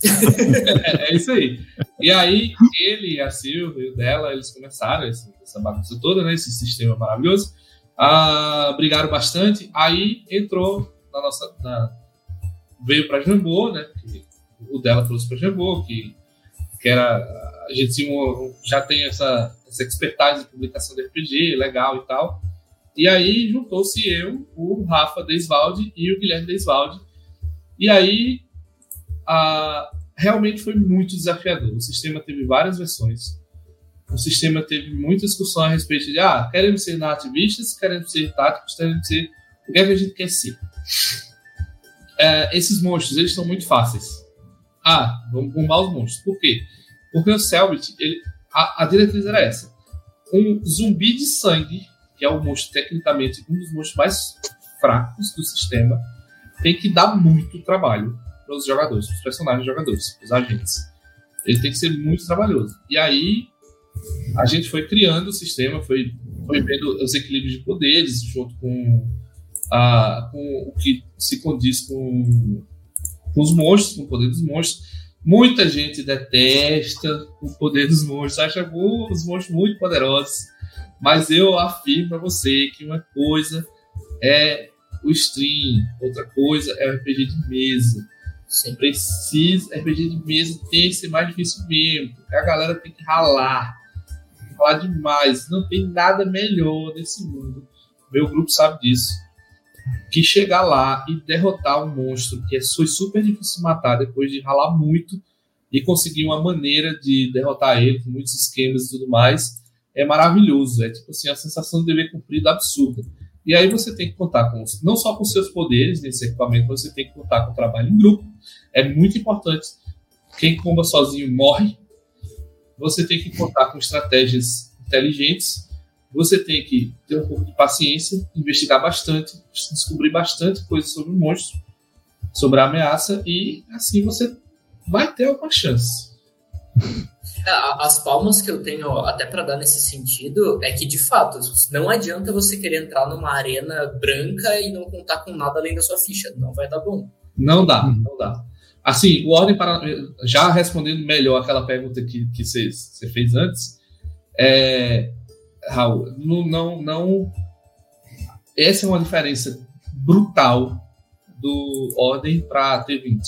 é, 0.86 1.10
é, 1.10 1.14
isso 1.14 1.30
aí. 1.32 1.60
E 2.00 2.10
aí, 2.10 2.54
ele 2.80 3.16
e 3.16 3.20
a 3.20 3.30
Silvia 3.30 3.94
dela, 3.94 4.32
eles 4.32 4.50
começaram 4.52 5.06
essa, 5.06 5.30
essa 5.42 5.60
bagunça 5.60 5.98
toda, 6.00 6.24
né? 6.24 6.32
Esse 6.32 6.50
sistema 6.50 6.96
maravilhoso. 6.96 7.54
Ah, 7.94 8.72
brigaram 8.74 9.10
bastante. 9.10 9.70
Aí 9.74 10.22
entrou 10.30 10.90
na 11.12 11.20
nossa. 11.20 11.54
Na, 11.62 11.94
veio 12.86 13.06
para 13.06 13.20
Jambô, 13.20 13.70
né? 13.70 13.86
O 14.70 14.78
dela 14.78 15.04
trouxe 15.04 15.28
para 15.28 15.36
Jambô, 15.36 15.82
que, 15.84 16.16
que 16.80 16.88
era. 16.88 17.16
A 17.68 17.74
gente 17.74 18.08
já 18.64 18.80
tem 18.80 19.04
essa, 19.04 19.54
essa 19.82 19.88
expertise 19.88 20.44
de 20.44 20.50
publicação 20.50 20.96
de 20.96 21.02
RPG, 21.02 21.56
legal 21.56 21.96
e 21.96 22.06
tal. 22.06 22.42
E 22.96 23.06
aí 23.06 23.50
juntou-se 23.50 24.08
eu, 24.08 24.48
o 24.56 24.84
Rafa 24.84 25.22
Desvalde 25.22 25.92
e 25.94 26.12
o 26.12 26.18
Guilherme 26.18 26.46
Desvalde. 26.46 27.00
E 27.78 27.90
aí 27.90 28.40
a, 29.26 29.90
realmente 30.16 30.62
foi 30.62 30.74
muito 30.74 31.14
desafiador. 31.14 31.74
O 31.74 31.80
sistema 31.80 32.20
teve 32.20 32.44
várias 32.46 32.78
versões. 32.78 33.38
O 34.10 34.16
sistema 34.16 34.62
teve 34.62 34.94
muita 34.94 35.26
discussão 35.26 35.64
a 35.64 35.68
respeito 35.68 36.06
de 36.06 36.18
ah, 36.18 36.48
queremos 36.50 36.84
ser 36.84 36.96
nativistas, 36.96 37.76
queremos 37.78 38.10
ser 38.10 38.32
táticos, 38.34 38.74
queremos 38.76 39.06
ser 39.06 39.28
o 39.68 39.72
que, 39.72 39.78
é 39.78 39.84
que 39.84 39.92
a 39.92 39.96
gente 39.96 40.14
quer 40.14 40.28
ser. 40.28 40.56
É, 42.18 42.56
esses 42.56 42.80
monstros, 42.80 43.18
eles 43.18 43.34
são 43.34 43.44
muito 43.44 43.66
fáceis. 43.66 44.24
Ah, 44.82 45.20
vamos 45.32 45.52
bombar 45.52 45.80
os 45.80 45.92
monstros. 45.92 46.24
Por 46.24 46.38
quê? 46.38 46.62
Porque 47.12 47.30
o 47.30 47.38
Selbit, 47.38 47.94
ele, 47.98 48.22
a, 48.56 48.84
a 48.84 48.86
diretriz 48.86 49.26
era 49.26 49.40
essa. 49.40 49.74
Um 50.32 50.64
zumbi 50.64 51.14
de 51.14 51.26
sangue 51.26 51.82
que 52.16 52.24
é 52.24 52.28
o 52.28 52.42
monstro 52.42 52.72
tecnicamente 52.72 53.44
um 53.48 53.54
dos 53.54 53.72
monstros 53.72 53.96
mais 53.96 54.34
fracos 54.80 55.34
do 55.36 55.44
sistema, 55.44 56.00
tem 56.62 56.76
que 56.76 56.92
dar 56.92 57.16
muito 57.16 57.62
trabalho 57.62 58.18
para 58.46 58.56
os 58.56 58.66
jogadores, 58.66 59.06
para 59.06 59.16
os 59.16 59.22
personagens 59.22 59.66
jogadores, 59.66 60.18
os 60.22 60.32
agentes. 60.32 60.78
Ele 61.44 61.60
tem 61.60 61.70
que 61.70 61.78
ser 61.78 61.90
muito 61.90 62.24
trabalhoso. 62.24 62.74
E 62.88 62.96
aí 62.96 63.48
a 64.36 64.46
gente 64.46 64.68
foi 64.68 64.86
criando 64.86 65.28
o 65.28 65.32
sistema, 65.32 65.82
foi, 65.82 66.12
foi 66.46 66.60
vendo 66.62 67.02
os 67.02 67.14
equilíbrios 67.14 67.54
de 67.54 67.64
poderes 67.64 68.22
junto 68.22 68.54
com, 68.56 69.08
a, 69.72 70.28
com 70.32 70.68
o 70.68 70.74
que 70.78 71.02
se 71.18 71.40
condiz 71.40 71.86
com, 71.86 72.64
com 73.34 73.40
os 73.40 73.54
monstros, 73.54 73.96
com 73.96 74.04
o 74.04 74.08
poder 74.08 74.28
dos 74.28 74.42
monstros. 74.42 74.86
Muita 75.26 75.68
gente 75.68 76.04
detesta 76.04 77.08
o 77.42 77.52
poder 77.58 77.88
dos 77.88 78.04
monstros, 78.04 78.38
acha 78.38 78.62
os 78.62 79.26
monstros 79.26 79.50
muito 79.50 79.76
poderosos. 79.76 80.46
Mas 81.00 81.30
eu 81.30 81.58
afirmo 81.58 82.10
para 82.10 82.18
você 82.18 82.70
que 82.76 82.84
uma 82.84 83.00
coisa 83.12 83.66
é 84.22 84.70
o 85.02 85.10
stream, 85.10 85.82
outra 86.00 86.24
coisa 86.26 86.72
é 86.78 86.88
o 86.88 86.94
RPG 86.94 87.26
de 87.26 87.48
mesa. 87.48 88.06
Sim. 88.46 88.76
Precisa, 88.76 89.76
RPG 89.76 90.10
de 90.10 90.24
mesa 90.24 90.60
tem 90.70 90.90
que 90.90 90.94
ser 90.94 91.08
mais 91.08 91.26
difícil 91.26 91.66
mesmo, 91.66 92.14
a 92.30 92.42
galera 92.42 92.76
tem 92.76 92.92
que 92.92 93.02
ralar, 93.02 93.74
ralar 94.56 94.78
demais. 94.78 95.50
Não 95.50 95.66
tem 95.68 95.88
nada 95.88 96.24
melhor 96.24 96.94
nesse 96.94 97.26
mundo. 97.26 97.66
Meu 98.12 98.28
grupo 98.28 98.48
sabe 98.48 98.78
disso. 98.78 99.12
Que 100.10 100.22
chegar 100.22 100.62
lá 100.62 101.04
e 101.08 101.20
derrotar 101.26 101.84
um 101.84 101.94
monstro 101.94 102.42
que 102.48 102.56
é, 102.56 102.60
foi 102.62 102.86
super 102.86 103.22
difícil 103.22 103.62
matar 103.62 103.96
depois 103.96 104.30
de 104.30 104.40
ralar 104.40 104.76
muito 104.76 105.20
e 105.72 105.80
conseguir 105.80 106.24
uma 106.24 106.42
maneira 106.42 106.98
de 106.98 107.30
derrotar 107.32 107.82
ele 107.82 108.02
com 108.02 108.10
muitos 108.10 108.34
esquemas 108.34 108.86
e 108.86 108.90
tudo 108.90 109.08
mais 109.08 109.64
é 109.96 110.04
maravilhoso. 110.04 110.84
É 110.84 110.90
tipo 110.90 111.10
assim, 111.10 111.28
a 111.30 111.34
sensação 111.34 111.80
de 111.80 111.86
dever 111.86 112.12
cumprido 112.12 112.48
absurda. 112.48 113.02
E 113.44 113.54
aí 113.54 113.68
você 113.70 113.94
tem 113.96 114.10
que 114.10 114.16
contar 114.16 114.50
com 114.50 114.62
não 114.82 114.96
só 114.96 115.16
com 115.16 115.24
seus 115.24 115.48
poderes 115.48 116.02
nesse 116.02 116.26
equipamento, 116.26 116.66
você 116.66 116.92
tem 116.92 117.06
que 117.06 117.14
contar 117.14 117.46
com 117.46 117.52
o 117.52 117.54
trabalho 117.54 117.88
em 117.88 117.96
grupo. 117.96 118.24
É 118.74 118.86
muito 118.86 119.16
importante. 119.16 119.68
Quem 120.38 120.56
comba 120.56 120.84
sozinho 120.84 121.34
morre. 121.34 121.78
Você 122.78 123.06
tem 123.06 123.18
que 123.18 123.34
contar 123.34 123.66
com 123.66 123.78
estratégias 123.78 124.76
inteligentes, 124.86 125.66
você 126.12 126.42
tem 126.42 126.64
que 126.64 126.94
ter 127.06 127.18
um 127.18 127.26
pouco 127.26 127.44
de 127.44 127.54
paciência, 127.54 128.28
investigar 128.34 128.80
bastante, 128.80 129.34
descobrir 129.52 130.10
bastante 130.10 130.64
coisas 130.66 130.90
sobre 130.90 131.10
o 131.10 131.16
monstro, 131.16 131.58
sobre 132.32 132.60
a 132.60 132.64
ameaça, 132.64 133.22
e 133.26 133.64
assim 133.72 134.04
você 134.04 134.36
vai 134.88 135.12
ter 135.14 135.26
alguma 135.26 135.50
chance. 135.50 136.14
As 137.78 138.02
palmas 138.02 138.42
que 138.42 138.50
eu 138.50 138.60
tenho 138.60 138.90
até 138.98 139.24
para 139.24 139.44
dar 139.44 139.56
nesse 139.56 139.80
sentido 139.80 140.58
é 140.64 140.72
que, 140.72 140.84
de 140.84 140.98
fato, 140.98 141.38
não 141.70 141.88
adianta 141.88 142.32
você 142.32 142.56
querer 142.56 142.84
entrar 142.84 143.08
numa 143.08 143.32
arena 143.32 143.86
branca 144.00 144.60
e 144.60 144.72
não 144.72 144.90
contar 144.90 145.18
com 145.18 145.30
nada 145.30 145.60
além 145.60 145.74
da 145.74 145.80
sua 145.80 145.96
ficha. 145.96 146.32
Não 146.36 146.52
vai 146.52 146.68
dar 146.68 146.80
bom. 146.80 147.08
Não 147.36 147.64
dá, 147.64 147.84
não 147.86 148.16
dá. 148.16 148.44
Assim, 148.82 149.24
o 149.26 149.30
Ordem 149.30 149.56
para. 149.56 149.80
Já 150.24 150.50
respondendo 150.50 151.06
melhor 151.06 151.40
aquela 151.40 151.64
pergunta 151.64 152.02
que 152.04 152.44
você 152.44 153.08
fez 153.12 153.34
antes, 153.36 153.78
é, 154.38 155.12
Raul, 155.68 156.12
não, 156.18 156.46
não, 156.46 156.82
não. 156.82 157.32
Essa 158.56 158.86
é 158.86 158.88
uma 158.88 158.98
diferença 159.00 159.66
brutal 159.92 160.80
do 161.40 161.94
Ordem 161.98 162.40
para 162.40 162.84
T20. 162.84 163.20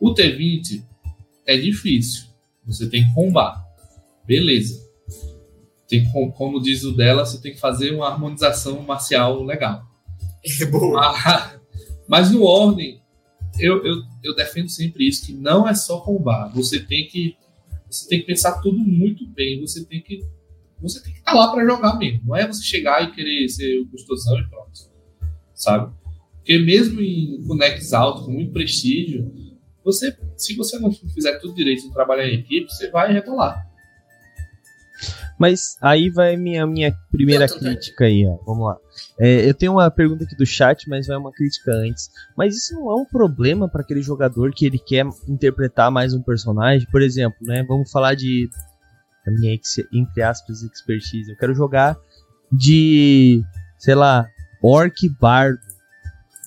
O 0.00 0.14
T20 0.14 0.84
é 1.46 1.56
difícil 1.56 2.34
você 2.66 2.88
tem 2.88 3.06
que 3.06 3.14
combar. 3.14 3.62
Beleza. 4.26 4.82
Tem, 5.88 6.04
como 6.32 6.60
diz 6.60 6.82
o 6.84 6.96
dela, 6.96 7.24
você 7.24 7.40
tem 7.40 7.52
que 7.52 7.60
fazer 7.60 7.92
uma 7.92 8.08
harmonização 8.08 8.80
marcial 8.82 9.42
legal. 9.42 9.82
É 10.60 10.64
boa. 10.66 11.00
Ah, 11.00 11.58
mas 12.08 12.30
no 12.30 12.42
ordem, 12.42 13.02
eu, 13.58 13.84
eu, 13.84 14.02
eu 14.22 14.34
defendo 14.34 14.68
sempre 14.68 15.06
isso, 15.06 15.26
que 15.26 15.34
não 15.34 15.68
é 15.68 15.74
só 15.74 16.00
combar. 16.00 16.48
Você 16.54 16.80
tem 16.80 17.06
que 17.06 17.36
você 17.88 18.08
tem 18.08 18.20
que 18.20 18.26
pensar 18.26 18.60
tudo 18.60 18.78
muito 18.78 19.24
bem. 19.28 19.60
Você 19.60 19.84
tem 19.84 20.02
que 20.02 20.24
você 20.88 21.02
tem 21.02 21.12
que 21.12 21.18
estar 21.18 21.32
tá 21.32 21.38
lá 21.38 21.52
para 21.52 21.64
jogar 21.64 21.98
mesmo. 21.98 22.20
Não 22.24 22.36
é 22.36 22.46
você 22.46 22.62
chegar 22.62 23.02
e 23.02 23.12
querer 23.12 23.48
ser 23.48 23.80
o 23.80 23.88
custosão 23.88 24.38
e 24.38 24.48
pronto. 24.48 24.70
Sabe? 25.54 25.92
Porque 26.36 26.58
mesmo 26.58 27.00
em 27.00 27.40
bonecos 27.42 27.92
altos, 27.92 28.26
com 28.26 28.32
muito 28.32 28.52
prestígio, 28.52 29.32
você, 29.84 30.16
se 30.36 30.54
você 30.54 30.78
não 30.78 30.92
fizer 30.92 31.38
tudo 31.38 31.54
direito 31.54 31.86
e 31.86 31.92
trabalhar 31.92 32.28
em 32.28 32.40
equipe, 32.40 32.70
você 32.70 32.90
vai 32.90 33.12
rebolar. 33.12 33.66
Mas 35.38 35.76
aí 35.82 36.10
vai 36.10 36.36
minha 36.36 36.66
minha 36.66 36.94
primeira 37.10 37.48
crítica 37.48 38.04
aí, 38.04 38.24
ó. 38.26 38.36
Vamos 38.46 38.66
lá. 38.66 38.76
É, 39.18 39.48
eu 39.48 39.54
tenho 39.54 39.72
uma 39.72 39.90
pergunta 39.90 40.24
aqui 40.24 40.36
do 40.36 40.46
chat, 40.46 40.88
mas 40.88 41.06
vai 41.06 41.16
uma 41.16 41.32
crítica 41.32 41.72
antes. 41.72 42.08
Mas 42.36 42.56
isso 42.56 42.74
não 42.74 42.90
é 42.90 42.94
um 42.94 43.04
problema 43.04 43.68
para 43.68 43.82
aquele 43.82 44.00
jogador 44.00 44.52
que 44.52 44.64
ele 44.64 44.78
quer 44.78 45.04
interpretar 45.28 45.90
mais 45.90 46.14
um 46.14 46.22
personagem? 46.22 46.86
Por 46.90 47.02
exemplo, 47.02 47.36
né? 47.42 47.64
Vamos 47.66 47.90
falar 47.90 48.14
de 48.14 48.48
a 49.26 49.30
minha 49.30 49.58
entre 49.92 50.22
aspas 50.22 50.62
expertise. 50.62 51.30
Eu 51.30 51.36
quero 51.36 51.54
jogar 51.54 51.96
de, 52.52 53.42
sei 53.78 53.94
lá, 53.94 54.26
orc 54.62 55.08
bardo 55.20 55.60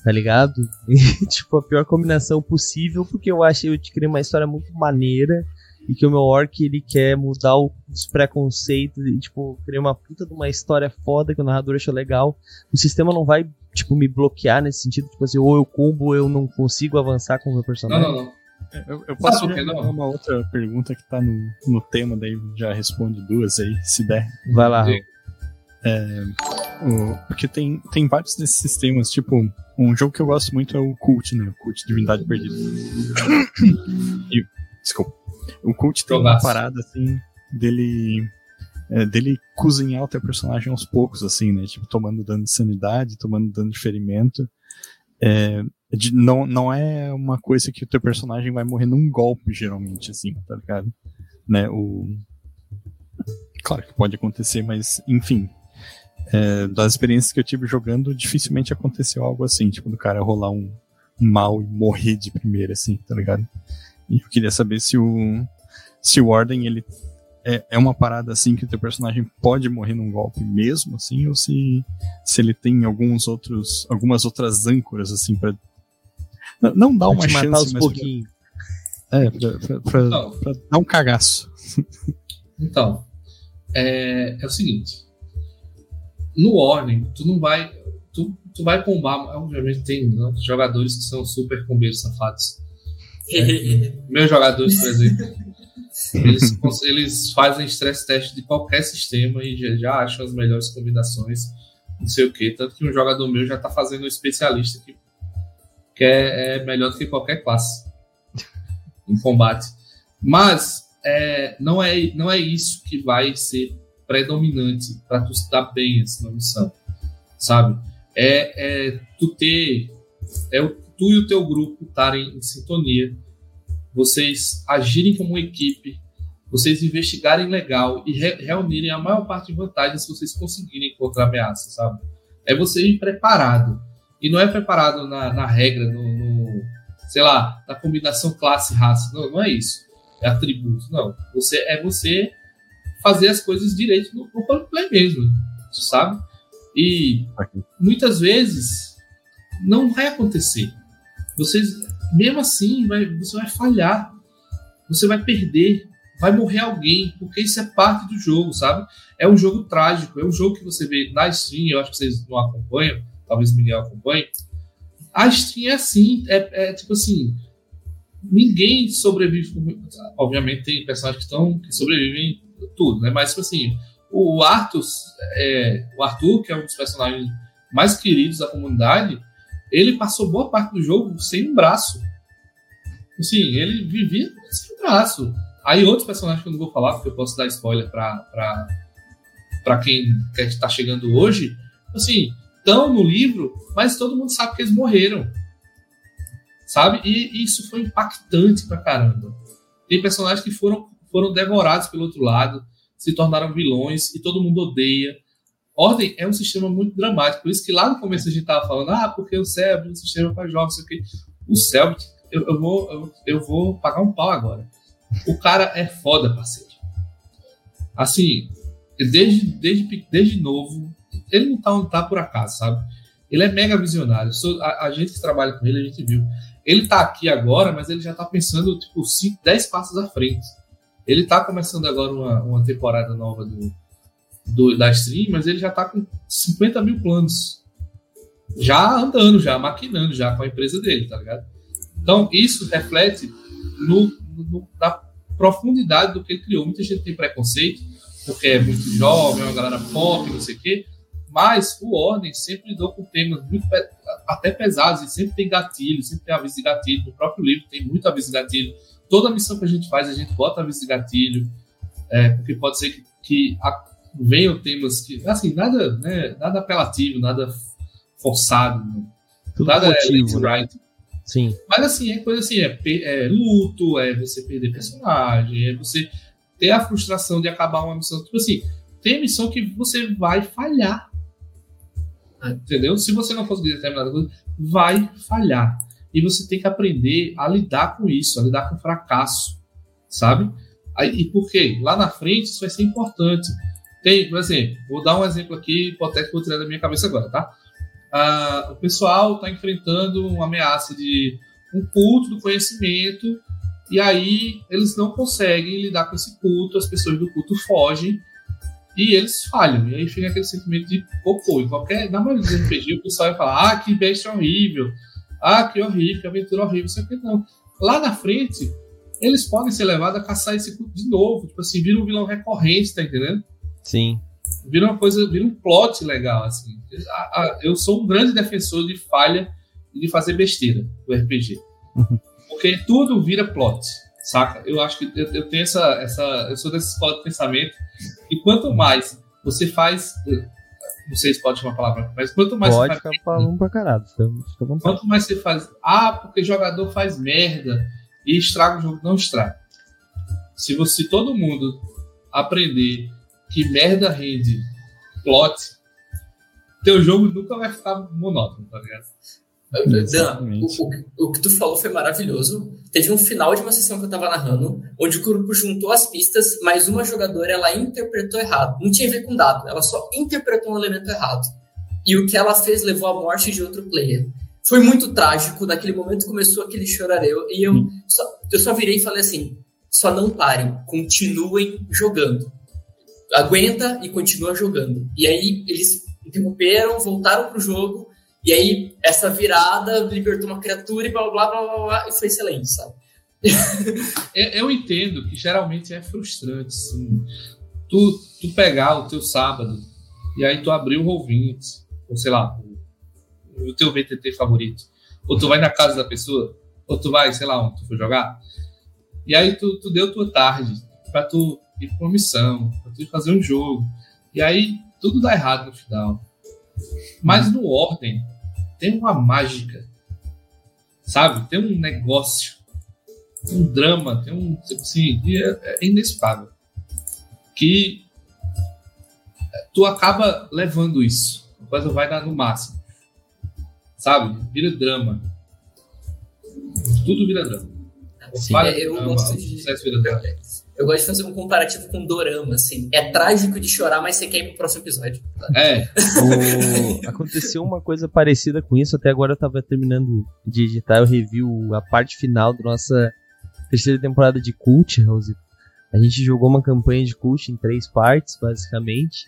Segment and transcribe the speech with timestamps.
[0.07, 0.53] tá ligado?
[0.87, 4.73] E, tipo, a pior combinação possível, porque eu achei eu te criei uma história muito
[4.73, 5.45] maneira
[5.87, 10.25] e que o meu orc ele quer mudar os preconceitos e, tipo, criar uma puta
[10.25, 12.37] de uma história foda que o narrador achou legal.
[12.71, 16.15] O sistema não vai, tipo, me bloquear nesse sentido, tipo assim, ou eu combo ou
[16.15, 18.03] eu não consigo avançar com o meu personagem.
[18.03, 18.36] Não, não, não.
[18.87, 19.89] Eu, eu posso ah, não?
[19.89, 24.27] uma outra pergunta que tá no, no tema, daí já responde duas aí, se der.
[24.53, 24.85] Vai lá.
[25.85, 26.23] É,
[26.81, 29.35] o, porque tem, tem vários desses sistemas, tipo,
[29.77, 31.49] um jogo que eu gosto muito é o Cult, né?
[31.49, 32.55] O Cult Divindade Perdida.
[34.31, 34.43] e,
[34.81, 35.13] desculpa.
[35.63, 37.19] O Cult tem uma parada, assim,
[37.53, 38.27] dele.
[38.89, 41.65] É, dele cozinhar o teu personagem aos poucos, assim, né?
[41.65, 44.49] Tipo, tomando dano de sanidade, tomando dano de ferimento.
[45.21, 45.61] É,
[46.13, 50.33] não, não é uma coisa que o teu personagem vai morrer num golpe, geralmente, assim,
[50.47, 50.93] tá ligado?
[51.47, 51.69] Né?
[51.69, 52.07] O...
[53.63, 55.49] Claro que pode acontecer, mas, enfim,
[56.31, 60.51] é, das experiências que eu tive jogando, dificilmente aconteceu algo assim, tipo, do cara rolar
[60.51, 60.71] um,
[61.19, 63.47] mal e morrer de primeira, assim, tá ligado?
[64.09, 65.45] E eu queria saber se o,
[66.01, 66.83] se o Ordem, ele
[67.45, 71.27] é, é uma parada assim que o teu personagem pode morrer num golpe mesmo, assim,
[71.27, 71.83] ou se,
[72.25, 75.55] se ele tem alguns outros, algumas outras âncoras, assim, pra.
[76.61, 77.73] Não, não dar uma chance, matar mas.
[77.73, 78.25] Pouquinho.
[79.09, 81.51] Pra, é, pra, pra, pra, então, pra dar um cagaço.
[82.59, 83.05] Então,
[83.73, 85.07] é, é o seguinte
[86.37, 87.71] no Ordem, tu não vai.
[88.13, 89.17] Tu, tu vai combar.
[89.37, 92.59] Obviamente tem não, jogadores que são super combeiros safados.
[93.33, 95.47] É, meus jogadores, por exemplo.
[96.13, 101.45] Eles, eles fazem stress test de qualquer sistema e já, já, acham as melhores combinações,
[101.99, 102.51] não sei o que.
[102.51, 104.95] Tanto que um jogador meu já está fazendo um especialista que,
[105.97, 107.85] que é, é, melhor do que qualquer classe
[109.09, 109.67] em combate.
[110.21, 113.75] Mas é, não, é, não é isso que vai ser
[114.05, 116.71] predominante para tu estar bem assim, na missão,
[117.37, 117.79] sabe?
[118.15, 119.91] É, é tu ter,
[120.53, 120.61] é
[120.97, 123.15] tu e o teu grupo estarem em sintonia,
[123.93, 125.99] vocês agirem como uma equipe,
[126.49, 131.25] vocês investigarem legal e re reunirem a maior parte de vantagens se vocês conseguirem encontrar
[131.25, 131.99] ameaças, sabe?
[132.45, 133.86] É você ir preparado.
[134.21, 136.61] E não é preparado na, na regra, no, no,
[137.09, 139.11] sei lá, na combinação classe-raça.
[139.13, 139.85] Não, não é isso.
[140.21, 140.85] É atributo.
[140.91, 141.15] Não.
[141.33, 142.31] Você é você
[143.03, 145.23] fazer as coisas direito no, no roleplay mesmo,
[145.71, 146.19] sabe?
[146.75, 147.25] E
[147.79, 148.97] muitas vezes
[149.65, 150.71] não vai acontecer.
[151.37, 151.67] Vocês,
[152.13, 154.11] mesmo assim, vai, você vai falhar,
[154.89, 155.87] você vai perder,
[156.19, 158.87] vai morrer alguém, porque isso é parte do jogo, sabe?
[159.19, 161.97] É um jogo trágico, é um jogo que você vê na stream, eu acho que
[161.97, 164.27] vocês não acompanham, talvez o Miguel acompanhe.
[165.13, 167.35] A stream é assim, é, é tipo assim,
[168.23, 169.53] ninguém sobrevive.
[170.17, 172.41] Obviamente tem personagens que, estão, que sobrevivem
[172.75, 173.09] tudo, né?
[173.09, 173.77] Mas, tipo assim,
[174.11, 174.83] o Arthur,
[175.35, 177.27] é, o Arthur, que é um dos personagens
[177.73, 179.19] mais queridos da comunidade,
[179.71, 182.01] ele passou boa parte do jogo sem um braço.
[183.19, 185.33] Assim, ele vivia sem um braço.
[185.65, 188.67] Aí outros personagens que eu não vou falar, porque eu posso dar spoiler pra, pra,
[189.63, 190.05] pra quem
[190.37, 191.55] está chegando hoje,
[191.93, 192.29] assim,
[192.67, 195.25] estão no livro, mas todo mundo sabe que eles morreram.
[196.65, 197.01] Sabe?
[197.05, 199.33] E, e isso foi impactante pra caramba.
[199.87, 202.61] Tem personagens que foram foram devorados pelo outro lado.
[202.97, 205.15] se tornaram vilões e todo mundo odeia.
[205.75, 208.67] Ordem é um sistema muito dramático, por isso que lá no começo a gente tava
[208.67, 211.01] falando, ah, porque o Cérebro é um sistema para jogos, sei o quê.
[211.47, 211.95] O Cérebro,
[212.31, 214.67] eu, eu, vou, eu, eu vou pagar um pau agora.
[215.27, 216.71] O cara é foda, parceiro.
[217.95, 218.49] Assim,
[218.97, 220.96] desde, desde, desde novo,
[221.31, 222.83] ele não tá onde tá por acaso, sabe?
[223.29, 224.31] Ele é mega visionário.
[224.61, 226.23] A, a, gente que trabalha com ele, a gente viu.
[226.65, 230.45] Ele tá aqui agora, mas ele já tá pensando, tipo, 5, 10 passos à frente.
[231.05, 233.73] Ele tá começando agora uma, uma temporada nova do,
[234.45, 237.63] do, da stream, mas ele já tá com 50 mil planos.
[238.57, 241.45] Já andando, já maquinando, já com a empresa dele, tá ligado?
[242.01, 243.31] Então, isso reflete
[243.79, 245.01] no, no, na
[245.37, 246.65] profundidade do que ele criou.
[246.65, 247.81] Muita gente tem preconceito,
[248.25, 250.85] porque é muito jovem, é uma galera pop, não sei o quê.
[251.31, 253.65] Mas o Ordem sempre lidou com temas muito
[254.27, 257.03] até pesados, e sempre tem gatilho, sempre tem aviso de gatilho.
[257.05, 258.73] No próprio livro tem muito aviso de gatilho.
[259.09, 261.49] Toda missão que a gente faz, a gente bota aviso de gatilho,
[262.09, 263.85] é, porque pode ser que, que a,
[264.19, 267.47] venham temas que, assim, nada, né, nada apelativo, nada
[268.17, 268.83] forçado,
[269.55, 270.57] Tudo nada motivo, é né?
[270.59, 270.79] right.
[271.23, 271.53] Sim.
[271.67, 276.09] Mas assim, é coisa assim, é, pe- é luto, é você perder personagem, é você
[276.57, 278.23] ter a frustração de acabar uma missão.
[278.23, 278.61] Tipo assim,
[279.01, 281.06] tem missão que você vai falhar.
[282.43, 282.97] Entendeu?
[282.97, 285.77] Se você não conseguir determinada coisa, vai falhar.
[286.13, 289.57] E você tem que aprender a lidar com isso, a lidar com o fracasso.
[290.09, 290.51] Sabe?
[290.95, 291.77] Aí, e por quê?
[291.81, 293.47] Lá na frente isso vai ser importante.
[294.01, 297.29] Tem, por exemplo, vou dar um exemplo aqui, hipotético, vou tirar da minha cabeça agora,
[297.29, 297.51] tá?
[298.11, 301.37] Ah, o pessoal está enfrentando uma ameaça de
[301.73, 303.39] um culto do conhecimento,
[303.91, 308.19] e aí eles não conseguem lidar com esse culto, as pessoas do culto fogem
[308.97, 309.87] e eles falham.
[309.89, 311.61] E aí fica aquele sentimento de cocô.
[311.61, 314.89] Em qualquer, na maioria dos RPG, o pessoal vai falar: ah, que bestia horrível,
[315.41, 317.45] ah, que horrível, que aventura horrível, isso aqui não.
[317.79, 318.71] Lá na frente,
[319.21, 322.25] eles podem ser levados a caçar esse culto de novo, tipo assim, vira um vilão
[322.25, 323.43] recorrente, tá entendendo?
[323.83, 324.19] Sim.
[324.69, 326.71] vira uma coisa, vira um plot legal, assim.
[327.61, 329.49] Eu sou um grande defensor de falha
[329.93, 331.57] e de fazer besteira do RPG.
[332.49, 333.85] Porque tudo vira plot,
[334.23, 334.63] saca?
[334.65, 336.23] Eu acho que eu, eu tenho essa, essa.
[336.49, 337.75] Eu sou dessa escola de pensamento.
[338.31, 340.13] E quanto mais você faz.
[341.09, 343.21] Não sei se pode chamar a palavra, mas quanto mais Pode você faz.
[343.23, 344.05] falando pra caralho.
[344.05, 344.77] Fica, fica.
[344.81, 345.69] Quanto mais você faz.
[345.81, 347.85] Ah, porque jogador faz merda
[348.25, 348.99] e estraga o jogo.
[349.03, 349.55] Não estraga.
[350.55, 351.79] Se você se todo mundo
[352.31, 353.09] aprender
[353.51, 354.59] que merda rende
[355.23, 355.55] plot,
[356.83, 359.05] teu jogo nunca vai ficar monótono, tá ligado?
[359.69, 362.71] Dan, o, o, o que tu falou foi maravilhoso.
[362.91, 366.09] Teve um final de uma sessão que eu tava narrando, onde o grupo juntou as
[366.09, 368.77] pistas, mas uma jogadora ela interpretou errado.
[368.81, 371.45] Não tinha a ver com dado, ela só interpretou um elemento errado.
[372.05, 374.27] E o que ela fez levou à morte de outro player.
[374.65, 377.73] Foi muito trágico, naquele momento começou aquele chorareu, e eu,
[378.07, 379.57] só, eu só virei e falei assim:
[379.89, 382.51] só não parem, continuem jogando.
[383.33, 385.09] Aguenta e continua jogando.
[385.17, 388.06] E aí eles interromperam, voltaram pro jogo,
[388.47, 392.27] e aí, essa virada libertou uma criatura e blá blá blá blá blá, e foi
[392.27, 392.93] excelente, sabe?
[394.33, 397.25] Eu entendo que geralmente é frustrante, sim.
[397.89, 399.77] Tu, tu pegar o teu sábado
[400.37, 401.57] e aí tu abrir o Roll20,
[402.07, 402.57] ou sei lá,
[403.53, 404.81] o, o teu VTT favorito,
[405.27, 407.97] ou tu vai na casa da pessoa, ou tu vai, sei lá, onde tu for
[407.97, 408.39] jogar,
[409.27, 410.73] e aí tu, tu deu tua tarde
[411.11, 413.83] pra tu ir pra uma missão, pra tu ir fazer um jogo,
[414.33, 416.23] e aí tudo dá errado no final.
[417.21, 418.21] Mas no Ordem
[418.79, 419.85] tem uma mágica,
[421.03, 421.47] sabe?
[421.49, 422.57] Tem um negócio
[423.49, 424.55] um drama, tem um.
[424.57, 426.49] tipo Assim, é, é inexplicável.
[427.55, 428.05] Que
[429.73, 431.49] tu acaba levando isso.
[431.61, 432.81] A coisa vai dar no máximo.
[433.97, 434.37] Sabe?
[434.51, 435.21] Vira drama.
[437.05, 437.69] Tudo vira drama.
[438.35, 438.55] Sim.
[438.57, 440.21] É, eu drama, gosto o de- sucesso vira drama.
[440.77, 442.87] Eu gosto de fazer um comparativo com Dorama, assim.
[442.93, 445.21] É trágico de chorar, mas você quer ir pro próximo episódio.
[445.55, 448.95] É, O- Aconteceu uma coisa parecida com isso.
[448.95, 450.07] Até agora eu tava terminando
[450.45, 450.97] de editar.
[450.99, 453.11] Eu review a parte final da nossa
[453.71, 455.27] terceira temporada de Cult, House.
[455.93, 459.25] A gente jogou uma campanha de Cult em três partes, basicamente.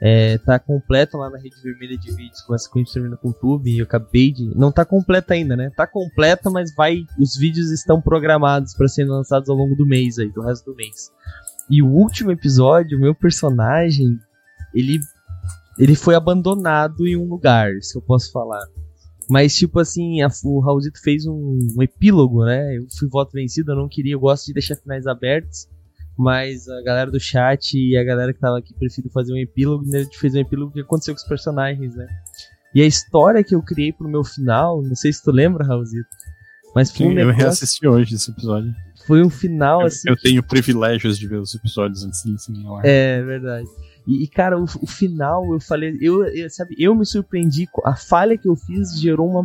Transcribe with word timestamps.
É, 0.00 0.36
tá 0.38 0.58
completa 0.58 1.16
lá 1.16 1.30
na 1.30 1.38
rede 1.38 1.56
vermelha 1.62 1.96
de 1.96 2.14
vídeos, 2.14 2.42
com 2.42 2.52
a 2.54 2.58
gente 2.58 2.92
termina 2.92 3.16
com 3.16 3.30
o 3.30 3.32
Tube. 3.32 3.70
E 3.70 3.78
eu 3.78 3.84
acabei 3.84 4.30
de. 4.30 4.44
Não 4.54 4.70
tá 4.70 4.84
completa 4.84 5.32
ainda, 5.34 5.56
né? 5.56 5.70
Tá 5.74 5.86
completa, 5.86 6.50
mas 6.50 6.74
vai. 6.74 7.04
Os 7.18 7.34
vídeos 7.36 7.70
estão 7.70 8.00
programados 8.00 8.74
para 8.74 8.88
serem 8.88 9.10
lançados 9.10 9.48
ao 9.48 9.56
longo 9.56 9.74
do 9.74 9.86
mês 9.86 10.18
aí, 10.18 10.30
do 10.30 10.42
resto 10.42 10.70
do 10.70 10.76
mês. 10.76 11.10
E 11.70 11.82
o 11.82 11.86
último 11.88 12.30
episódio, 12.30 12.98
o 12.98 13.00
meu 13.00 13.14
personagem, 13.14 14.18
ele 14.74 15.00
ele 15.78 15.94
foi 15.94 16.14
abandonado 16.14 17.06
em 17.06 17.16
um 17.16 17.28
lugar, 17.28 17.70
que 17.70 17.98
eu 17.98 18.02
posso 18.02 18.32
falar. 18.32 18.64
Mas, 19.28 19.54
tipo 19.56 19.78
assim, 19.80 20.22
a- 20.22 20.28
o 20.44 20.60
Raulzito 20.60 20.98
fez 21.02 21.26
um, 21.26 21.58
um 21.76 21.82
epílogo, 21.82 22.44
né? 22.44 22.76
Eu 22.78 22.86
fui 22.98 23.08
voto 23.08 23.32
vencido, 23.32 23.72
eu 23.72 23.76
não 23.76 23.88
queria, 23.88 24.14
eu 24.14 24.20
gosto 24.20 24.46
de 24.46 24.52
deixar 24.54 24.76
finais 24.76 25.06
abertos. 25.06 25.68
Mas 26.18 26.68
a 26.68 26.82
galera 26.82 27.10
do 27.10 27.20
chat 27.20 27.74
e 27.76 27.96
a 27.96 28.02
galera 28.04 28.32
que 28.32 28.40
tava 28.40 28.58
aqui 28.58 28.72
preferiu 28.74 29.10
fazer 29.10 29.32
um 29.32 29.36
epílogo, 29.36 29.84
e 29.86 29.96
a 29.96 30.02
gente 30.02 30.18
fez 30.18 30.34
um 30.34 30.38
epílogo 30.40 30.72
que 30.72 30.80
aconteceu 30.80 31.14
com 31.14 31.20
os 31.20 31.28
personagens, 31.28 31.94
né? 31.94 32.06
E 32.74 32.80
a 32.82 32.86
história 32.86 33.44
que 33.44 33.54
eu 33.54 33.62
criei 33.62 33.92
pro 33.92 34.08
meu 34.08 34.24
final, 34.24 34.82
não 34.82 34.94
sei 34.94 35.12
se 35.12 35.22
tu 35.22 35.30
lembra, 35.30 35.64
Raulzito, 35.66 36.08
Mas 36.74 36.90
foi 36.90 37.06
um 37.06 37.10
eu 37.10 37.14
negócio, 37.16 37.40
reassisti 37.42 37.86
hoje 37.86 38.14
esse 38.14 38.30
episódio. 38.30 38.74
foi 39.06 39.22
um 39.22 39.30
final 39.30 39.80
Eu, 39.82 39.86
assim. 39.86 40.08
eu 40.08 40.16
tenho 40.16 40.42
privilégios 40.42 41.18
de 41.18 41.26
ver 41.26 41.38
os 41.38 41.54
episódios 41.54 42.04
antes 42.04 42.22
de 42.22 42.30
ensinar 42.32 42.70
lá. 42.70 42.80
É 42.84 43.22
verdade. 43.22 43.66
E, 44.06 44.24
e, 44.24 44.28
cara, 44.28 44.58
o, 44.58 44.64
o 44.64 44.86
final, 44.86 45.52
eu 45.52 45.60
falei, 45.60 45.96
eu, 46.00 46.24
eu- 46.26 46.48
sabe, 46.50 46.74
eu 46.78 46.94
me 46.94 47.04
surpreendi. 47.06 47.66
com- 47.66 47.86
A 47.86 47.94
falha 47.96 48.36
que 48.38 48.48
eu 48.48 48.56
fiz 48.56 48.98
gerou 49.00 49.28
uma, 49.28 49.42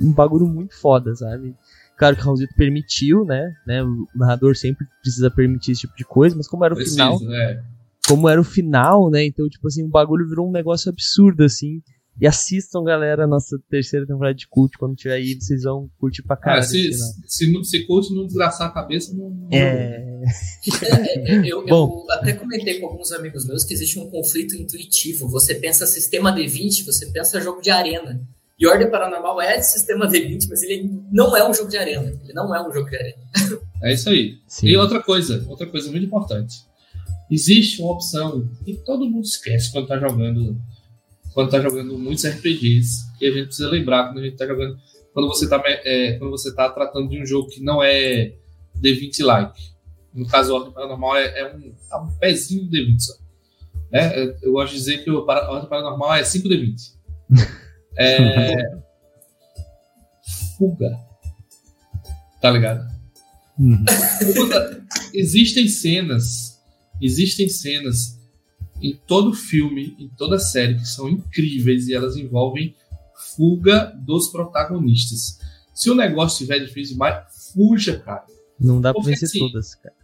um 0.00 0.12
bagulho 0.12 0.46
muito 0.46 0.74
foda, 0.78 1.14
sabe? 1.14 1.54
Claro 2.00 2.16
que 2.16 2.22
o 2.22 2.24
Raulzito 2.24 2.54
permitiu, 2.56 3.26
né? 3.26 3.52
né? 3.66 3.82
O 3.84 4.06
narrador 4.16 4.56
sempre 4.56 4.86
precisa 5.02 5.30
permitir 5.30 5.72
esse 5.72 5.82
tipo 5.82 5.94
de 5.94 6.04
coisa, 6.06 6.34
mas 6.34 6.48
como 6.48 6.64
era 6.64 6.72
o 6.72 6.76
final, 6.78 7.18
Precisa, 7.18 7.36
é. 7.36 7.62
como 8.08 8.26
era 8.26 8.40
o 8.40 8.44
final, 8.44 9.10
né? 9.10 9.22
Então, 9.26 9.46
tipo 9.50 9.66
assim, 9.68 9.84
o 9.84 9.88
bagulho 9.88 10.26
virou 10.26 10.48
um 10.48 10.50
negócio 10.50 10.88
absurdo, 10.90 11.44
assim. 11.44 11.82
E 12.18 12.26
assistam, 12.26 12.82
galera, 12.84 13.24
a 13.24 13.26
nossa 13.26 13.58
terceira 13.68 14.06
temporada 14.06 14.34
de 14.34 14.48
cult. 14.48 14.78
Quando 14.78 14.94
tiver 14.96 15.12
aí, 15.12 15.36
vocês 15.38 15.62
vão 15.64 15.90
curtir 15.98 16.22
pra 16.22 16.36
Cara, 16.36 16.62
caralho. 16.62 16.70
se, 16.70 16.92
final. 16.92 17.08
se, 17.26 17.52
não- 17.52 17.64
se 17.64 17.86
curte 17.86 18.14
não 18.14 18.24
desgraçar 18.26 18.68
a 18.68 18.70
cabeça, 18.72 19.14
não. 19.14 19.28
não- 19.28 19.48
É. 19.52 20.22
É, 21.26 21.34
eu, 21.52 21.64
Bom. 21.66 22.06
eu 22.08 22.14
até 22.14 22.32
comentei 22.32 22.80
com 22.80 22.86
alguns 22.86 23.12
amigos 23.12 23.46
meus 23.46 23.62
que 23.62 23.74
existe 23.74 23.98
um 23.98 24.08
conflito 24.10 24.54
intuitivo. 24.56 25.28
Você 25.28 25.54
pensa 25.54 25.86
sistema 25.86 26.34
D20, 26.34 26.84
você 26.86 27.06
pensa 27.12 27.40
jogo 27.42 27.60
de 27.60 27.68
arena. 27.70 28.20
E 28.60 28.66
Ordem 28.66 28.90
Paranormal 28.90 29.40
é 29.40 29.62
sistema 29.62 30.06
D20, 30.06 30.46
mas 30.50 30.62
ele 30.62 31.02
não 31.10 31.34
é 31.34 31.48
um 31.48 31.54
jogo 31.54 31.70
de 31.70 31.78
arena. 31.78 32.12
Ele 32.22 32.32
não 32.34 32.54
é 32.54 32.60
um 32.60 32.70
jogo 32.70 32.90
de 32.90 32.96
arena. 32.96 33.16
É 33.82 33.94
isso 33.94 34.10
aí. 34.10 34.38
Sim. 34.46 34.66
E 34.66 34.76
outra 34.76 35.02
coisa, 35.02 35.42
outra 35.48 35.66
coisa 35.66 35.90
muito 35.90 36.04
importante. 36.04 36.56
Existe 37.30 37.80
uma 37.80 37.92
opção 37.92 38.46
que 38.62 38.74
todo 38.84 39.08
mundo 39.08 39.24
esquece 39.24 39.72
quando 39.72 39.86
tá 39.86 39.98
jogando. 39.98 40.60
Quando 41.32 41.50
tá 41.50 41.58
jogando 41.58 41.98
muitos 41.98 42.26
RPGs. 42.26 43.06
E 43.18 43.28
a 43.28 43.30
gente 43.32 43.46
precisa 43.46 43.70
lembrar 43.70 44.08
quando 44.08 44.18
a 44.18 44.24
gente 44.24 44.36
tá 44.36 44.46
jogando. 44.46 44.76
Quando 45.14 45.28
você 45.28 45.48
tá, 45.48 45.62
é, 45.66 46.18
quando 46.18 46.30
você 46.30 46.54
tá 46.54 46.68
tratando 46.68 47.08
de 47.08 47.18
um 47.18 47.24
jogo 47.24 47.48
que 47.48 47.62
não 47.62 47.82
é 47.82 48.34
D20 48.78 49.24
like. 49.24 49.58
No 50.12 50.26
caso, 50.28 50.54
Ordem 50.54 50.72
Paranormal 50.72 51.16
é, 51.16 51.40
é 51.40 51.56
um, 51.56 51.74
é 51.90 51.96
um 51.96 52.12
pezinho 52.18 52.64
do 52.66 52.70
D20 52.76 52.98
só. 52.98 53.14
Né? 53.90 54.36
Eu- 54.42 54.52
gosto 54.52 54.72
de 54.72 54.78
dizer 54.78 55.02
que 55.02 55.10
o 55.10 55.24
Ordem 55.24 55.68
Paranormal 55.68 56.14
é 56.14 56.24
5 56.24 56.46
D20. 56.46 56.74
É. 57.98 58.56
Fuga. 60.58 60.90
Tá 62.40 62.50
ligado? 62.50 62.88
Uhum. 63.58 63.84
existem 65.12 65.68
cenas, 65.68 66.58
existem 67.00 67.48
cenas 67.48 68.18
em 68.80 68.96
todo 69.06 69.34
filme, 69.34 69.94
em 69.98 70.08
toda 70.16 70.38
série 70.38 70.76
que 70.76 70.86
são 70.86 71.08
incríveis 71.10 71.86
e 71.86 71.94
elas 71.94 72.16
envolvem 72.16 72.74
fuga 73.36 73.92
dos 74.00 74.28
protagonistas. 74.28 75.38
Se 75.74 75.90
o 75.90 75.94
negócio 75.94 76.36
estiver 76.42 76.60
difícil 76.64 76.94
demais, 76.94 77.22
fuja, 77.52 77.98
cara. 77.98 78.24
Não 78.58 78.80
dá 78.80 78.92
pra 78.94 79.02
Porque 79.02 79.10
vencer 79.10 79.28
assim, 79.28 79.38
todas, 79.40 79.74
cara. 79.74 79.94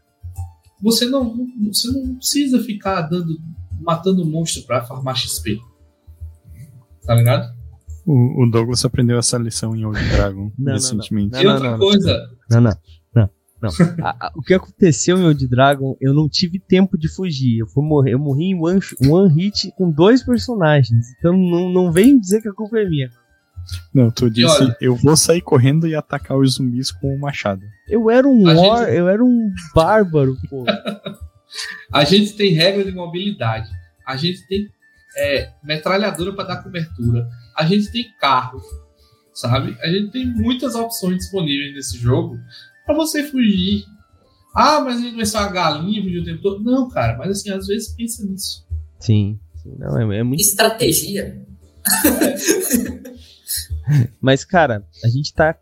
Você 0.83 1.07
não, 1.07 1.35
não- 1.35 1.73
você 1.73 1.89
não 1.89 2.17
precisa 2.17 2.63
ficar 2.63 3.03
dando, 3.03 3.41
matando 3.81 4.25
monstro 4.27 4.63
pra 4.65 4.85
farmar 4.85 5.17
XP. 5.17 5.59
Tá 7.07 7.15
ligado? 7.15 7.56
O, 8.07 8.45
o 8.45 8.51
Douglas 8.51 8.85
aprendeu 8.85 9.19
essa 9.19 9.37
lição 9.37 9.75
em 9.75 9.85
Old 9.85 9.99
Dragon 10.11 10.53
não, 10.59 10.73
recentemente. 10.75 11.35
não. 11.35 11.43
e 11.43 11.47
outra 11.47 11.77
coisa, 11.79 12.29
Não, 12.51 12.61
não. 12.61 12.73
Não, 13.15 13.31
não. 13.63 13.71
A- 14.07 14.27
a- 14.29 14.33
o 14.37 14.43
que 14.43 14.55
aconteceu 14.55 15.19
em 15.19 15.25
Old 15.25 15.47
Dragon, 15.49 15.97
eu 16.01 16.15
não 16.15 16.29
tive 16.29 16.61
tempo 16.61 16.97
de 16.97 17.09
fugir. 17.09 17.59
Eu, 17.59 17.67
fui 17.67 17.83
morrer, 17.85 18.13
eu 18.15 18.19
morri 18.19 18.45
em 18.51 18.55
one, 18.61 18.79
one 19.09 19.35
hit 19.35 19.73
com 19.77 19.91
dois 19.91 20.23
personagens. 20.23 21.07
Então 21.19 21.33
não, 21.37 21.69
não 21.73 21.91
vem 21.91 22.19
dizer 22.21 22.41
que 22.43 22.49
a 22.49 22.53
culpa 22.53 22.79
é 22.79 22.89
minha. 22.89 23.11
Não, 23.93 24.11
tu 24.13 24.31
disse, 24.31 24.63
olha- 24.63 24.77
eu 24.81 24.95
vou 24.95 25.17
sair 25.17 25.41
correndo 25.41 25.89
e 25.89 25.95
atacar 25.97 26.37
os 26.39 26.55
zumbis 26.55 26.93
com 26.93 27.09
o 27.13 27.19
machado. 27.19 27.63
Eu 27.89 28.09
era 28.09 28.29
um 28.29 28.45
war, 28.45 28.85
gente- 28.87 28.97
eu 28.97 29.09
era 29.09 29.25
um 29.25 29.51
bárbaro, 29.75 30.37
pô. 30.49 30.65
a 31.93 32.05
gente 32.05 32.35
tem 32.37 32.53
regra 32.53 32.85
de 32.85 32.93
mobilidade. 32.93 33.69
A 34.07 34.17
gente 34.17 34.47
tem 34.47 34.69
é, 35.19 35.51
metralhadora 35.65 36.33
para 36.35 36.45
dar 36.49 36.63
cobertura. 36.63 37.27
A 37.57 37.65
gente 37.65 37.91
tem 37.91 38.13
carro, 38.21 38.61
sabe? 39.33 39.77
A 39.81 39.89
gente 39.89 40.11
tem 40.13 40.27
muitas 40.27 40.75
opções 40.75 41.17
disponíveis 41.19 41.75
nesse 41.75 41.97
jogo 41.99 42.37
para 42.85 42.95
você 42.95 43.23
fugir. 43.25 43.85
Ah, 44.55 44.81
mas 44.81 44.99
a 44.99 45.03
gente 45.03 45.17
vai 45.17 45.27
ser 45.27 45.39
uma 45.39 45.51
galinha 45.53 46.03
fugir 46.03 46.21
o 46.21 46.25
tempo 46.25 46.43
todo. 46.43 46.63
Não, 46.65 46.89
cara, 46.89 47.17
mas 47.19 47.31
assim, 47.31 47.51
às 47.51 47.67
vezes 47.67 47.95
pensa 47.95 48.25
nisso. 48.25 48.67
Sim, 49.01 49.39
sim, 49.63 49.75
não, 49.79 50.13
é, 50.13 50.19
é 50.19 50.23
muito. 50.23 50.41
Estratégia. 50.41 51.43
Mas, 54.21 54.45
cara, 54.45 54.85
a 55.05 55.09
gente 55.09 55.33
tá. 55.33 55.57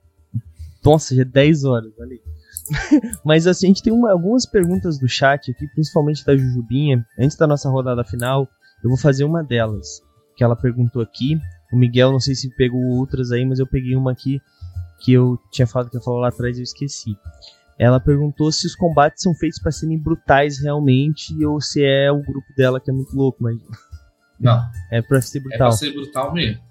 Nossa, 0.84 1.14
já 1.14 1.22
é 1.22 1.24
10 1.24 1.64
horas, 1.64 1.92
olha 1.98 2.12
aí. 2.16 3.00
Mas 3.24 3.46
assim, 3.46 3.66
a 3.66 3.68
gente 3.68 3.82
tem 3.82 3.92
uma- 3.92 4.12
algumas 4.12 4.46
perguntas 4.46 4.98
do 4.98 5.08
chat 5.08 5.50
aqui, 5.50 5.66
principalmente 5.68 6.24
da 6.24 6.36
Jujubinha. 6.36 7.04
Antes 7.18 7.36
da 7.36 7.46
nossa 7.46 7.68
rodada 7.68 8.04
final, 8.04 8.48
eu 8.82 8.88
vou 8.88 8.98
fazer 8.98 9.24
uma 9.24 9.42
delas. 9.42 10.00
Que 10.36 10.42
ela 10.44 10.56
perguntou 10.56 11.02
aqui. 11.02 11.38
O 11.74 11.76
Miguel, 11.76 12.12
não 12.12 12.20
sei 12.20 12.34
se 12.36 12.48
pegou 12.56 12.80
outras 12.98 13.32
aí, 13.32 13.44
mas 13.44 13.58
eu 13.58 13.66
peguei 13.66 13.96
uma 13.96 14.12
aqui 14.12 14.40
que 15.00 15.12
eu 15.12 15.36
tinha 15.50 15.66
falado 15.66 15.90
que 15.90 15.96
eu 15.96 16.00
falar 16.02 16.20
lá 16.20 16.28
atrás 16.28 16.56
e 16.56 16.60
eu 16.60 16.64
esqueci. 16.64 17.16
Ela 17.76 17.98
perguntou 17.98 18.52
se 18.52 18.64
os 18.66 18.76
combates 18.76 19.22
são 19.22 19.34
feitos 19.34 19.58
para 19.58 19.72
serem 19.72 19.98
brutais 19.98 20.60
realmente 20.60 21.34
ou 21.44 21.60
se 21.60 21.82
é 21.84 22.10
o 22.12 22.22
grupo 22.22 22.46
dela 22.56 22.80
que 22.80 22.90
é 22.90 22.94
muito 22.94 23.14
louco, 23.16 23.42
mas 23.42 23.56
Não, 24.38 24.62
é 24.92 25.02
pra 25.02 25.20
ser 25.20 25.38
é 25.38 25.40
brutal. 25.42 25.58
para 25.58 25.70
ser 25.72 25.92
brutal 25.92 26.32
mesmo. 26.32 26.62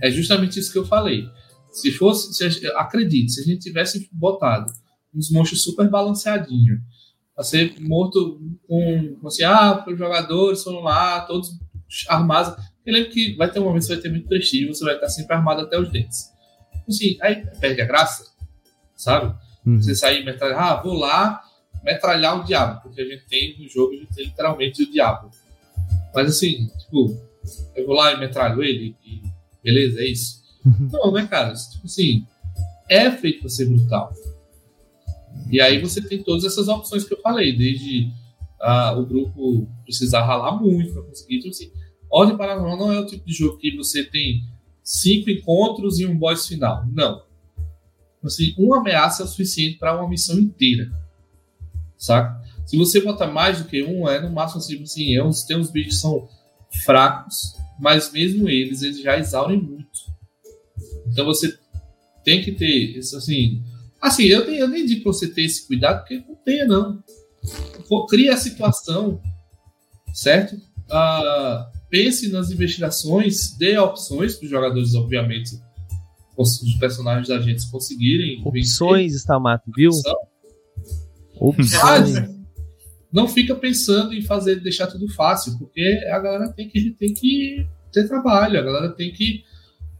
É 0.00 0.08
justamente 0.10 0.60
isso 0.60 0.70
que 0.70 0.78
eu 0.78 0.86
falei. 0.86 1.24
Se 1.72 1.90
fosse, 1.90 2.32
se 2.32 2.48
gente- 2.48 2.66
acredite, 2.76 3.32
se 3.32 3.40
a 3.40 3.44
gente 3.44 3.60
tivesse 3.62 4.08
botado 4.12 4.72
uns 5.12 5.30
monstros 5.32 5.64
super 5.64 5.90
balanceadinhos, 5.90 6.78
pra 7.34 7.42
ser 7.42 7.74
morto 7.80 8.40
com, 8.68 9.16
com 9.20 9.26
assim, 9.26 9.42
ah, 9.42 9.84
os 9.88 9.98
jogadores 9.98 10.62
foram 10.62 10.80
lá, 10.82 11.22
todos 11.22 11.50
armados. 12.08 12.54
Eu 12.84 12.94
lembro 12.94 13.10
que 13.10 13.34
vai 13.36 13.50
ter 13.50 13.60
um 13.60 13.64
momento 13.64 13.82
que 13.82 13.86
você 13.86 13.94
vai 13.94 14.02
ter 14.02 14.10
muito 14.10 14.28
prestígio, 14.28 14.74
você 14.74 14.84
vai 14.84 14.94
estar 14.94 15.08
sempre 15.08 15.34
armado 15.34 15.60
até 15.62 15.78
os 15.78 15.90
dentes. 15.90 16.30
Assim, 16.88 17.16
aí 17.20 17.46
perde 17.60 17.80
a 17.80 17.84
graça, 17.84 18.24
sabe? 18.96 19.34
Uhum. 19.64 19.80
Você 19.80 19.94
sair 19.94 20.22
e 20.22 20.24
metralhar, 20.24 20.60
ah, 20.60 20.82
vou 20.82 20.94
lá 20.94 21.40
metralhar 21.84 22.40
o 22.40 22.44
diabo, 22.44 22.82
porque 22.82 23.00
a 23.00 23.04
gente 23.04 23.26
tem 23.26 23.58
no 23.58 23.68
jogo, 23.68 23.92
a 23.92 23.96
gente 23.96 24.14
tem 24.14 24.26
literalmente 24.26 24.82
o 24.82 24.90
diabo. 24.90 25.30
Mas 26.14 26.28
assim, 26.28 26.68
tipo, 26.78 27.16
eu 27.74 27.86
vou 27.86 27.94
lá 27.94 28.12
e 28.12 28.18
metralho 28.18 28.62
ele 28.62 28.96
e 29.04 29.22
beleza, 29.62 30.00
é 30.00 30.06
isso? 30.06 30.42
Não, 30.92 31.12
né, 31.12 31.26
cara? 31.26 31.52
Tipo 31.54 31.86
assim, 31.86 32.26
é 32.88 33.10
feito 33.10 33.40
pra 33.40 33.48
ser 33.48 33.66
brutal. 33.66 34.12
E 35.50 35.60
aí 35.60 35.80
você 35.80 36.00
tem 36.00 36.22
todas 36.22 36.44
essas 36.44 36.68
opções 36.68 37.04
que 37.04 37.14
eu 37.14 37.20
falei, 37.20 37.56
desde 37.56 38.10
ah, 38.60 38.92
o 38.96 39.04
grupo 39.04 39.68
precisar 39.84 40.24
ralar 40.24 40.60
muito 40.60 40.92
pra 40.92 41.02
conseguir. 41.02 41.38
Então, 41.38 41.50
assim, 41.50 41.70
Ordem 42.12 42.36
Paranormal 42.36 42.76
não 42.76 42.92
é 42.92 43.00
o 43.00 43.06
tipo 43.06 43.24
de 43.24 43.32
jogo 43.32 43.56
que 43.56 43.74
você 43.74 44.04
tem 44.04 44.46
cinco 44.84 45.30
encontros 45.30 45.98
e 45.98 46.04
um 46.04 46.16
boss 46.16 46.46
final. 46.46 46.84
Não. 46.92 47.22
Assim, 48.22 48.54
uma 48.58 48.80
ameaça 48.80 49.22
é 49.22 49.24
o 49.24 49.28
suficiente 49.28 49.78
para 49.78 49.98
uma 49.98 50.08
missão 50.08 50.38
inteira. 50.38 50.92
Saca? 51.96 52.42
Se 52.66 52.76
você 52.76 53.00
botar 53.00 53.28
mais 53.28 53.58
do 53.58 53.64
que 53.64 53.82
um, 53.82 54.06
é 54.08 54.20
no 54.20 54.30
máximo 54.30 54.58
assim, 54.58 54.82
assim 54.82 55.16
é 55.16 55.24
uns, 55.24 55.44
tem 55.44 55.56
uns 55.56 55.70
bichos 55.70 55.94
que 55.94 56.00
são 56.00 56.28
fracos, 56.84 57.56
mas 57.80 58.12
mesmo 58.12 58.48
eles, 58.48 58.82
eles 58.82 59.00
já 59.00 59.18
exaurem 59.18 59.60
muito. 59.60 59.98
Então 61.06 61.24
você 61.24 61.58
tem 62.22 62.42
que 62.42 62.52
ter 62.52 62.98
isso 62.98 63.16
assim. 63.16 63.62
Assim, 64.00 64.24
eu, 64.24 64.42
eu 64.52 64.68
nem 64.68 64.84
digo 64.84 65.02
pra 65.04 65.12
você 65.12 65.28
ter 65.28 65.42
esse 65.42 65.66
cuidado, 65.66 66.00
porque 66.00 66.22
não 66.28 66.34
tenha, 66.44 66.66
não. 66.66 67.02
Cria 68.08 68.34
a 68.34 68.36
situação, 68.36 69.20
certo? 70.12 70.60
Ah, 70.90 71.71
pense 71.92 72.32
nas 72.32 72.50
investigações, 72.50 73.54
dê 73.58 73.76
opções 73.76 74.36
para 74.36 74.46
os 74.46 74.50
jogadores, 74.50 74.94
obviamente, 74.94 75.50
os 76.34 76.58
personagens 76.80 77.28
da 77.28 77.38
gente 77.38 77.70
conseguirem. 77.70 78.40
Opções, 78.42 79.14
Stamato, 79.14 79.70
viu? 79.76 79.90
Opções. 81.38 82.14
Não 83.12 83.28
fica 83.28 83.54
pensando 83.54 84.14
em 84.14 84.22
fazer, 84.22 84.56
deixar 84.60 84.86
tudo 84.86 85.06
fácil, 85.12 85.58
porque 85.58 85.82
a 86.10 86.18
galera 86.18 86.50
tem 86.50 86.66
que, 86.66 86.92
tem 86.92 87.12
que 87.12 87.66
ter 87.92 88.08
trabalho, 88.08 88.58
a 88.58 88.62
galera 88.62 88.88
tem 88.94 89.12
que, 89.12 89.44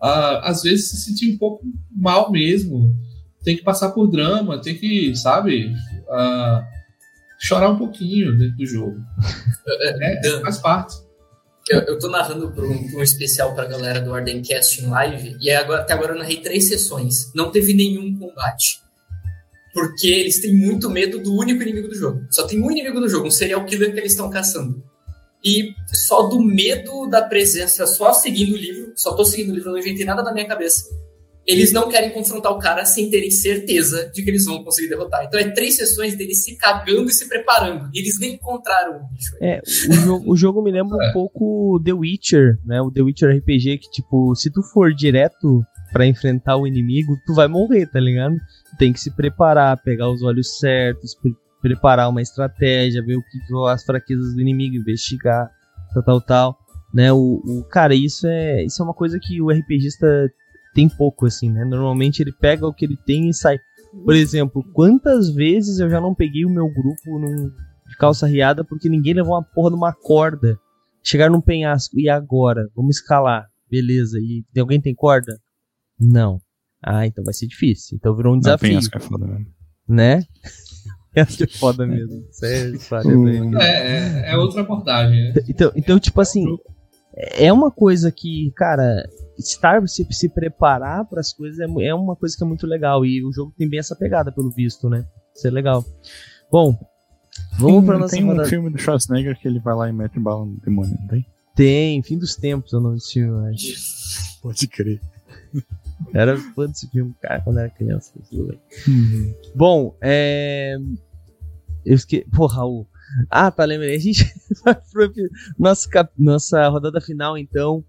ah, 0.01 0.49
às 0.49 0.62
vezes, 0.62 0.88
se 0.88 0.97
sentir 1.03 1.30
um 1.30 1.36
pouco 1.36 1.62
mal 1.95 2.32
mesmo, 2.32 2.97
tem 3.45 3.55
que 3.55 3.62
passar 3.62 3.90
por 3.90 4.07
drama, 4.07 4.62
tem 4.62 4.78
que, 4.78 5.14
sabe, 5.14 5.74
ah, 6.09 6.66
chorar 7.38 7.68
um 7.70 7.76
pouquinho 7.76 8.34
dentro 8.38 8.57
do 8.57 8.64
jogo. 8.64 8.99
É, 10.01 10.20
Dan, 10.22 10.40
faz 10.40 10.59
parte. 10.59 10.95
Eu, 11.68 11.80
eu 11.80 11.98
tô 11.98 12.08
narrando 12.08 12.50
pra 12.50 12.64
um, 12.64 12.90
pra 12.90 13.00
um 13.00 13.02
especial 13.02 13.54
pra 13.54 13.66
galera 13.66 14.00
do 14.00 14.10
Ordencast 14.10 14.82
em 14.82 14.88
live, 14.88 15.36
e 15.40 15.50
agora, 15.50 15.82
até 15.82 15.92
agora 15.92 16.14
eu 16.14 16.18
narrei 16.18 16.38
três 16.38 16.68
sessões. 16.68 17.32
Não 17.34 17.50
teve 17.50 17.72
nenhum 17.74 18.18
combate. 18.18 18.80
Porque 19.72 20.06
eles 20.06 20.40
têm 20.40 20.54
muito 20.54 20.90
medo 20.90 21.18
do 21.18 21.34
único 21.34 21.62
inimigo 21.62 21.88
do 21.88 21.94
jogo. 21.94 22.26
Só 22.30 22.46
tem 22.46 22.60
um 22.60 22.70
inimigo 22.70 23.00
no 23.00 23.08
jogo, 23.08 23.28
um 23.28 23.30
serial 23.30 23.64
killer 23.64 23.92
que 23.92 24.00
eles 24.00 24.12
estão 24.12 24.28
caçando. 24.28 24.82
E 25.44 25.74
só 25.92 26.28
do 26.28 26.40
medo 26.40 27.08
da 27.08 27.22
presença, 27.22 27.86
só 27.86 28.12
seguindo 28.12 28.52
o 28.52 28.56
livro, 28.56 28.92
só 28.94 29.14
tô 29.14 29.24
seguindo 29.24 29.50
o 29.50 29.54
livro, 29.54 29.72
não 29.72 29.78
inventei 29.78 30.04
nada 30.04 30.22
na 30.22 30.32
minha 30.32 30.46
cabeça. 30.46 30.84
Eles 31.47 31.72
não 31.72 31.88
querem 31.88 32.11
confrontar 32.11 32.53
o 32.53 32.59
cara 32.59 32.84
sem 32.84 33.11
terem 33.11 33.30
certeza 33.30 34.11
de 34.14 34.22
que 34.22 34.30
eles 34.30 34.45
vão 34.45 34.62
conseguir 34.62 34.88
derrotar. 34.88 35.24
Então 35.24 35.40
é 35.40 35.51
três 35.51 35.76
sessões 35.76 36.16
deles 36.16 36.45
se 36.45 36.57
cagando 36.57 37.11
e 37.11 37.12
se 37.12 37.28
preparando. 37.28 37.90
E 37.93 37.99
eles 37.99 38.18
nem 38.18 38.34
encontraram 38.34 38.97
o 38.97 39.09
bicho. 39.09 39.36
É, 39.40 39.61
o 39.88 39.93
jogo, 39.93 40.32
o 40.32 40.36
jogo 40.36 40.62
me 40.62 40.70
lembra 40.70 40.97
um 40.97 41.12
pouco 41.12 41.80
The 41.84 41.93
Witcher, 41.93 42.59
né? 42.64 42.80
O 42.80 42.90
The 42.90 43.03
Witcher 43.03 43.36
RPG, 43.36 43.78
que, 43.78 43.90
tipo, 43.90 44.34
se 44.36 44.51
tu 44.51 44.62
for 44.62 44.95
direto 44.95 45.62
para 45.93 46.07
enfrentar 46.07 46.57
o 46.57 46.66
inimigo, 46.66 47.16
tu 47.26 47.34
vai 47.34 47.49
morrer, 47.49 47.86
tá 47.86 47.99
ligado? 47.99 48.34
Tu 48.70 48.76
tem 48.78 48.93
que 48.93 49.01
se 49.01 49.11
preparar, 49.11 49.82
pegar 49.82 50.11
os 50.11 50.22
olhos 50.22 50.59
certos, 50.59 51.14
pre 51.14 51.32
preparar 51.61 52.11
uma 52.11 52.20
estratégia, 52.20 53.05
ver 53.05 53.14
o 53.14 53.22
que 53.22 53.38
as 53.68 53.84
fraquezas 53.84 54.34
do 54.34 54.40
inimigo, 54.40 54.74
investigar, 54.74 55.49
tal, 55.95 56.03
tal, 56.03 56.20
tal. 56.20 56.59
Né, 56.93 57.12
o, 57.12 57.40
o, 57.47 57.64
cara, 57.70 57.95
isso 57.95 58.26
é, 58.26 58.64
isso 58.64 58.82
é 58.82 58.84
uma 58.84 58.93
coisa 58.93 59.16
que 59.22 59.40
o 59.40 59.49
RPGista 59.49 60.28
tem 60.74 60.88
pouco, 60.88 61.26
assim, 61.26 61.50
né? 61.50 61.64
Normalmente 61.64 62.22
ele 62.22 62.32
pega 62.32 62.66
o 62.66 62.72
que 62.72 62.84
ele 62.84 62.96
tem 62.96 63.28
e 63.28 63.34
sai. 63.34 63.58
Por 64.04 64.14
exemplo, 64.14 64.64
quantas 64.72 65.30
vezes 65.30 65.78
eu 65.78 65.90
já 65.90 66.00
não 66.00 66.14
peguei 66.14 66.44
o 66.44 66.50
meu 66.50 66.66
grupo 66.68 67.18
num, 67.18 67.50
de 67.88 67.96
calça 67.98 68.26
riada 68.26 68.64
porque 68.64 68.88
ninguém 68.88 69.14
levou 69.14 69.34
uma 69.34 69.42
porra 69.42 69.70
de 69.70 69.76
uma 69.76 69.92
corda. 69.92 70.58
Chegar 71.04 71.28
num 71.28 71.40
penhasco, 71.40 71.98
e 71.98 72.08
agora? 72.08 72.70
Vamos 72.76 72.96
escalar. 72.96 73.48
Beleza. 73.68 74.18
E 74.20 74.44
alguém 74.58 74.80
tem 74.80 74.94
corda? 74.94 75.36
Não. 75.98 76.40
Ah, 76.82 77.06
então 77.06 77.24
vai 77.24 77.34
ser 77.34 77.46
difícil. 77.46 77.96
Então 77.96 78.16
virou 78.16 78.34
um 78.34 78.38
desafio. 78.38 78.68
Não, 78.68 78.70
penhasco 78.70 78.96
é 78.96 79.00
foda 79.00 79.26
mesmo. 79.26 79.46
Né? 79.88 80.22
Penhasco 81.12 81.42
é 81.42 81.46
foda 81.46 81.86
mesmo. 81.86 82.24
Sério, 82.30 82.78
é, 83.60 83.66
é, 83.66 84.32
é 84.32 84.36
outra 84.36 84.62
abordagem. 84.62 85.28
Né? 85.28 85.34
Então, 85.48 85.70
então, 85.76 86.00
tipo 86.00 86.20
assim, 86.20 86.44
é 87.14 87.52
uma 87.52 87.70
coisa 87.70 88.10
que, 88.10 88.52
cara, 88.56 89.08
estar 89.38 89.86
se, 89.88 90.06
se 90.10 90.28
preparar 90.28 91.04
para 91.06 91.20
as 91.20 91.32
coisas 91.32 91.58
é, 91.60 91.84
é, 91.84 91.94
uma 91.94 92.16
coisa 92.16 92.36
que 92.36 92.42
é 92.42 92.46
muito 92.46 92.66
legal 92.66 93.04
e 93.04 93.24
o 93.24 93.32
jogo 93.32 93.52
tem 93.56 93.68
bem 93.68 93.78
essa 93.80 93.96
pegada 93.96 94.32
pelo 94.32 94.50
visto, 94.50 94.88
né? 94.88 95.06
Isso 95.34 95.46
é 95.46 95.50
legal. 95.50 95.84
Bom, 96.50 96.78
vamos 97.58 97.84
para 97.84 97.98
nossa 97.98 98.16
Tem 98.16 98.24
um 98.24 98.44
filme 98.44 98.70
do 98.70 98.78
Schwarzenegger 98.78 99.38
que 99.38 99.46
ele 99.46 99.60
vai 99.60 99.74
lá 99.74 99.88
e 99.88 99.92
mete 99.92 100.18
bala 100.18 100.44
no 100.44 100.58
demônio, 100.60 100.96
não 101.00 101.08
tem? 101.08 101.26
Tem, 101.54 102.02
Fim 102.02 102.18
dos 102.18 102.34
Tempos, 102.34 102.72
eu 102.72 102.80
não 102.80 102.94
desse 102.94 103.12
filme, 103.12 103.52
acho. 103.52 104.40
Pode 104.40 104.66
crer. 104.66 105.00
Era 106.12 106.36
fã 106.36 106.66
desse 106.66 106.88
filme, 106.88 107.14
cara, 107.20 107.40
quando 107.42 107.58
era 107.58 107.70
criança. 107.70 108.12
Uhum. 108.32 109.34
Bom, 109.54 109.96
é. 110.00 110.76
Eu 111.84 111.94
esqueci. 111.94 112.24
Porra, 112.30 112.56
Raul. 112.56 112.86
Ah, 113.30 113.50
tá, 113.50 113.64
lembrei. 113.64 113.96
A 113.96 114.00
gente 114.00 114.24
vai 114.64 114.74
pro 114.74 115.12
nossa, 115.58 115.88
nossa 116.18 116.68
rodada 116.68 117.00
final, 117.00 117.36
então. 117.36 117.84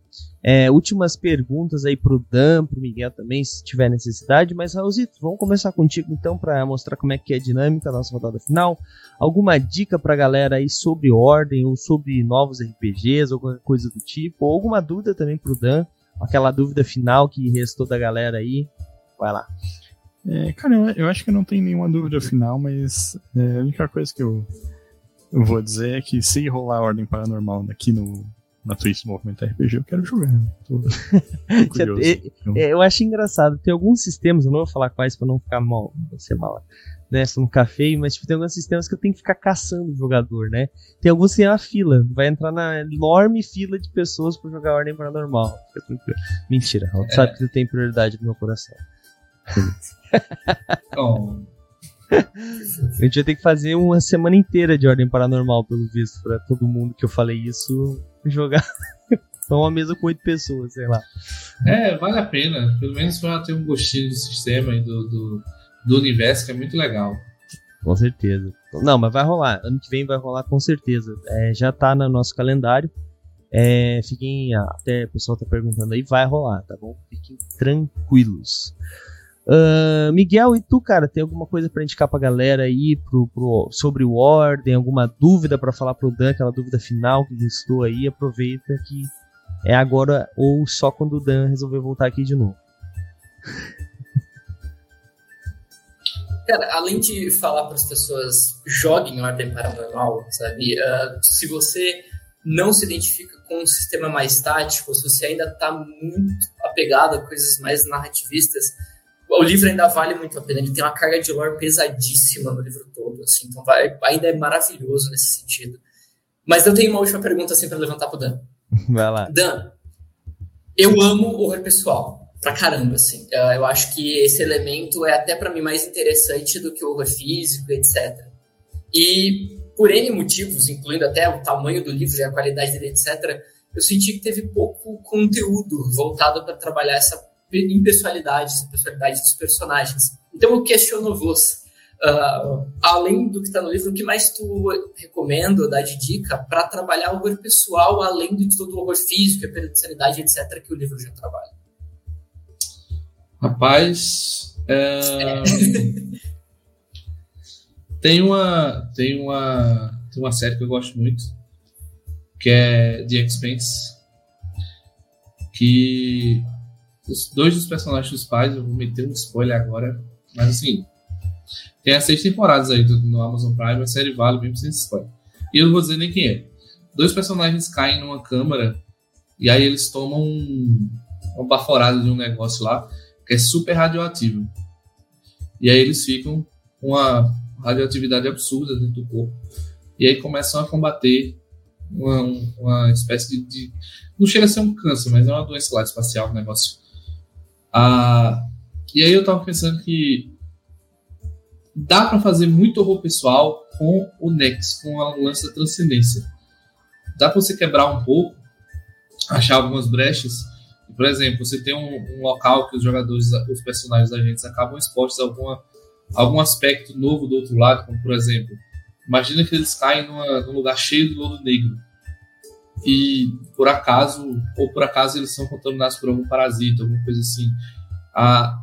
É, 0.45 0.69
últimas 0.69 1.15
perguntas 1.15 1.85
aí 1.85 1.95
pro 1.95 2.23
Dan, 2.29 2.65
pro 2.65 2.81
Miguel 2.81 3.09
também, 3.11 3.43
se 3.45 3.63
tiver 3.63 3.89
necessidade. 3.89 4.53
Mas, 4.53 4.75
Raulzito, 4.75 5.13
vamos 5.21 5.39
começar 5.39 5.71
contigo 5.71 6.11
então 6.11 6.37
para 6.37 6.65
mostrar 6.65 6.97
como 6.97 7.13
é 7.13 7.17
que 7.17 7.33
é 7.33 7.37
a 7.37 7.39
dinâmica 7.39 7.89
da 7.89 7.97
nossa 7.97 8.13
rodada 8.13 8.39
final. 8.39 8.77
Alguma 9.17 9.57
dica 9.57 9.97
pra 9.97 10.17
galera 10.17 10.57
aí 10.57 10.69
sobre 10.69 11.11
ordem 11.11 11.65
ou 11.65 11.77
sobre 11.77 12.21
novos 12.23 12.59
RPGs, 12.61 13.37
qualquer 13.39 13.61
coisa 13.63 13.89
do 13.89 13.99
tipo? 13.99 14.45
Ou 14.45 14.53
alguma 14.53 14.81
dúvida 14.81 15.15
também 15.15 15.37
pro 15.37 15.57
Dan? 15.57 15.85
Aquela 16.21 16.51
dúvida 16.51 16.83
final 16.83 17.29
que 17.29 17.49
restou 17.49 17.87
da 17.87 17.97
galera 17.97 18.39
aí. 18.39 18.67
Vai 19.17 19.31
lá. 19.31 19.47
É, 20.25 20.53
cara, 20.53 20.93
eu, 20.95 21.07
acho 21.07 21.25
que 21.25 21.31
não 21.31 21.43
tem 21.43 21.61
nenhuma 21.61 21.89
dúvida 21.89 22.19
final, 22.21 22.57
mas 22.57 23.17
é, 23.35 23.57
a 23.57 23.61
única 23.61 23.87
coisa 23.89 24.13
que 24.13 24.23
eu, 24.23 24.45
eu 25.33 25.43
vou 25.43 25.61
dizer 25.61 25.97
é 25.97 26.01
que 26.01 26.21
se 26.21 26.47
rolar 26.47 26.77
a 26.77 26.81
ordem 26.81 27.05
paranormal 27.07 27.65
aqui 27.69 27.91
no, 27.91 28.23
na 28.63 28.75
Twitch 28.75 29.03
do 29.03 29.09
Movimento 29.09 29.43
RPG, 29.43 29.77
eu 29.77 29.83
quero 29.83 30.05
jogar. 30.05 30.31
Né? 30.31 30.47
Tô, 30.65 30.79
tô 30.79 30.89
curioso, 31.73 32.01
é, 32.01 32.11
então. 32.11 32.55
eu 32.55 32.81
acho 32.81 33.03
engraçado. 33.03 33.57
Tem 33.57 33.73
alguns 33.73 34.03
sistemas, 34.03 34.45
eu 34.45 34.51
não 34.51 34.59
vou 34.59 34.67
falar 34.67 34.91
quais 34.91 35.15
pra 35.15 35.27
não 35.27 35.39
ficar 35.39 35.59
mal, 35.59 35.91
não 36.11 36.19
ser 36.19 36.35
mal, 36.35 36.63
né? 37.11 37.23
Não 37.35 37.45
ficar 37.47 37.65
feio, 37.65 37.99
mas 37.99 38.13
tipo, 38.13 38.27
tem 38.27 38.35
alguns 38.35 38.53
sistemas 38.53 38.87
que 38.87 38.93
eu 38.93 38.99
tenho 38.99 39.13
que 39.13 39.19
ficar 39.19 39.35
caçando 39.35 39.91
o 39.91 39.95
jogador, 39.95 40.51
né? 40.51 40.67
Tem 41.01 41.09
alguns 41.09 41.31
que 41.31 41.37
tem 41.37 41.47
uma 41.47 41.57
fila, 41.57 42.05
vai 42.11 42.27
entrar 42.27 42.51
na 42.51 42.81
enorme 42.81 43.41
fila 43.43 43.79
de 43.79 43.89
pessoas 43.91 44.37
pra 44.37 44.51
jogar 44.51 44.75
Ordem 44.75 44.95
Paranormal. 44.95 45.49
Fica 45.73 45.85
tranquilo. 45.87 46.19
Mentira, 46.49 46.91
é. 46.93 47.15
sabe 47.15 47.33
que 47.33 47.39
tu 47.39 47.49
tem 47.49 47.65
prioridade 47.65 48.17
no 48.17 48.25
meu 48.25 48.35
coração. 48.35 48.77
oh. 50.95 51.52
A 52.99 53.03
gente 53.03 53.15
vai 53.15 53.23
ter 53.23 53.35
que 53.35 53.41
fazer 53.41 53.75
uma 53.75 53.99
semana 53.99 54.35
inteira 54.35 54.77
de 54.77 54.87
Ordem 54.87 55.07
Paranormal, 55.07 55.63
pelo 55.65 55.87
visto, 55.93 56.21
pra 56.23 56.39
todo 56.39 56.67
mundo 56.67 56.93
que 56.93 57.05
eu 57.05 57.09
falei 57.09 57.37
isso 57.37 58.03
jogar 58.25 58.63
só 59.47 59.59
uma 59.59 59.71
mesa 59.71 59.95
com 59.95 60.07
oito 60.07 60.21
pessoas, 60.23 60.73
sei 60.73 60.87
lá. 60.87 61.01
É, 61.65 61.97
vale 61.97 62.19
a 62.19 62.25
pena. 62.25 62.77
Pelo 62.79 62.93
menos 62.93 63.19
para 63.19 63.43
ter 63.43 63.53
um 63.53 63.65
gostinho 63.65 64.09
do 64.09 64.15
sistema 64.15 64.73
e 64.73 64.81
do, 64.81 65.07
do, 65.07 65.43
do, 65.85 65.97
universo, 65.97 66.45
que 66.45 66.51
é 66.51 66.55
muito 66.55 66.77
legal. 66.77 67.13
Com 67.83 67.95
certeza. 67.95 68.51
Não, 68.81 68.97
mas 68.97 69.11
vai 69.11 69.23
rolar. 69.23 69.59
Ano 69.63 69.79
que 69.79 69.89
vem 69.89 70.05
vai 70.05 70.17
rolar 70.17 70.43
com 70.43 70.59
certeza. 70.59 71.13
É, 71.27 71.53
já 71.53 71.71
tá 71.71 71.93
no 71.93 72.07
nosso 72.07 72.33
calendário. 72.33 72.89
É, 73.51 73.99
fiquem. 74.07 74.55
Até 74.55 75.05
o 75.05 75.09
pessoal 75.09 75.37
tá 75.37 75.45
perguntando 75.45 75.93
aí, 75.93 76.01
vai 76.01 76.25
rolar, 76.25 76.63
tá 76.63 76.75
bom? 76.79 76.97
Fiquem 77.09 77.37
tranquilos. 77.59 78.75
Uh, 79.45 80.13
Miguel, 80.13 80.55
e 80.55 80.61
tu, 80.61 80.79
cara, 80.79 81.07
tem 81.07 81.21
alguma 81.21 81.45
coisa 81.45 81.69
para 81.69 81.83
indicar 81.83 82.07
pra 82.07 82.19
galera 82.19 82.63
aí 82.63 82.97
pro, 83.09 83.27
pro, 83.27 83.67
sobre 83.71 84.03
o 84.03 84.13
Ordem? 84.13 84.73
Alguma 84.73 85.05
dúvida 85.19 85.57
para 85.57 85.73
falar 85.73 85.93
pro 85.95 86.15
Dan, 86.15 86.29
aquela 86.29 86.51
dúvida 86.51 86.79
final 86.79 87.25
que 87.27 87.35
restou 87.35 87.83
aí? 87.83 88.07
Aproveita 88.07 88.73
que 88.87 89.03
é 89.65 89.75
agora 89.75 90.29
ou 90.37 90.65
só 90.65 90.91
quando 90.91 91.17
o 91.17 91.19
Dan 91.19 91.47
resolver 91.47 91.79
voltar 91.79 92.07
aqui 92.07 92.23
de 92.23 92.35
novo. 92.35 92.55
Cara, 96.47 96.73
além 96.73 96.99
de 96.99 97.31
falar 97.31 97.65
para 97.65 97.75
as 97.75 97.85
pessoas 97.85 98.61
joguem 98.65 99.21
Ordem 99.21 99.53
Paranormal, 99.53 100.25
sabe? 100.29 100.75
Uh, 100.75 101.23
se 101.23 101.47
você 101.47 102.03
não 102.45 102.73
se 102.73 102.85
identifica 102.85 103.37
com 103.47 103.61
um 103.61 103.65
sistema 103.65 104.09
mais 104.09 104.41
tático, 104.41 104.93
se 104.93 105.03
você 105.03 105.27
ainda 105.27 105.45
está 105.45 105.71
muito 105.71 106.45
apegado 106.63 107.15
a 107.15 107.25
coisas 107.25 107.59
mais 107.59 107.87
narrativistas, 107.87 108.73
o 109.29 109.43
livro 109.43 109.67
ainda 109.67 109.87
vale 109.87 110.15
muito 110.15 110.37
a 110.37 110.41
pena. 110.41 110.59
Ele 110.59 110.71
tem 110.71 110.83
uma 110.83 110.91
carga 110.91 111.19
de 111.19 111.31
lore 111.31 111.57
pesadíssima 111.57 112.51
no 112.51 112.61
livro 112.61 112.85
todo, 112.93 113.21
assim, 113.23 113.47
então 113.47 113.63
vai, 113.63 113.97
ainda 114.03 114.27
é 114.27 114.35
maravilhoso 114.35 115.09
nesse 115.09 115.39
sentido. 115.39 115.79
Mas 116.45 116.65
eu 116.65 116.73
tenho 116.73 116.91
uma 116.91 116.99
última 116.99 117.21
pergunta 117.21 117.53
assim 117.53 117.69
para 117.69 117.77
levantar 117.77 118.07
pro 118.07 118.19
Dan. 118.19 118.39
Vai 118.89 119.11
lá. 119.11 119.29
Dan, 119.29 119.71
eu 120.75 120.99
amo 121.01 121.27
horror 121.27 121.61
pessoal, 121.61 122.33
pra 122.41 122.53
caramba, 122.53 122.95
assim. 122.95 123.27
Ah, 123.33 123.55
eu 123.55 123.65
acho 123.65 123.95
que 123.95 124.19
esse 124.19 124.43
elemento 124.43 125.05
é 125.05 125.13
até 125.13 125.35
para 125.35 125.51
mim 125.51 125.61
mais 125.61 125.87
interessante 125.87 126.59
do 126.59 126.73
que 126.73 126.83
o 126.83 126.91
horror 126.91 127.05
físico, 127.05 127.71
etc. 127.71 128.27
E 128.93 129.57
por 129.75 129.89
N 129.89 130.11
motivos, 130.11 130.69
incluindo 130.69 131.05
até 131.05 131.27
o 131.29 131.41
tamanho 131.41 131.83
do 131.83 131.91
livro 131.91 132.17
e 132.17 132.23
a 132.23 132.31
qualidade 132.31 132.73
dele, 132.73 132.89
etc., 132.89 133.41
eu 133.73 133.81
senti 133.81 134.13
que 134.13 134.19
teve 134.19 134.43
pouco 134.49 135.01
conteúdo 135.01 135.91
voltado 135.95 136.45
para 136.45 136.55
trabalhar 136.55 136.95
essa 136.95 137.17
impessoalidade, 137.53 138.51
essa 138.51 138.67
pessoalidade 138.67 139.19
dos 139.19 139.33
personagens. 139.33 140.17
Então 140.33 140.51
eu 140.51 140.63
questiono 140.63 141.15
você. 141.15 141.63
Uh, 142.03 142.69
além 142.81 143.29
do 143.29 143.41
que 143.41 143.47
está 143.47 143.61
no 143.61 143.71
livro, 143.71 143.91
o 143.91 143.93
que 143.93 144.03
mais 144.03 144.31
tu 144.31 144.67
recomenda, 144.97 145.69
dá 145.69 145.81
de 145.81 145.97
dica 145.97 146.37
para 146.37 146.67
trabalhar 146.67 147.13
o 147.13 147.15
horror 147.15 147.37
pessoal, 147.37 148.01
além 148.01 148.35
de 148.35 148.57
todo 148.57 148.75
o 148.75 148.79
horror 148.79 148.97
físico, 148.97 149.45
a 149.45 149.49
personalidade, 149.49 150.19
etc., 150.19 150.61
que 150.61 150.73
o 150.73 150.75
livro 150.75 150.99
já 150.99 151.11
trabalha? 151.11 151.51
Rapaz, 153.41 154.57
é... 154.67 155.43
tem 158.01 158.21
uma 158.21 158.91
tem 158.93 159.21
uma 159.21 159.91
tem 160.11 160.21
uma 160.21 160.31
série 160.31 160.57
que 160.57 160.63
eu 160.63 160.67
gosto 160.67 160.99
muito, 160.99 161.23
que 162.37 162.49
é 162.49 163.05
The 163.05 163.15
Expanse, 163.15 163.95
que 165.53 166.43
os 167.07 167.29
dois 167.29 167.53
dos 167.55 167.65
personagens 167.65 168.09
principais, 168.09 168.55
eu 168.55 168.63
vou 168.63 168.73
meter 168.73 169.07
um 169.07 169.11
spoiler 169.11 169.59
agora, 169.59 170.01
mas 170.35 170.49
assim, 170.49 170.85
tem 171.83 171.93
as 171.93 172.03
seis 172.05 172.23
temporadas 172.23 172.71
aí 172.71 172.83
do, 172.83 172.99
no 172.99 173.21
Amazon 173.21 173.55
Prime, 173.55 173.81
a 173.81 173.87
série 173.87 174.13
vale 174.13 174.39
mesmo 174.39 174.57
sem 174.57 174.69
spoiler. 174.69 175.09
E 175.53 175.59
eu 175.59 175.65
não 175.65 175.73
vou 175.73 175.81
dizer 175.81 175.97
nem 175.97 176.11
quem 176.11 176.27
é. 176.27 176.47
Dois 176.95 177.11
personagens 177.11 177.67
caem 177.67 177.99
numa 177.99 178.21
câmara 178.21 178.75
e 179.37 179.49
aí 179.49 179.63
eles 179.63 179.89
tomam 179.89 180.21
um, 180.21 180.89
uma 181.35 181.47
baforada 181.47 181.99
de 182.01 182.09
um 182.09 182.15
negócio 182.15 182.63
lá 182.63 182.87
que 183.27 183.33
é 183.33 183.37
super 183.37 183.73
radioativo. 183.73 184.47
E 185.59 185.69
aí 185.69 185.77
eles 185.77 186.05
ficam 186.05 186.45
com 186.79 186.89
uma 186.89 187.33
radioatividade 187.63 188.27
absurda 188.27 188.75
dentro 188.75 189.01
do 189.01 189.07
corpo. 189.07 189.33
E 189.99 190.07
aí 190.07 190.21
começam 190.21 190.61
a 190.61 190.67
combater 190.67 191.37
uma, 191.91 192.21
uma 192.57 192.91
espécie 192.91 193.29
de, 193.29 193.45
de, 193.45 193.73
Não 194.17 194.27
chega 194.27 194.45
a 194.45 194.47
ser 194.47 194.59
um 194.59 194.73
câncer, 194.73 195.09
mas 195.09 195.27
é 195.27 195.31
uma 195.31 195.45
doença 195.45 195.75
lá 195.75 195.83
espacial, 195.83 196.29
um 196.29 196.33
negócio 196.33 196.82
ah, 197.73 198.43
e 198.93 199.03
aí 199.03 199.11
eu 199.11 199.23
tava 199.23 199.43
pensando 199.43 199.81
que 199.83 200.31
dá 201.75 202.05
para 202.05 202.19
fazer 202.19 202.45
muito 202.45 202.79
horror 202.79 203.01
pessoal 203.01 203.63
com 203.77 204.09
o 204.19 204.31
Nex, 204.31 204.81
com 204.81 205.01
a 205.01 205.15
lance 205.15 205.47
da 205.47 205.53
transcendência. 205.53 206.23
Dá 207.17 207.29
para 207.29 207.41
você 207.41 207.57
quebrar 207.57 207.87
um 207.87 208.03
pouco, 208.03 208.35
achar 209.29 209.55
algumas 209.55 209.89
brechas 209.89 210.33
Por 210.95 211.05
exemplo, 211.05 211.45
você 211.45 211.63
tem 211.63 211.73
um, 211.73 212.17
um, 212.17 212.21
local 212.21 212.69
que 212.69 212.77
os 212.77 212.83
jogadores, 212.83 213.31
os 213.49 213.61
personagens 213.61 214.11
da 214.11 214.21
gente 214.21 214.45
acabam 214.45 214.77
expostos 214.77 215.19
a 215.19 215.23
alguma, 215.23 215.63
algum 216.13 216.39
aspecto 216.39 216.97
novo 216.97 217.27
do 217.27 217.35
outro 217.35 217.57
lado, 217.57 217.85
como 217.85 217.99
por 218.03 218.13
exemplo, 218.13 218.55
imagina 219.07 219.43
que 219.43 219.55
eles 219.55 219.73
caem 219.73 220.07
numa, 220.07 220.41
num 220.41 220.53
lugar 220.53 220.77
cheio 220.77 221.09
de 221.09 221.15
lodo 221.15 221.43
negro 221.43 221.75
e 222.85 223.31
por 223.55 223.67
acaso, 223.67 224.25
ou 224.57 224.71
por 224.73 224.83
acaso 224.83 225.17
eles 225.17 225.33
são 225.33 225.47
contaminados 225.47 225.97
por 225.97 226.09
algum 226.09 226.27
parasita, 226.27 226.83
alguma 226.83 227.03
coisa 227.03 227.19
assim. 227.19 227.47
A, 228.15 228.59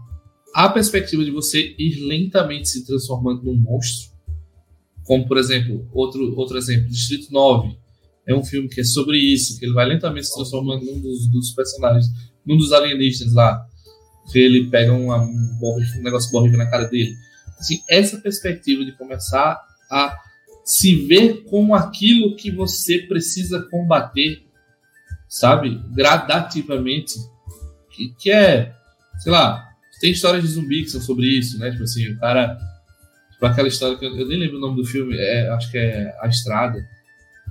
a 0.55 0.69
perspectiva 0.69 1.25
de 1.25 1.31
você 1.31 1.75
ir 1.79 2.07
lentamente 2.07 2.69
se 2.69 2.85
transformando 2.87 3.43
num 3.43 3.57
monstro, 3.57 4.11
como 5.05 5.27
por 5.27 5.39
exemplo, 5.39 5.89
outro, 5.93 6.37
outro 6.37 6.59
exemplo, 6.59 6.89
Distrito 6.89 7.33
9, 7.33 7.77
é 8.27 8.35
um 8.35 8.45
filme 8.45 8.69
que 8.69 8.81
é 8.81 8.85
sobre 8.85 9.19
isso, 9.19 9.59
que 9.59 9.65
ele 9.65 9.73
vai 9.73 9.87
lentamente 9.87 10.27
se 10.27 10.35
transformando 10.35 10.85
num 10.85 11.01
dos, 11.01 11.29
dos 11.31 11.51
personagens, 11.53 12.07
num 12.45 12.57
dos 12.57 12.73
alienígenas 12.73 13.33
lá, 13.33 13.67
que 14.31 14.39
ele 14.39 14.69
pega 14.69 14.93
uma, 14.93 15.21
um, 15.23 15.59
um 15.99 16.03
negócio 16.03 16.37
horrível 16.37 16.59
na 16.59 16.71
cara 16.71 16.85
dele. 16.85 17.15
Assim, 17.59 17.81
essa 17.89 18.19
perspectiva 18.19 18.85
de 18.85 18.97
começar 18.97 19.61
a 19.91 20.17
se 20.65 21.07
ver 21.07 21.45
como 21.45 21.75
aquilo 21.75 22.37
que 22.37 22.51
você 22.51 22.99
precisa 23.01 23.67
combater, 23.71 24.43
sabe? 25.29 25.81
Gradativamente. 25.95 27.15
Que, 27.91 28.15
que 28.19 28.31
é, 28.31 28.75
sei 29.19 29.33
lá, 29.33 29.69
tem 30.01 30.13
histórias 30.13 30.43
de 30.43 30.51
zumbi 30.51 30.83
que 30.83 30.91
são 30.91 31.01
sobre 31.01 31.27
isso, 31.27 31.59
né? 31.59 31.71
Tipo 31.71 31.83
assim, 31.85 32.09
o 32.09 32.19
cara. 32.19 32.59
Tipo 33.33 33.47
aquela 33.47 33.69
história 33.69 33.99
que 33.99 34.05
eu, 34.05 34.17
eu 34.17 34.29
nem 34.29 34.39
lembro 34.39 34.59
o 34.59 34.61
nome 34.61 34.77
do 34.77 34.87
filme, 34.87 35.17
é, 35.17 35.49
acho 35.51 35.71
que 35.71 35.79
é 35.79 36.17
A 36.21 36.29
Estrada. 36.29 36.83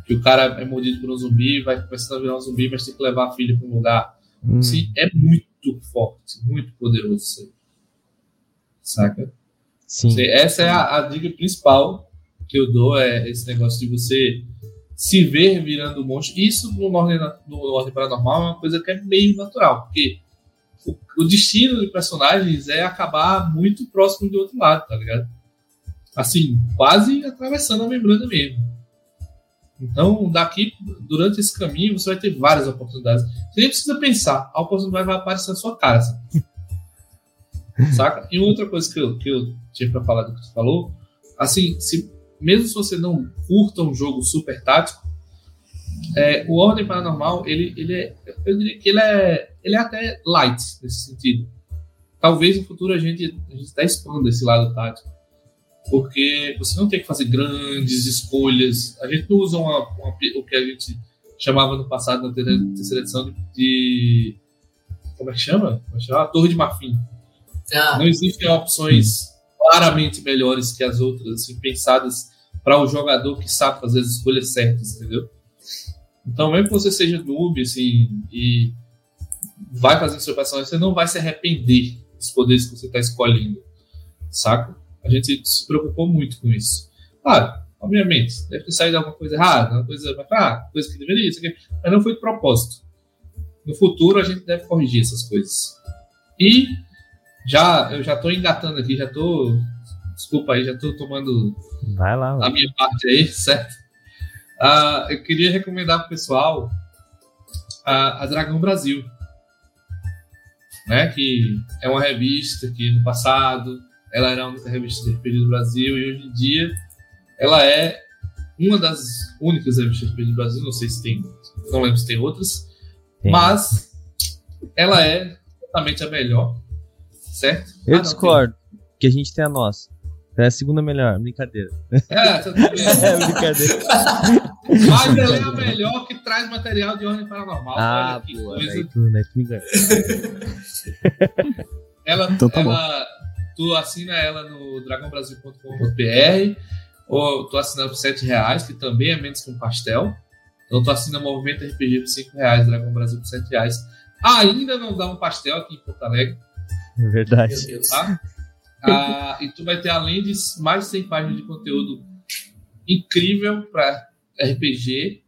Que 0.06 0.16
o 0.16 0.22
cara 0.22 0.60
é 0.60 0.66
mordido 0.66 1.02
por 1.02 1.12
um 1.12 1.18
zumbi, 1.18 1.62
vai 1.62 1.82
começando 1.84 2.18
a 2.18 2.22
virar 2.22 2.38
um 2.38 2.40
zumbi, 2.40 2.70
mas 2.70 2.84
tem 2.84 2.96
que 2.96 3.04
levar 3.04 3.28
a 3.28 3.32
filha 3.32 3.56
para 3.56 3.68
um 3.68 3.76
lugar. 3.76 4.18
Hum. 4.44 4.58
Assim, 4.58 4.92
é 4.98 5.08
muito 5.14 5.80
forte, 5.92 6.40
muito 6.46 6.74
poderoso 6.74 7.18
isso 7.18 7.42
aí. 7.42 7.50
Saca? 8.82 9.32
Sim. 9.86 10.08
Assim, 10.08 10.24
essa 10.24 10.64
é 10.64 10.70
a, 10.70 10.98
a 10.98 11.02
dica 11.08 11.30
principal 11.36 12.09
que 12.50 12.60
eu 12.60 12.74
dou 12.74 12.98
é 12.98 13.30
esse 13.30 13.46
negócio 13.46 13.80
de 13.80 13.88
você 13.88 14.44
se 14.96 15.24
ver 15.24 15.64
virando 15.64 16.02
um 16.02 16.06
monstro. 16.06 16.38
Isso 16.38 16.74
no 16.74 16.92
Ordem, 16.94 17.20
no 17.48 17.58
Ordem 17.74 17.94
Paranormal 17.94 18.42
é 18.42 18.46
uma 18.48 18.60
coisa 18.60 18.82
que 18.84 18.92
é 18.92 19.02
meio 19.02 19.38
natural, 19.38 19.84
porque 19.84 20.20
o, 20.86 20.98
o, 21.20 21.24
destino 21.26 21.80
de 21.80 21.88
personagens 21.88 22.68
é 22.68 22.82
acabar 22.82 23.54
muito 23.54 23.86
próximo 23.86 24.30
do 24.30 24.40
outro 24.40 24.58
lado, 24.58 24.88
tá 24.88 24.96
ligado? 24.96 25.30
Assim, 26.16 26.60
quase 26.76 27.24
atravessando 27.24 27.84
a 27.84 27.88
membrana 27.88 28.26
mesmo. 28.28 28.68
Então, 29.80 30.30
daqui, 30.30 30.74
durante 31.08 31.40
esse 31.40 31.58
caminho, 31.58 31.98
você 31.98 32.10
vai 32.10 32.20
ter 32.20 32.32
várias 32.32 32.68
oportunidades. 32.68 33.24
Você 33.24 33.62
nem 33.62 33.70
precisa 33.70 33.98
pensar, 34.00 34.52
a 34.54 34.62
oportunidade 34.62 35.06
vai 35.06 35.16
aparecer 35.16 35.52
na 35.52 35.56
sua 35.56 35.78
cara. 35.78 36.02
Saca? 37.96 38.28
E 38.30 38.40
outra 38.40 38.66
coisa 38.66 38.92
que 38.92 39.00
eu, 39.00 39.18
que 39.18 39.30
eu 39.30 39.56
tinha 39.72 39.90
pra 39.90 40.04
falar 40.04 40.24
do 40.24 40.36
que 40.36 40.42
tu 40.42 40.52
falou, 40.54 40.92
assim, 41.38 41.80
se 41.80 42.19
mesmo 42.40 42.68
se 42.68 42.74
você 42.74 42.98
não 42.98 43.30
curta 43.48 43.82
um 43.82 43.94
jogo 43.94 44.22
super 44.22 44.64
tático, 44.64 45.08
é, 46.16 46.46
o 46.48 46.58
Ordem 46.58 46.86
Paranormal, 46.86 47.48
ele, 47.48 47.74
ele 47.78 47.94
é, 47.94 48.16
eu 48.46 48.58
diria 48.58 48.80
que 48.80 48.90
ele 48.90 49.00
é, 49.00 49.52
ele 49.64 49.76
é 49.76 49.80
até 49.80 50.22
light 50.26 50.62
nesse 50.82 51.06
sentido. 51.06 51.48
Talvez 52.20 52.58
no 52.58 52.66
futuro 52.66 52.94
a 52.94 52.98
gente, 52.98 53.36
a 53.50 53.56
gente 53.56 53.72
até 53.72 53.86
expanda 53.86 54.30
esse 54.30 54.44
lado 54.44 54.74
tático. 54.74 55.10
Porque 55.90 56.56
você 56.60 56.80
não 56.80 56.88
tem 56.88 57.00
que 57.00 57.08
fazer 57.08 57.26
grandes 57.26 58.06
escolhas. 58.06 59.00
A 59.02 59.08
gente 59.08 59.30
não 59.30 59.38
usa 59.38 59.58
uma, 59.58 59.90
uma, 59.98 60.10
o 60.36 60.44
que 60.44 60.56
a 60.56 60.66
gente 60.66 60.98
chamava 61.38 61.78
no 61.78 61.88
passado, 61.88 62.28
na 62.28 62.34
terceira 62.34 63.02
edição, 63.02 63.34
de. 63.56 64.36
Como 65.18 65.32
é 65.32 65.34
que 65.34 65.40
chama? 65.40 65.82
Como 65.86 65.96
é 65.96 66.00
que 66.00 66.06
chama? 66.06 66.22
A 66.22 66.28
Torre 66.28 66.50
de 66.50 66.56
Marfim. 66.56 66.96
Ah. 67.74 67.98
Não 67.98 68.08
existem 68.08 68.48
opções 68.50 69.30
claramente 69.60 70.22
melhores 70.22 70.72
que 70.72 70.84
as 70.84 71.00
outras, 71.02 71.28
assim, 71.28 71.60
pensadas 71.60 72.30
para 72.64 72.82
o 72.82 72.88
jogador 72.88 73.38
que 73.38 73.52
sabe 73.52 73.80
fazer 73.82 74.00
as 74.00 74.08
escolhas 74.08 74.54
certas, 74.54 74.96
entendeu? 74.96 75.30
Então, 76.26 76.52
mesmo 76.52 76.68
que 76.68 76.74
você 76.74 76.92
seja 76.92 77.22
noob, 77.22 77.62
assim, 77.62 78.24
e 78.32 78.74
vai 79.72 80.00
fazer 80.00 80.20
seu 80.20 80.36
personagem, 80.36 80.70
você 80.70 80.78
não 80.78 80.94
vai 80.94 81.08
se 81.08 81.18
arrepender 81.18 81.98
dos 82.16 82.32
poderes 82.32 82.66
que 82.66 82.78
você 82.78 82.88
está 82.88 83.00
escolhendo, 83.00 83.62
saca? 84.30 84.76
A 85.04 85.10
gente 85.10 85.42
se 85.44 85.68
preocupou 85.68 86.08
muito 86.08 86.40
com 86.40 86.50
isso. 86.50 86.90
Claro, 87.22 87.54
obviamente, 87.80 88.48
deve 88.50 88.66
ter 88.66 88.72
saído 88.72 88.98
alguma 88.98 89.16
coisa 89.16 89.36
errada, 89.36 89.76
uma 89.76 89.86
coisa, 89.86 90.16
ah, 90.32 90.70
coisa 90.72 90.92
que 90.92 90.98
deveria, 90.98 91.30
isso 91.30 91.40
aqui, 91.40 91.56
mas 91.84 91.92
não 91.92 92.02
foi 92.02 92.14
de 92.14 92.20
propósito. 92.20 92.86
No 93.66 93.76
futuro, 93.76 94.20
a 94.20 94.24
gente 94.24 94.46
deve 94.46 94.66
corrigir 94.66 95.02
essas 95.02 95.24
coisas. 95.24 95.76
E 96.40 96.68
já, 97.48 97.90
eu 97.92 98.04
já 98.04 98.16
tô 98.16 98.30
engatando 98.30 98.80
aqui, 98.80 98.98
já 98.98 99.08
tô. 99.08 99.60
Desculpa 100.16 100.54
aí, 100.54 100.66
já 100.66 100.78
tô 100.78 100.94
tomando 100.98 101.56
vai 101.96 102.16
lá, 102.18 102.46
a 102.46 102.50
minha 102.50 102.72
parte 102.78 103.08
aí, 103.08 103.28
certo? 103.32 103.74
Uh, 104.62 105.12
eu 105.12 105.24
queria 105.24 105.52
recomendar 105.52 106.00
pro 106.00 106.10
pessoal 106.10 106.70
a, 107.86 108.24
a 108.24 108.26
Dragão 108.26 108.60
Brasil, 108.60 109.04
né? 110.88 111.08
Que 111.08 111.58
é 111.82 111.90
uma 111.90 112.02
revista 112.02 112.70
que 112.72 112.92
no 112.92 113.04
passado 113.04 113.80
ela 114.14 114.32
era 114.32 114.44
a 114.44 114.48
única 114.48 114.70
revista 114.70 115.06
de 115.06 115.16
RPG 115.16 115.40
do 115.40 115.50
Brasil 115.50 115.98
e 115.98 116.12
hoje 116.12 116.28
em 116.28 116.34
dia 116.34 116.72
ela 117.40 117.64
é 117.64 117.98
uma 118.60 118.78
das 118.78 119.00
únicas 119.40 119.78
revistas 119.78 120.10
de 120.10 120.14
RPG 120.14 120.32
do 120.32 120.36
Brasil. 120.36 120.64
Não 120.64 120.72
sei 120.72 120.90
se 120.90 121.02
tem, 121.02 121.22
não 121.72 121.82
lembro 121.82 121.98
se 121.98 122.08
tem 122.08 122.18
outras, 122.18 122.68
tem. 123.22 123.32
mas 123.32 123.92
ela 124.76 125.06
é 125.06 125.38
totalmente 125.62 126.04
a 126.04 126.10
melhor 126.10 126.60
certo? 127.40 127.72
Eu 127.88 127.98
ah, 127.98 128.02
discordo, 128.02 128.54
tem. 128.54 128.80
que 129.00 129.08
a 129.08 129.12
gente 129.12 129.34
tem 129.34 129.46
a 129.46 129.50
nossa. 129.50 129.90
É 130.38 130.46
a 130.46 130.52
segunda 130.52 130.82
melhor, 130.82 131.20
brincadeira. 131.20 131.70
É, 132.10 132.38
tudo 132.40 132.56
bem. 132.56 132.64
é 132.64 133.26
brincadeira. 133.26 133.80
Mas 134.70 135.18
ela 135.18 135.36
é 135.36 135.42
a 135.42 135.52
melhor 135.52 136.08
que 136.08 136.16
traz 136.24 136.50
material 136.50 136.96
de 136.96 137.06
ordem 137.06 137.28
paranormal. 137.28 137.78
Ah, 137.78 138.22
boa, 138.32 138.56
coisa... 138.56 138.72
daí 138.72 138.86
tu, 138.86 139.12
daí 139.12 139.24
tu 139.24 139.38
me 139.38 139.44
ganha. 139.44 139.62
ela, 142.06 142.32
então 142.32 142.50
tá 142.50 142.62
ela, 142.62 143.06
tu 143.58 143.76
assina 143.76 144.14
ela 144.14 144.48
no 144.48 144.82
dragãobrasil.com.br 144.86 146.56
ou 147.10 147.50
tu 147.50 147.58
assina 147.58 147.90
por 147.90 147.96
7 147.96 148.26
reais, 148.26 148.64
que 148.64 148.76
também 148.76 149.12
é 149.12 149.20
menos 149.20 149.42
que 149.42 149.52
um 149.52 149.58
pastel. 149.58 150.16
Então 150.68 150.82
tu 150.84 150.92
assina 150.92 151.20
Movimento 151.20 151.66
RPG 151.66 152.00
por 152.00 152.08
5 152.08 152.38
reais, 152.38 152.66
Dragão 152.66 152.94
Brasil 152.94 153.20
por 153.20 153.26
7 153.26 153.50
reais. 153.50 153.76
Ainda 154.24 154.78
não 154.78 154.96
dá 154.96 155.08
um 155.08 155.18
pastel 155.18 155.58
aqui 155.58 155.76
em 155.76 155.80
Porto 155.80 156.02
Alegre. 156.04 156.38
É 157.00 157.08
verdade. 157.10 157.80
Tá? 157.90 158.20
Ah, 158.84 159.38
e 159.42 159.50
tu 159.50 159.64
vai 159.64 159.82
ter, 159.82 159.90
além 159.90 160.24
de 160.24 160.34
mais 160.60 160.86
de 160.86 160.92
100 160.92 161.04
páginas 161.04 161.38
de 161.38 161.44
conteúdo 161.44 162.04
incrível 162.88 163.64
para 163.64 164.08
RPG, 164.42 165.22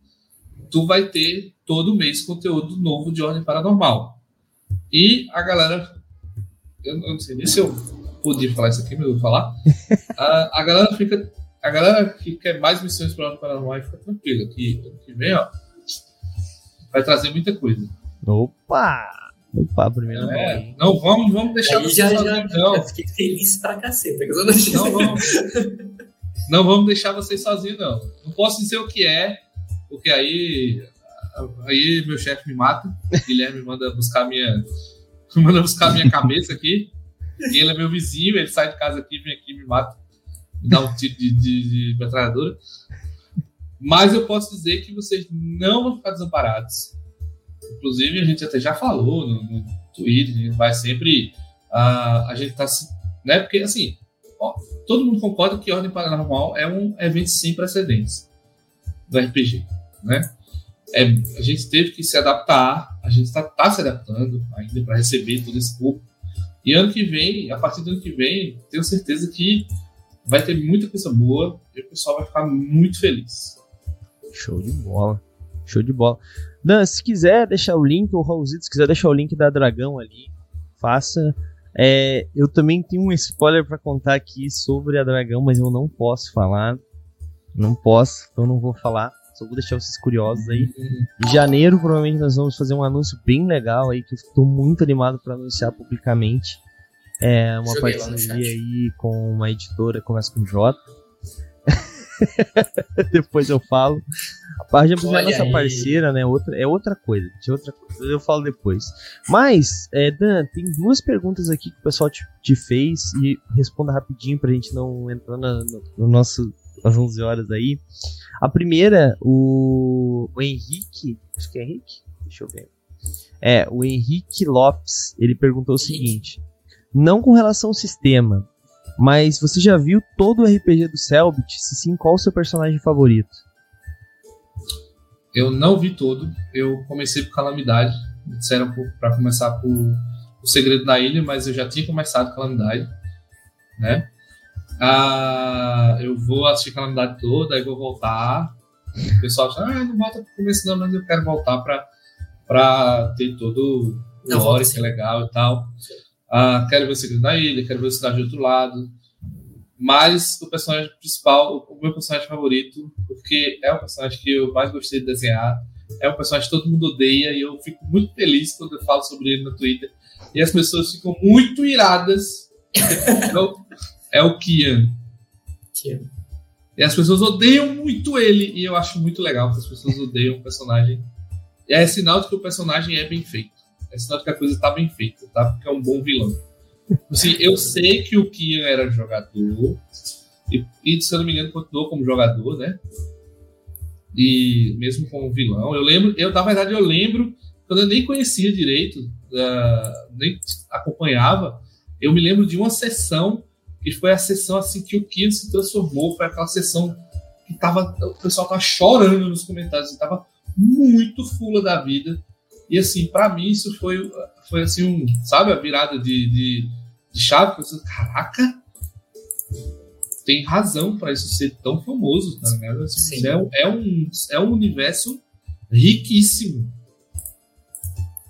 tu 0.70 0.86
vai 0.86 1.10
ter 1.10 1.54
todo 1.66 1.96
mês 1.96 2.24
conteúdo 2.24 2.78
novo 2.78 3.12
de 3.12 3.22
ordem 3.22 3.44
paranormal. 3.44 4.20
E 4.92 5.28
a 5.32 5.42
galera, 5.42 5.96
eu 6.84 6.98
não 6.98 7.20
sei 7.20 7.36
nem 7.36 7.46
se 7.46 7.60
eu 7.60 7.74
podia 8.24 8.54
falar 8.54 8.70
isso 8.70 8.82
aqui, 8.82 8.96
mas 8.96 9.06
eu 9.06 9.14
vou 9.14 9.22
falar. 9.22 9.54
a, 10.18 10.62
a 10.62 10.64
galera 10.64 10.96
fica, 10.96 11.32
a 11.62 11.70
galera 11.70 12.10
que 12.10 12.36
quer 12.38 12.60
mais 12.60 12.82
missões 12.82 13.14
para 13.14 13.26
ordem 13.26 13.42
paranormal 13.42 13.84
fica 13.84 13.98
tranquila, 13.98 14.48
que 14.54 14.82
ano 14.86 15.00
que 15.06 15.14
vem, 15.14 15.34
ó, 15.34 15.50
vai 16.92 17.04
trazer 17.04 17.32
muita 17.32 17.56
coisa. 17.56 17.88
Opa! 18.26 19.21
Opa, 19.54 19.92
primeiro 19.92 20.30
é, 20.32 20.74
Não, 20.78 20.98
vamos, 21.00 21.32
vamos 21.34 21.54
deixar 21.54 21.80
Aí 21.80 21.90
já, 21.90 22.10
já, 22.10 22.48
não. 22.48 22.76
já 22.76 22.84
fiquei 22.84 23.08
feliz 23.08 23.58
pra 23.58 23.76
caceta. 23.76 24.26
Não 24.26 24.92
vamos, 24.92 25.24
não 26.50 26.64
vamos 26.64 26.86
deixar 26.86 27.12
vocês 27.12 27.44
sozinhos, 27.44 27.78
não. 27.78 28.00
Não 28.26 28.32
posso 28.32 28.62
dizer 28.62 28.78
o 28.78 28.88
que 28.88 29.06
é, 29.06 29.38
porque 29.90 30.10
aí, 30.10 30.82
aí 31.68 32.04
meu 32.08 32.18
chefe 32.18 32.48
me 32.48 32.56
mata. 32.56 32.88
O 32.88 33.28
Guilherme 33.28 33.62
manda 33.62 33.94
buscar 33.94 34.26
minha, 34.26 34.64
manda 35.36 35.62
buscar 35.62 35.92
minha 35.94 36.10
cabeça 36.10 36.54
aqui. 36.54 36.90
E 37.52 37.60
ele 37.60 37.72
é 37.72 37.74
meu 37.74 37.90
vizinho, 37.90 38.38
ele 38.38 38.48
sai 38.48 38.72
de 38.72 38.80
casa 38.80 39.00
aqui, 39.00 39.20
vem 39.20 39.34
aqui, 39.34 39.54
me 39.54 39.66
mata, 39.66 39.98
me 40.62 40.70
dá 40.70 40.80
um 40.80 40.96
tiro 40.96 41.18
de, 41.18 41.34
de, 41.34 41.94
de 41.94 41.98
metralhadora. 42.00 42.58
Mas 43.80 44.14
eu 44.14 44.28
posso 44.28 44.56
dizer 44.56 44.82
que 44.82 44.94
vocês 44.94 45.26
não 45.30 45.84
vão 45.84 45.98
ficar 45.98 46.12
desamparados 46.12 47.01
Inclusive, 47.78 48.20
a 48.20 48.26
gente 48.26 48.44
até 48.44 48.60
já 48.60 48.74
falou 48.74 49.28
no, 49.28 49.44
no 49.44 49.66
Twitter, 49.96 50.36
a 50.36 50.38
gente 50.38 50.56
vai 50.56 50.74
sempre. 50.74 51.34
Uh, 51.72 52.28
a 52.28 52.36
gente 52.36 52.54
tá. 52.54 52.66
Né, 53.26 53.40
porque, 53.40 53.60
assim, 53.60 53.98
ó, 54.40 54.54
todo 54.88 55.06
mundo 55.06 55.20
concorda 55.20 55.58
que 55.58 55.72
Ordem 55.72 55.92
Paranormal 55.92 56.58
é 56.58 56.68
um 56.68 56.96
evento 57.00 57.30
sem 57.30 57.54
precedentes 57.54 58.30
do 59.08 59.20
RPG, 59.20 59.66
né? 60.04 60.22
É, 60.94 61.04
a 61.04 61.42
gente 61.42 61.70
teve 61.70 61.92
que 61.92 62.04
se 62.04 62.18
adaptar, 62.18 63.00
a 63.04 63.10
gente 63.10 63.26
está 63.26 63.44
tá 63.44 63.72
se 63.72 63.82
adaptando 63.82 64.46
ainda 64.56 64.84
para 64.84 64.98
receber 64.98 65.44
todo 65.44 65.58
esse 65.58 65.78
público. 65.78 66.06
E 66.66 66.74
ano 66.74 66.92
que 66.92 67.04
vem, 67.04 67.52
a 67.52 67.58
partir 67.58 67.82
do 67.82 67.92
ano 67.92 68.02
que 68.02 68.12
vem, 68.12 68.58
tenho 68.70 68.84
certeza 68.84 69.32
que 69.32 69.66
vai 70.26 70.44
ter 70.44 70.56
muita 70.64 70.88
coisa 70.88 71.12
boa 71.12 71.60
e 71.76 71.82
o 71.82 71.90
pessoal 71.90 72.18
vai 72.18 72.26
ficar 72.26 72.46
muito 72.46 73.00
feliz. 73.00 73.58
Show 74.34 74.62
de 74.62 74.72
bola. 74.72 75.22
Show 75.72 75.84
de 75.84 75.94
bola. 75.94 76.18
Dan, 76.64 76.86
se 76.86 77.04
quiser 77.04 77.48
deixar 77.48 77.76
o 77.76 77.84
link, 77.84 78.14
ou 78.14 78.22
Raulzito, 78.22 78.64
se 78.64 78.70
quiser 78.70 78.88
deixar 78.88 79.10
o 79.10 79.14
link 79.14 79.36
da 79.36 79.50
Dragão 79.50 80.00
ali, 80.00 80.30
faça. 80.80 81.36
É, 81.78 82.28
eu 82.36 82.48
também 82.48 82.84
tenho 82.84 83.04
um 83.04 83.12
spoiler 83.14 83.66
para 83.66 83.78
contar 83.78 84.16
aqui 84.16 84.50
sobre 84.50 85.00
a 85.00 85.04
Dragão, 85.04 85.42
mas 85.42 85.60
eu 85.60 85.72
não 85.72 85.88
posso 85.88 86.34
falar. 86.34 86.78
Não 87.56 87.76
posso, 87.76 88.30
então 88.32 88.46
não 88.46 88.60
vou 88.60 88.74
falar. 88.74 89.12
Só 89.36 89.46
vou 89.46 89.56
deixar 89.56 89.80
vocês 89.80 89.98
curiosos 89.98 90.48
aí. 90.50 90.70
Em 91.26 91.30
janeiro, 91.32 91.80
provavelmente, 91.80 92.20
nós 92.20 92.36
vamos 92.36 92.56
fazer 92.56 92.74
um 92.74 92.84
anúncio 92.84 93.18
bem 93.26 93.48
legal 93.48 93.90
aí, 93.90 94.04
que 94.04 94.14
eu 94.14 94.18
estou 94.18 94.46
muito 94.46 94.84
animado 94.84 95.20
para 95.24 95.36
anunciar 95.36 95.72
publicamente. 95.72 96.60
É 97.22 97.60
uma 97.60 97.74
Joguei 97.76 97.98
parceria 97.98 98.50
aí 98.50 98.92
com 98.98 99.32
uma 99.32 99.50
editora, 99.50 100.02
começa 100.02 100.34
com 100.34 100.44
J. 100.44 100.76
Depois 103.12 103.50
eu 103.50 103.60
falo. 103.60 104.02
A 104.62 104.66
página 104.66 105.02
é 105.02 105.22
a 105.22 105.24
nossa 105.24 105.44
aí. 105.44 105.52
parceira, 105.52 106.14
né? 106.14 106.26
Outra, 106.26 106.56
é 106.58 106.68
outra 106.68 106.96
coisa. 106.96 107.28
De 107.42 107.52
outra 107.52 107.72
coisa. 107.72 108.04
Eu 108.06 108.20
falo 108.20 108.44
depois. 108.44 108.86
Mas, 109.28 109.88
é, 109.94 110.12
Dan, 110.12 110.46
tem 110.54 110.72
duas 110.74 111.02
perguntas 111.02 111.50
aqui 111.50 111.72
que 111.72 111.80
o 111.80 111.84
pessoal 111.84 112.10
te, 112.10 112.24
te 112.44 112.56
fez 112.56 113.14
e 113.22 113.38
responda 113.56 113.92
rapidinho 113.92 114.40
pra 114.40 114.52
gente 114.52 114.74
não 114.74 115.10
entrar 115.10 115.38
na- 115.38 115.64
no, 115.64 115.84
no 115.98 116.08
nosso 116.08 116.54
às 116.84 116.98
11 116.98 117.22
horas 117.22 117.50
aí. 117.52 117.80
A 118.42 118.48
primeira, 118.50 119.16
o, 119.22 120.30
o 120.36 120.42
Henrique, 120.42 121.18
acho 121.38 121.52
que 121.52 121.60
é 121.60 121.64
Henrique, 121.64 122.02
deixa 122.22 122.44
eu 122.44 122.48
ver. 122.48 122.70
É, 123.42 123.68
o 123.72 123.84
Henrique 123.84 124.46
Lopes, 124.46 125.16
ele 125.18 125.34
perguntou 125.36 125.76
o 125.76 125.80
seguinte: 125.80 126.42
não 126.94 127.22
com 127.22 127.34
relação 127.34 127.72
ao 127.72 127.74
sistema, 127.74 128.48
mas 128.98 129.40
você 129.40 129.60
já 129.60 129.78
viu 129.78 130.00
todo 130.18 130.44
o 130.44 130.46
RPG 130.46 130.88
do 130.90 130.98
Selbit? 130.98 131.60
Se 131.60 131.76
sim, 131.76 131.96
qual 131.96 132.14
o 132.16 132.20
seu 132.20 132.32
personagem 132.32 132.80
favorito? 132.80 133.30
Eu 135.34 135.52
não 135.52 135.78
vi 135.78 135.92
todo. 135.92 136.30
Eu 136.54 136.84
comecei 136.88 137.24
por 137.24 137.36
Calamidade. 137.36 137.94
Me 138.26 138.38
disseram 138.38 138.74
para 139.00 139.16
começar 139.16 139.52
por 139.60 139.70
O 140.44 140.48
Segredo 140.48 140.86
da 140.86 141.00
Ilha, 141.00 141.24
mas 141.24 141.48
eu 141.48 141.54
já 141.54 141.68
tinha 141.68 141.86
começado 141.86 142.36
Calamidade, 142.36 142.88
né? 143.80 144.08
Ah, 144.80 145.98
eu 146.02 146.18
vou 146.18 146.48
assistir 146.48 146.72
Calamidade 146.72 147.20
toda, 147.20 147.56
aí 147.56 147.64
vou 147.64 147.78
voltar. 147.78 148.54
O 149.18 149.22
pessoal 149.22 149.50
acha, 149.50 149.62
ah, 149.62 149.84
não 149.86 149.98
volta 149.98 150.22
pro 150.22 150.36
começo 150.36 150.68
não, 150.68 150.78
mas 150.78 150.94
eu 150.94 151.06
quero 151.06 151.24
voltar 151.24 151.64
pra 152.48 153.14
ter 153.18 153.36
todo 153.38 153.96
o 154.26 154.38
lore, 154.38 154.70
que 154.70 154.78
é 154.78 154.82
legal 154.82 155.26
e 155.26 155.30
tal. 155.30 155.68
Ah, 156.30 156.68
quero 156.70 156.86
ver 156.86 156.92
o 156.92 156.96
Segredo 156.96 157.22
da 157.22 157.38
Ilha, 157.38 157.66
quero 157.66 157.80
ver 157.80 157.88
o 157.88 157.92
Cidade 157.92 158.18
do 158.18 158.24
Outro 158.24 158.40
Lado. 158.40 158.90
Mas 159.84 160.40
o 160.42 160.48
personagem 160.48 160.92
principal, 161.00 161.66
o 161.68 161.82
meu 161.82 161.92
personagem 161.92 162.28
favorito, 162.28 162.94
porque 163.08 163.60
é 163.64 163.74
o 163.74 163.80
personagem 163.80 164.20
que 164.22 164.32
eu 164.32 164.54
mais 164.54 164.72
gostei 164.72 165.00
de 165.00 165.08
desenhar, 165.08 165.58
é 166.00 166.08
um 166.08 166.16
personagem 166.16 166.48
que 166.50 166.56
todo 166.56 166.70
mundo 166.70 166.86
odeia 166.94 167.34
e 167.34 167.42
eu 167.42 167.58
fico 167.64 167.84
muito 167.86 168.14
feliz 168.14 168.54
quando 168.56 168.74
eu 168.78 168.84
falo 168.86 169.02
sobre 169.02 169.30
ele 169.30 169.44
no 169.44 169.56
Twitter. 169.56 169.92
E 170.36 170.42
as 170.42 170.52
pessoas 170.52 170.92
ficam 170.92 171.16
muito 171.22 171.66
iradas. 171.66 172.50
é, 172.76 173.34
o, 173.40 173.56
é 174.14 174.22
o 174.22 174.38
Kian. 174.38 174.88
Que- 175.74 176.00
E 176.78 176.84
as 176.84 176.96
pessoas 176.96 177.20
odeiam 177.22 177.74
muito 177.76 178.20
ele. 178.20 178.52
E 178.54 178.64
eu 178.64 178.76
acho 178.76 179.00
muito 179.00 179.20
legal 179.20 179.52
que 179.52 179.58
as 179.58 179.66
pessoas 179.68 179.98
odeiam 179.98 180.36
o 180.38 180.44
personagem. 180.44 181.04
E 181.68 181.74
é 181.74 181.88
sinal 181.88 182.22
de 182.22 182.30
que 182.30 182.36
o 182.36 182.40
personagem 182.40 182.98
é 182.98 183.10
bem 183.10 183.24
feito. 183.24 183.50
É 183.92 183.98
sinal 183.98 184.20
de 184.20 184.26
que 184.26 184.30
a 184.30 184.36
coisa 184.38 184.60
tá 184.60 184.70
bem 184.72 184.88
feita, 184.90 185.26
tá? 185.34 185.46
Porque 185.54 185.68
é 185.68 185.72
um 185.72 185.82
bom 185.82 186.02
vilão. 186.04 186.30
Assim, 187.10 187.36
eu 187.40 187.58
sei 187.58 188.04
que 188.04 188.18
o 188.18 188.30
Kian 188.30 188.64
era 188.64 188.90
jogador. 188.90 189.80
E, 190.52 190.66
e, 190.84 191.02
se 191.02 191.14
eu 191.14 191.20
não 191.20 191.26
me 191.26 191.34
engano, 191.34 191.52
continuou 191.52 191.90
como 191.90 192.06
jogador, 192.06 192.58
né? 192.58 192.80
E 194.16 194.76
mesmo 194.78 195.10
como 195.10 195.32
vilão. 195.32 195.74
Eu 195.74 195.82
lembro, 195.82 196.14
eu, 196.18 196.32
na 196.32 196.42
verdade, 196.42 196.74
eu 196.74 196.80
lembro, 196.80 197.34
quando 197.68 197.82
eu 197.82 197.88
nem 197.88 198.06
conhecia 198.06 198.52
direito, 198.52 199.10
ah, 199.34 200.08
nem 200.18 200.38
acompanhava, 200.70 201.62
eu 202.02 202.12
me 202.12 202.20
lembro 202.20 202.46
de 202.46 202.58
uma 202.58 202.70
sessão 202.70 203.44
que 203.82 203.92
foi 203.92 204.12
a 204.12 204.18
sessão 204.18 204.58
assim 204.58 204.84
que 204.84 204.98
o 204.98 205.04
Kian 205.04 205.32
se 205.32 205.52
transformou, 205.52 206.16
foi 206.16 206.26
aquela 206.26 206.48
sessão 206.48 206.96
que 207.48 207.54
tava, 207.58 207.96
o 208.02 208.22
pessoal 208.22 208.48
tava 208.48 208.62
chorando 208.62 209.28
nos 209.28 209.44
comentários, 209.44 209.96
tava 209.96 210.26
muito 210.56 211.26
fula 211.38 211.62
da 211.62 211.82
vida. 211.82 212.22
E 212.70 212.78
assim, 212.78 213.08
para 213.08 213.34
mim 213.34 213.48
isso 213.48 213.78
foi, 213.78 214.10
foi 214.50 214.62
assim, 214.62 214.84
um, 214.84 215.06
sabe, 215.26 215.52
a 215.52 215.60
virada 215.60 215.98
de, 216.00 216.30
de, 216.30 216.70
de 217.12 217.20
chave, 217.22 217.54
eu 217.58 217.64
disse, 217.64 217.84
caraca, 217.84 218.62
tem 220.26 220.44
razão 220.46 220.98
para 220.98 221.12
isso 221.12 221.28
ser 221.30 221.56
tão 221.64 221.82
famoso, 221.82 222.40
tá 222.40 222.50
ligado? 222.52 222.84
Assim, 222.84 223.20
Sim. 223.20 223.28
é, 223.28 223.36
um- 223.38 223.50
é, 223.54 223.68
um, 223.68 224.10
é 224.32 224.40
um 224.40 224.52
universo 224.52 225.22
riquíssimo. 225.72 226.72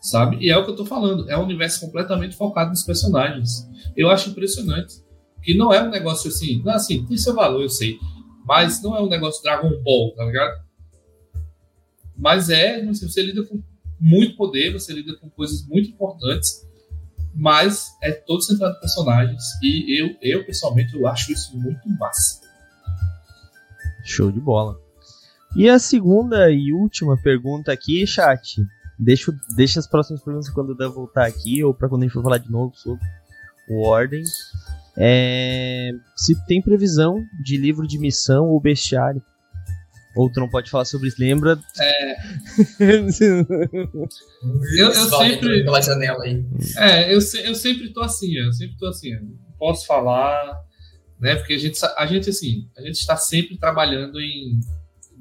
Sabe? 0.02 0.38
E 0.42 0.50
é 0.50 0.58
o 0.58 0.66
que 0.66 0.72
eu 0.72 0.76
tô 0.76 0.86
falando. 0.86 1.30
É 1.30 1.38
um 1.38 1.44
universo 1.44 1.80
completamente 1.82 2.36
focado 2.36 2.72
nos 2.72 2.84
personagens. 2.84 3.68
Eu 3.96 4.10
acho 4.10 4.30
impressionante. 4.32 4.96
Que 5.44 5.54
não 5.56 5.72
é 5.74 5.82
um 5.84 5.90
negócio 5.92 6.30
assim. 6.30 6.62
Não, 6.64 6.74
assim, 6.74 7.06
tem 7.06 7.18
seu 7.18 7.36
valor, 7.36 7.62
eu 7.62 7.70
sei. 7.70 8.00
Mas 8.46 8.82
não 8.82 8.96
é 8.96 9.02
um 9.02 9.08
negócio 9.10 9.44
Dragon 9.44 9.70
Ball, 9.84 10.12
tá 10.16 10.26
ligado? 10.26 10.60
Mas 12.18 12.50
é, 12.50 12.84
você 12.86 13.22
lida 13.22 13.44
com 13.44 13.62
muito 14.00 14.36
poder, 14.36 14.72
você 14.74 14.92
lida 14.94 15.16
com 15.18 15.30
coisas 15.30 15.66
muito 15.68 15.90
importantes. 15.90 16.66
Mas 17.34 17.88
é 18.02 18.12
todo 18.12 18.42
centrado 18.42 18.76
em 18.76 18.80
personagens. 18.80 19.44
E 19.62 20.02
eu, 20.02 20.16
eu 20.22 20.46
pessoalmente, 20.46 20.94
eu 20.94 21.08
acho 21.08 21.32
isso 21.32 21.58
muito 21.58 21.88
massa. 21.98 22.42
Show 24.04 24.32
de 24.32 24.40
bola. 24.40 24.78
E 25.56 25.70
a 25.70 25.80
segunda 25.80 26.50
e 26.50 26.72
última 26.72 27.18
pergunta 27.22 27.72
aqui, 27.72 28.06
chat. 28.08 28.62
Deixa, 28.98 29.34
deixa 29.56 29.80
as 29.80 29.88
próximas 29.88 30.24
perguntas 30.24 30.50
quando 30.50 30.72
eu 30.72 30.78
der 30.78 30.90
voltar 30.90 31.26
aqui 31.26 31.64
ou 31.64 31.74
para 31.74 31.90
quando 31.90 32.04
a 32.04 32.06
gente 32.06 32.14
for 32.14 32.24
falar 32.24 32.38
de 32.38 32.50
novo 32.50 32.76
sobre 32.76 33.04
o 33.70 33.88
Ordem. 33.88 34.24
É, 34.98 35.92
se 36.16 36.36
tem 36.46 36.62
previsão 36.62 37.24
de 37.44 37.58
livro 37.58 37.88
de 37.88 37.98
missão 37.98 38.48
ou 38.48 38.60
bestiário. 38.60 39.22
Ou 40.16 40.30
tu 40.32 40.40
não 40.40 40.50
pode 40.50 40.70
falar 40.70 40.86
sobre 40.86 41.08
isso, 41.08 41.18
lembra? 41.20 41.58
Eu, 44.78 44.88
eu 44.88 44.94
Só 44.94 45.24
sempre. 45.24 45.64
Pela 45.64 45.82
janela 45.82 46.24
aí. 46.24 46.44
É, 46.78 47.14
eu, 47.14 47.20
eu 47.44 47.56
sempre 47.56 47.94
tô 47.94 48.02
assim, 48.02 48.36
eu 48.36 48.52
sempre 48.52 48.76
tô 48.78 48.88
assim, 48.88 49.14
eu 49.14 49.22
não 49.22 49.38
posso 49.58 49.86
falar, 49.86 50.60
né? 51.20 51.36
Porque 51.36 51.54
a 51.54 51.58
gente, 51.58 51.80
a 51.98 52.06
gente 52.06 52.30
assim, 52.30 52.68
a 52.78 52.82
gente 52.82 52.96
está 52.96 53.16
sempre 53.16 53.58
trabalhando 53.58 54.20
em 54.20 54.60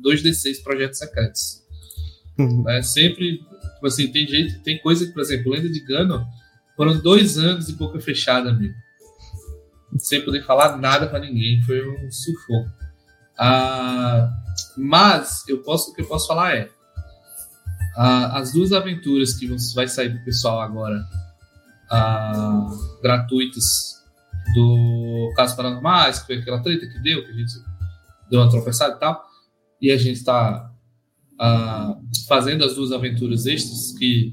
2D6 0.04 0.62
projetos 0.62 0.98
secretos. 0.98 1.62
né? 2.64 2.82
Sempre, 2.82 3.38
tipo 3.38 3.86
assim, 3.86 4.10
tem 4.10 4.26
gente, 4.26 4.58
tem 4.60 4.80
coisa 4.80 5.06
que, 5.06 5.12
por 5.12 5.22
exemplo, 5.22 5.52
Lenda 5.52 5.68
de 5.70 5.80
Gano, 5.84 6.26
foram 6.76 6.98
dois 6.98 7.38
anos 7.38 7.66
de 7.66 7.74
boca 7.74 8.00
fechada, 8.00 8.50
amigo. 8.50 8.74
Sem 9.98 10.24
poder 10.24 10.44
falar 10.44 10.76
nada 10.78 11.06
pra 11.06 11.20
ninguém, 11.20 11.60
foi 11.62 11.86
um 11.86 12.10
sufoco. 12.10 12.70
Ah, 13.38 14.30
mas 14.80 15.46
eu 15.48 15.62
posso, 15.62 15.90
o 15.90 15.94
que 15.94 16.02
eu 16.02 16.06
posso 16.06 16.26
falar 16.26 16.56
é 16.56 16.70
as 17.96 18.52
duas 18.52 18.72
aventuras 18.72 19.34
que 19.34 19.46
vai 19.74 19.86
sair 19.86 20.10
pro 20.10 20.24
pessoal 20.24 20.60
agora 20.60 21.04
gratuitas 23.02 24.00
do 24.54 25.32
Casos 25.36 25.56
Paranormais, 25.56 26.20
que 26.20 26.26
foi 26.26 26.36
aquela 26.36 26.62
treta 26.62 26.86
que 26.86 26.98
deu, 27.00 27.24
que 27.24 27.30
a 27.30 27.34
gente 27.34 27.52
deu 28.30 28.40
uma 28.40 28.50
tropeçada 28.50 28.94
e 28.94 28.98
tal, 28.98 29.22
e 29.80 29.90
a 29.90 29.96
gente 29.96 30.16
está 30.16 30.70
fazendo 32.28 32.64
as 32.64 32.74
duas 32.74 32.92
aventuras 32.92 33.46
extras, 33.46 33.92
que, 33.98 34.32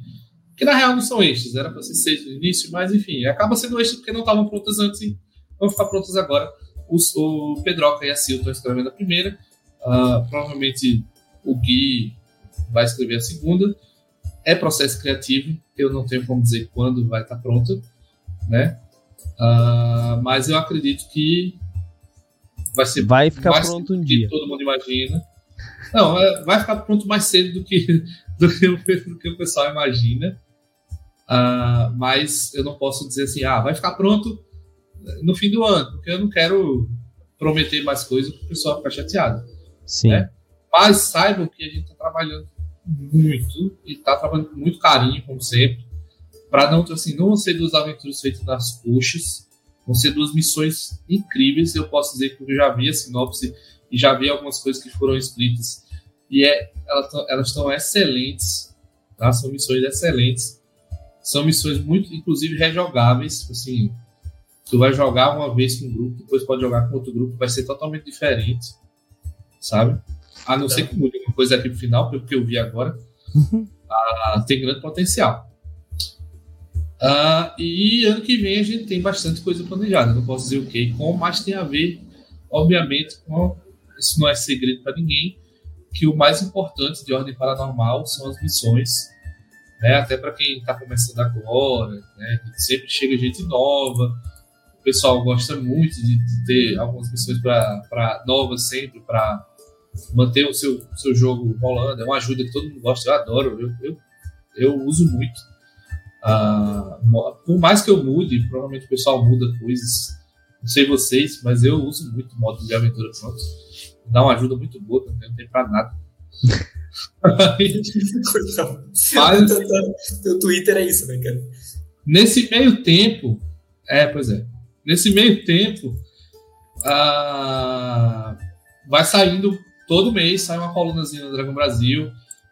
que 0.55 0.65
na 0.65 0.75
real 0.75 0.93
não 0.93 1.01
são 1.01 1.21
extras, 1.23 1.55
era 1.55 1.71
para 1.71 1.81
ser 1.81 1.95
seis 1.95 2.25
no 2.25 2.33
início, 2.33 2.71
mas 2.71 2.93
enfim, 2.93 3.25
acaba 3.25 3.55
sendo 3.55 3.79
extra 3.79 3.97
porque 3.97 4.11
não 4.11 4.21
estavam 4.21 4.47
prontas 4.47 4.79
antes 4.79 5.01
e 5.01 5.17
vão 5.59 5.69
ficar 5.69 5.85
prontas 5.85 6.15
agora. 6.15 6.49
Os, 6.89 7.13
o 7.15 7.61
Pedroca 7.63 8.05
e 8.05 8.11
a 8.11 8.15
Sil 8.15 8.37
estão 8.37 8.51
escrevendo 8.51 8.89
a 8.89 8.91
primeira, 8.91 9.37
ah, 9.83 10.25
provavelmente 10.29 11.03
o 11.43 11.55
Gui 11.55 12.13
vai 12.71 12.85
escrever 12.85 13.15
a 13.15 13.21
segunda. 13.21 13.75
É 14.45 14.55
processo 14.55 15.01
criativo, 15.01 15.57
eu 15.77 15.91
não 15.91 16.05
tenho 16.05 16.25
como 16.25 16.41
dizer 16.41 16.69
quando 16.73 17.07
vai 17.07 17.21
estar 17.21 17.37
pronto, 17.37 17.81
né? 18.47 18.79
Ah, 19.39 20.19
mas 20.23 20.49
eu 20.49 20.57
acredito 20.57 21.09
que 21.09 21.57
vai 22.75 22.85
ser 22.85 23.05
Vai 23.05 23.29
ficar 23.29 23.51
mais 23.51 23.67
pronto 23.67 23.93
um 23.93 23.99
do 23.99 24.05
dia. 24.05 24.27
que 24.27 24.29
todo 24.29 24.47
mundo 24.47 24.61
imagina. 24.61 25.21
Não, 25.93 26.19
é, 26.19 26.43
vai 26.43 26.59
ficar 26.59 26.77
pronto 26.77 27.07
mais 27.07 27.25
cedo 27.25 27.59
do 27.59 27.63
que, 27.63 28.03
do 28.39 28.49
que, 28.49 28.67
o, 28.67 28.77
do 28.77 29.17
que 29.17 29.29
o 29.29 29.37
pessoal 29.37 29.71
imagina. 29.71 30.39
Ah, 31.27 31.91
mas 31.97 32.53
eu 32.53 32.63
não 32.63 32.77
posso 32.77 33.07
dizer 33.07 33.23
assim, 33.23 33.43
ah, 33.43 33.59
vai 33.59 33.75
ficar 33.75 33.93
pronto 33.93 34.43
no 35.21 35.35
fim 35.35 35.49
do 35.49 35.63
ano, 35.63 35.91
porque 35.91 36.11
eu 36.11 36.19
não 36.19 36.29
quero 36.29 36.89
prometer 37.37 37.83
mais 37.83 38.03
coisas 38.03 38.33
para 38.33 38.45
o 38.45 38.49
pessoal 38.49 38.77
ficar 38.77 38.89
chateado. 38.89 39.43
Sim. 39.87 40.11
É. 40.11 40.29
Mas 40.71 40.97
saibam 40.97 41.47
que 41.47 41.63
a 41.63 41.67
gente 41.67 41.83
está 41.83 41.95
trabalhando 41.95 42.47
muito 42.85 43.77
e 43.85 43.93
está 43.93 44.15
trabalhando 44.15 44.49
com 44.49 44.57
muito 44.57 44.77
carinho, 44.77 45.23
como 45.25 45.41
sempre, 45.41 45.87
para 46.51 46.69
não 46.69 46.83
assim, 46.83 47.15
não 47.15 47.35
ser 47.35 47.55
duas 47.55 47.73
aventuras 47.73 48.21
feitas 48.21 48.43
nas 48.43 48.81
coxas, 48.81 49.47
vão 49.85 49.95
ser 49.95 50.11
duas 50.11 50.33
missões 50.33 51.01
incríveis. 51.09 51.75
Eu 51.75 51.89
posso 51.89 52.13
dizer 52.13 52.37
que 52.37 52.43
eu 52.43 52.55
já 52.55 52.71
vi 52.73 52.89
a 52.89 52.93
sinopse 52.93 53.55
e 53.91 53.97
já 53.97 54.13
vi 54.13 54.29
algumas 54.29 54.59
coisas 54.59 54.83
que 54.83 54.89
foram 54.89 55.15
escritas 55.15 55.85
E 56.29 56.45
é, 56.45 56.71
elas 57.29 57.47
estão 57.47 57.71
excelentes, 57.71 58.75
tá? 59.17 59.31
São 59.31 59.51
missões 59.51 59.81
excelentes. 59.83 60.61
São 61.21 61.43
missões 61.43 61.79
muito, 61.79 62.13
inclusive, 62.13 62.57
rejogáveis. 62.57 63.49
Assim, 63.49 63.91
tu 64.69 64.77
vai 64.77 64.93
jogar 64.93 65.35
uma 65.35 65.53
vez 65.53 65.79
com 65.79 65.87
um 65.87 65.93
grupo, 65.93 66.17
depois 66.17 66.43
pode 66.43 66.61
jogar 66.61 66.87
com 66.87 66.95
outro 66.95 67.13
grupo, 67.13 67.37
vai 67.37 67.49
ser 67.49 67.65
totalmente 67.65 68.05
diferente, 68.05 68.67
sabe? 69.59 69.99
A 70.45 70.57
não 70.57 70.69
ser 70.69 70.87
que 70.87 70.95
mude 70.95 71.17
alguma 71.17 71.35
coisa 71.35 71.55
aqui 71.55 71.69
pro 71.69 71.77
final, 71.77 72.09
pelo 72.09 72.25
que 72.25 72.35
eu 72.35 72.45
vi 72.45 72.57
agora. 72.57 72.97
Ah, 73.89 74.43
tem 74.45 74.59
grande 74.59 74.81
potencial. 74.81 75.49
Ah, 77.01 77.55
e 77.57 78.05
ano 78.05 78.21
que 78.21 78.37
vem 78.37 78.59
a 78.59 78.63
gente 78.63 78.85
tem 78.85 79.01
bastante 79.01 79.41
coisa 79.41 79.63
planejada. 79.63 80.13
Não 80.13 80.25
posso 80.25 80.43
dizer 80.45 80.57
o 80.57 80.65
que 80.65 80.91
como, 80.93 81.17
mas 81.17 81.43
tem 81.43 81.53
a 81.53 81.63
ver, 81.63 82.01
obviamente, 82.51 83.17
com. 83.25 83.55
Isso 83.97 84.19
não 84.19 84.27
é 84.27 84.35
segredo 84.35 84.83
para 84.83 84.93
ninguém, 84.93 85.39
que 85.93 86.05
o 86.05 86.15
mais 86.15 86.41
importante 86.41 87.03
de 87.03 87.13
ordem 87.13 87.33
paranormal 87.33 88.05
são 88.05 88.29
as 88.29 88.41
missões. 88.41 89.07
Né? 89.81 89.95
Até 89.95 90.17
para 90.17 90.33
quem 90.33 90.57
está 90.57 90.73
começando 90.73 91.19
agora, 91.19 91.95
né? 92.17 92.39
sempre 92.57 92.89
chega 92.89 93.17
gente 93.17 93.41
nova. 93.43 94.13
O 94.87 94.89
pessoal 94.89 95.21
gosta 95.21 95.59
muito 95.59 95.95
de, 95.97 96.17
de 96.17 96.45
ter 96.45 96.79
algumas 96.79 97.11
missões 97.11 97.41
para 97.41 98.23
novas 98.25 98.69
sempre, 98.69 99.01
para 99.01 99.45
manter 100.13 100.45
o 100.45 100.53
seu, 100.53 100.81
seu 100.95 101.13
jogo 101.13 101.57
rolando. 101.59 102.01
É 102.01 102.05
uma 102.05 102.15
ajuda 102.15 102.41
que 102.41 102.53
todo 102.53 102.69
mundo 102.69 102.79
gosta, 102.79 103.09
eu 103.09 103.13
adoro, 103.13 103.59
eu, 103.59 103.69
eu, 103.83 103.97
eu 104.55 104.85
uso 104.85 105.11
muito. 105.11 105.37
Uh, 106.23 107.35
por 107.45 107.59
mais 107.59 107.81
que 107.81 107.91
eu 107.91 108.01
mude, 108.01 108.47
provavelmente 108.47 108.85
o 108.85 108.89
pessoal 108.89 109.25
muda 109.25 109.45
coisas, 109.59 110.07
não 110.61 110.69
sei 110.69 110.87
vocês, 110.87 111.43
mas 111.43 111.65
eu 111.65 111.83
uso 111.83 112.09
muito 112.13 112.33
o 112.33 112.39
modo 112.39 112.65
de 112.65 112.73
aventura 112.73 113.11
pronto. 113.19 113.37
Dá 114.05 114.23
uma 114.23 114.35
ajuda 114.35 114.55
muito 114.55 114.81
boa, 114.81 115.05
não 115.05 115.19
tem 115.19 115.35
tempo 115.35 115.51
pra 115.51 115.67
nada. 115.67 115.93
mas, 119.13 120.21
teu 120.23 120.39
Twitter 120.39 120.77
é 120.77 120.85
isso, 120.85 121.05
né, 121.07 121.17
cara? 121.17 121.43
Nesse 122.05 122.49
meio 122.49 122.81
tempo, 122.83 123.41
é, 123.89 124.07
pois 124.07 124.29
é. 124.29 124.47
Nesse 124.87 125.13
meio 125.13 125.43
tempo, 125.43 125.93
vai 128.87 129.03
saindo 129.03 129.59
todo 129.85 130.13
mês 130.13 130.43
sai 130.43 130.57
uma 130.57 130.73
colunazinha 130.73 131.25
no 131.25 131.33
Dragon 131.33 131.53
Brasil. 131.53 132.09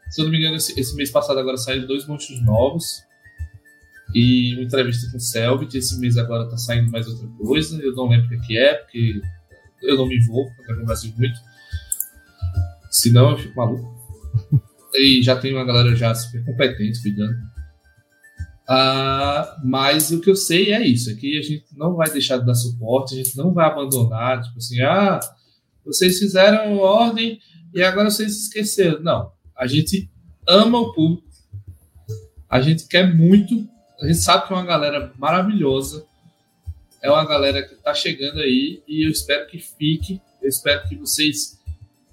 Se 0.10 0.20
eu 0.20 0.26
não 0.26 0.32
me 0.32 0.40
engano, 0.40 0.58
esse, 0.58 0.78
esse 0.78 0.94
mês 0.98 1.10
passado 1.10 1.40
agora 1.40 1.56
saíram 1.56 1.88
dois 1.88 2.06
monstros 2.06 2.44
novos. 2.44 3.04
E 4.14 4.54
uma 4.56 4.64
entrevista 4.64 5.10
com 5.10 5.16
o 5.16 5.20
Selvit. 5.20 5.78
Esse 5.78 5.98
mês 5.98 6.18
agora 6.18 6.50
tá 6.50 6.58
saindo 6.58 6.92
mais 6.92 7.08
outra 7.08 7.26
coisa. 7.38 7.82
Eu 7.82 7.96
não 7.96 8.10
lembro 8.10 8.36
o 8.36 8.42
que 8.42 8.58
é, 8.58 8.74
porque 8.74 9.22
eu 9.82 9.96
não 9.96 10.06
me 10.06 10.18
envolvo 10.18 10.54
com 10.58 10.62
o 10.62 10.66
Dragon 10.66 10.86
Brasil 10.86 11.14
muito. 11.18 11.40
Senão 12.92 13.32
eu 13.32 13.38
fico 13.38 13.56
maluco. 13.56 13.96
e 14.94 15.24
já 15.24 15.38
tem 15.38 15.54
uma 15.54 15.64
galera 15.64 15.96
já 15.96 16.14
super 16.14 16.44
competente 16.44 17.02
cuidando. 17.02 17.55
Uh, 18.68 19.62
mas 19.64 20.12
o 20.12 20.20
que 20.20 20.30
eu 20.30 20.36
sei 20.36 20.74
é 20.74 20.86
isso: 20.86 21.10
é 21.12 21.14
que 21.14 21.38
a 21.38 21.42
gente 21.42 21.66
não 21.76 21.96
vai 21.96 22.10
deixar 22.10 22.38
de 22.38 22.46
dar 22.46 22.56
suporte, 22.56 23.14
a 23.14 23.18
gente 23.24 23.38
não 23.38 23.54
vai 23.54 23.68
abandonar. 23.68 24.42
Tipo 24.42 24.58
assim, 24.58 24.82
ah 24.82 25.20
vocês 25.86 26.18
fizeram 26.18 26.78
ordem 26.78 27.40
e 27.74 27.84
agora 27.84 28.10
vocês 28.10 28.36
esqueceram. 28.36 29.02
Não. 29.02 29.32
A 29.56 29.68
gente 29.68 30.10
ama 30.48 30.80
o 30.80 30.92
público. 30.94 31.24
A 32.50 32.60
gente 32.60 32.88
quer 32.88 33.14
muito. 33.14 33.68
A 34.02 34.08
gente 34.08 34.18
sabe 34.18 34.48
que 34.48 34.54
é 34.54 34.56
uma 34.56 34.66
galera 34.66 35.14
maravilhosa. 35.18 36.06
É 37.02 37.10
uma 37.10 37.26
galera 37.26 37.62
que 37.62 37.76
está 37.76 37.94
chegando 37.94 38.40
aí 38.40 38.82
e 38.88 39.06
eu 39.06 39.12
espero 39.12 39.48
que 39.48 39.60
fique. 39.60 40.20
Eu 40.42 40.50
espero 40.50 40.88
que 40.90 40.96
vocês 40.96 41.60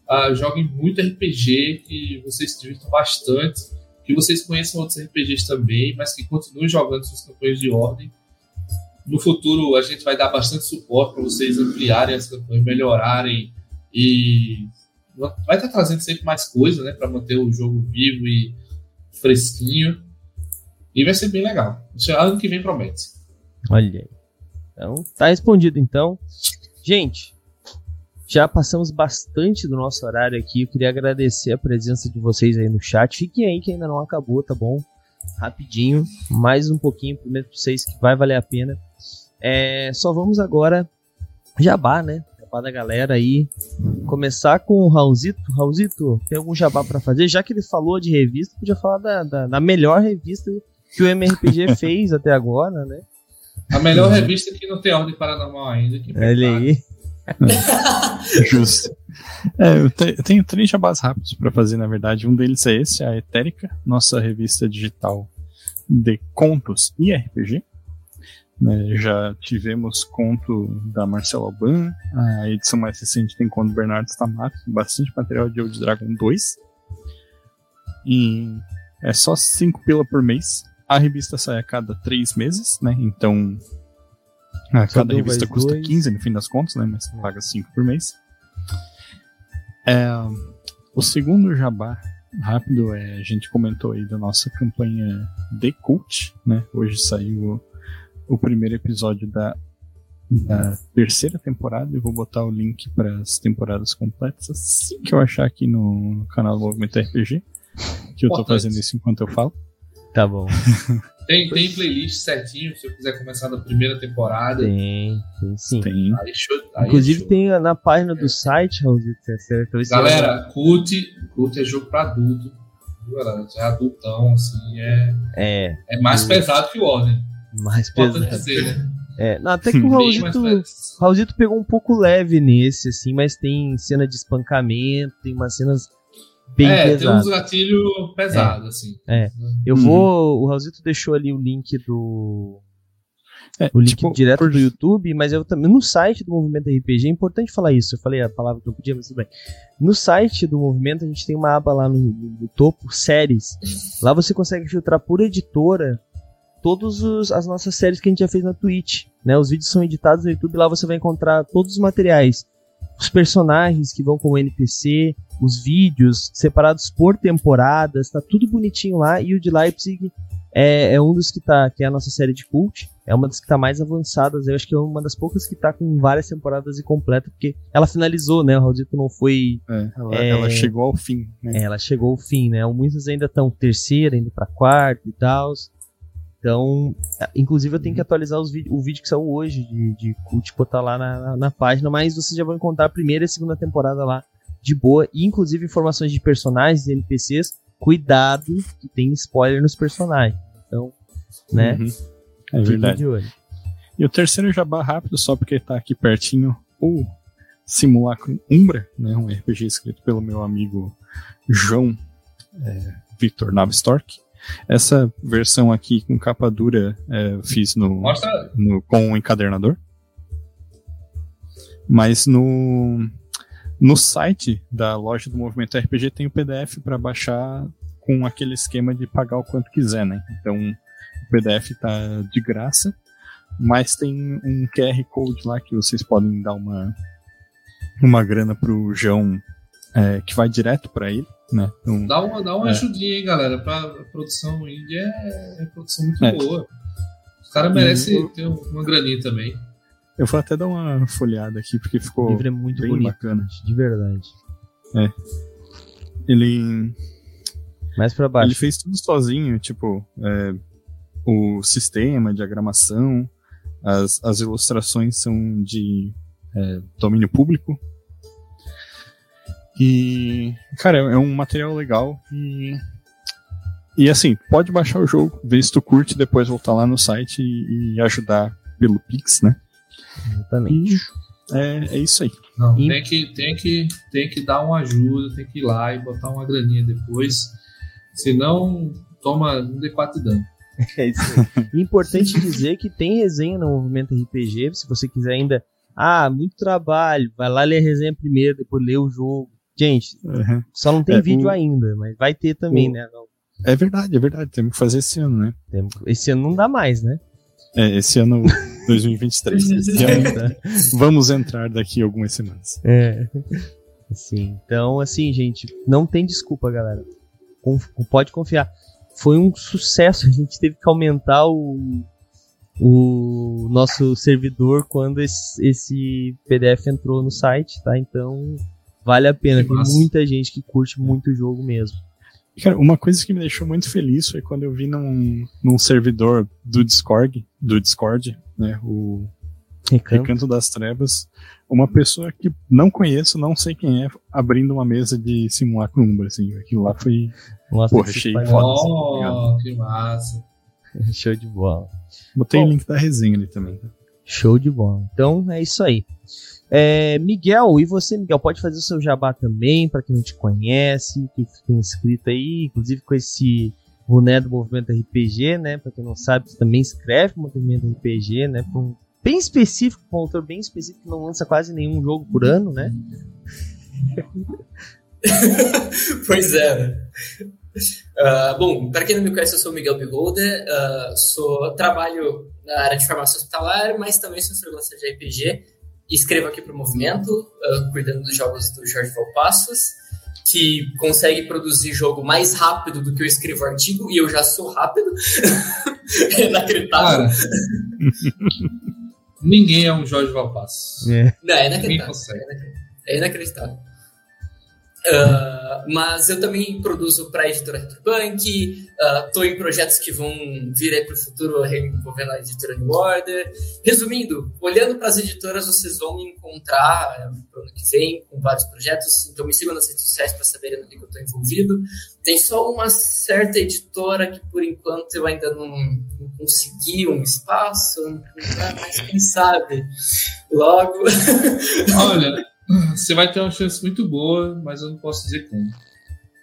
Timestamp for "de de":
189.62-190.16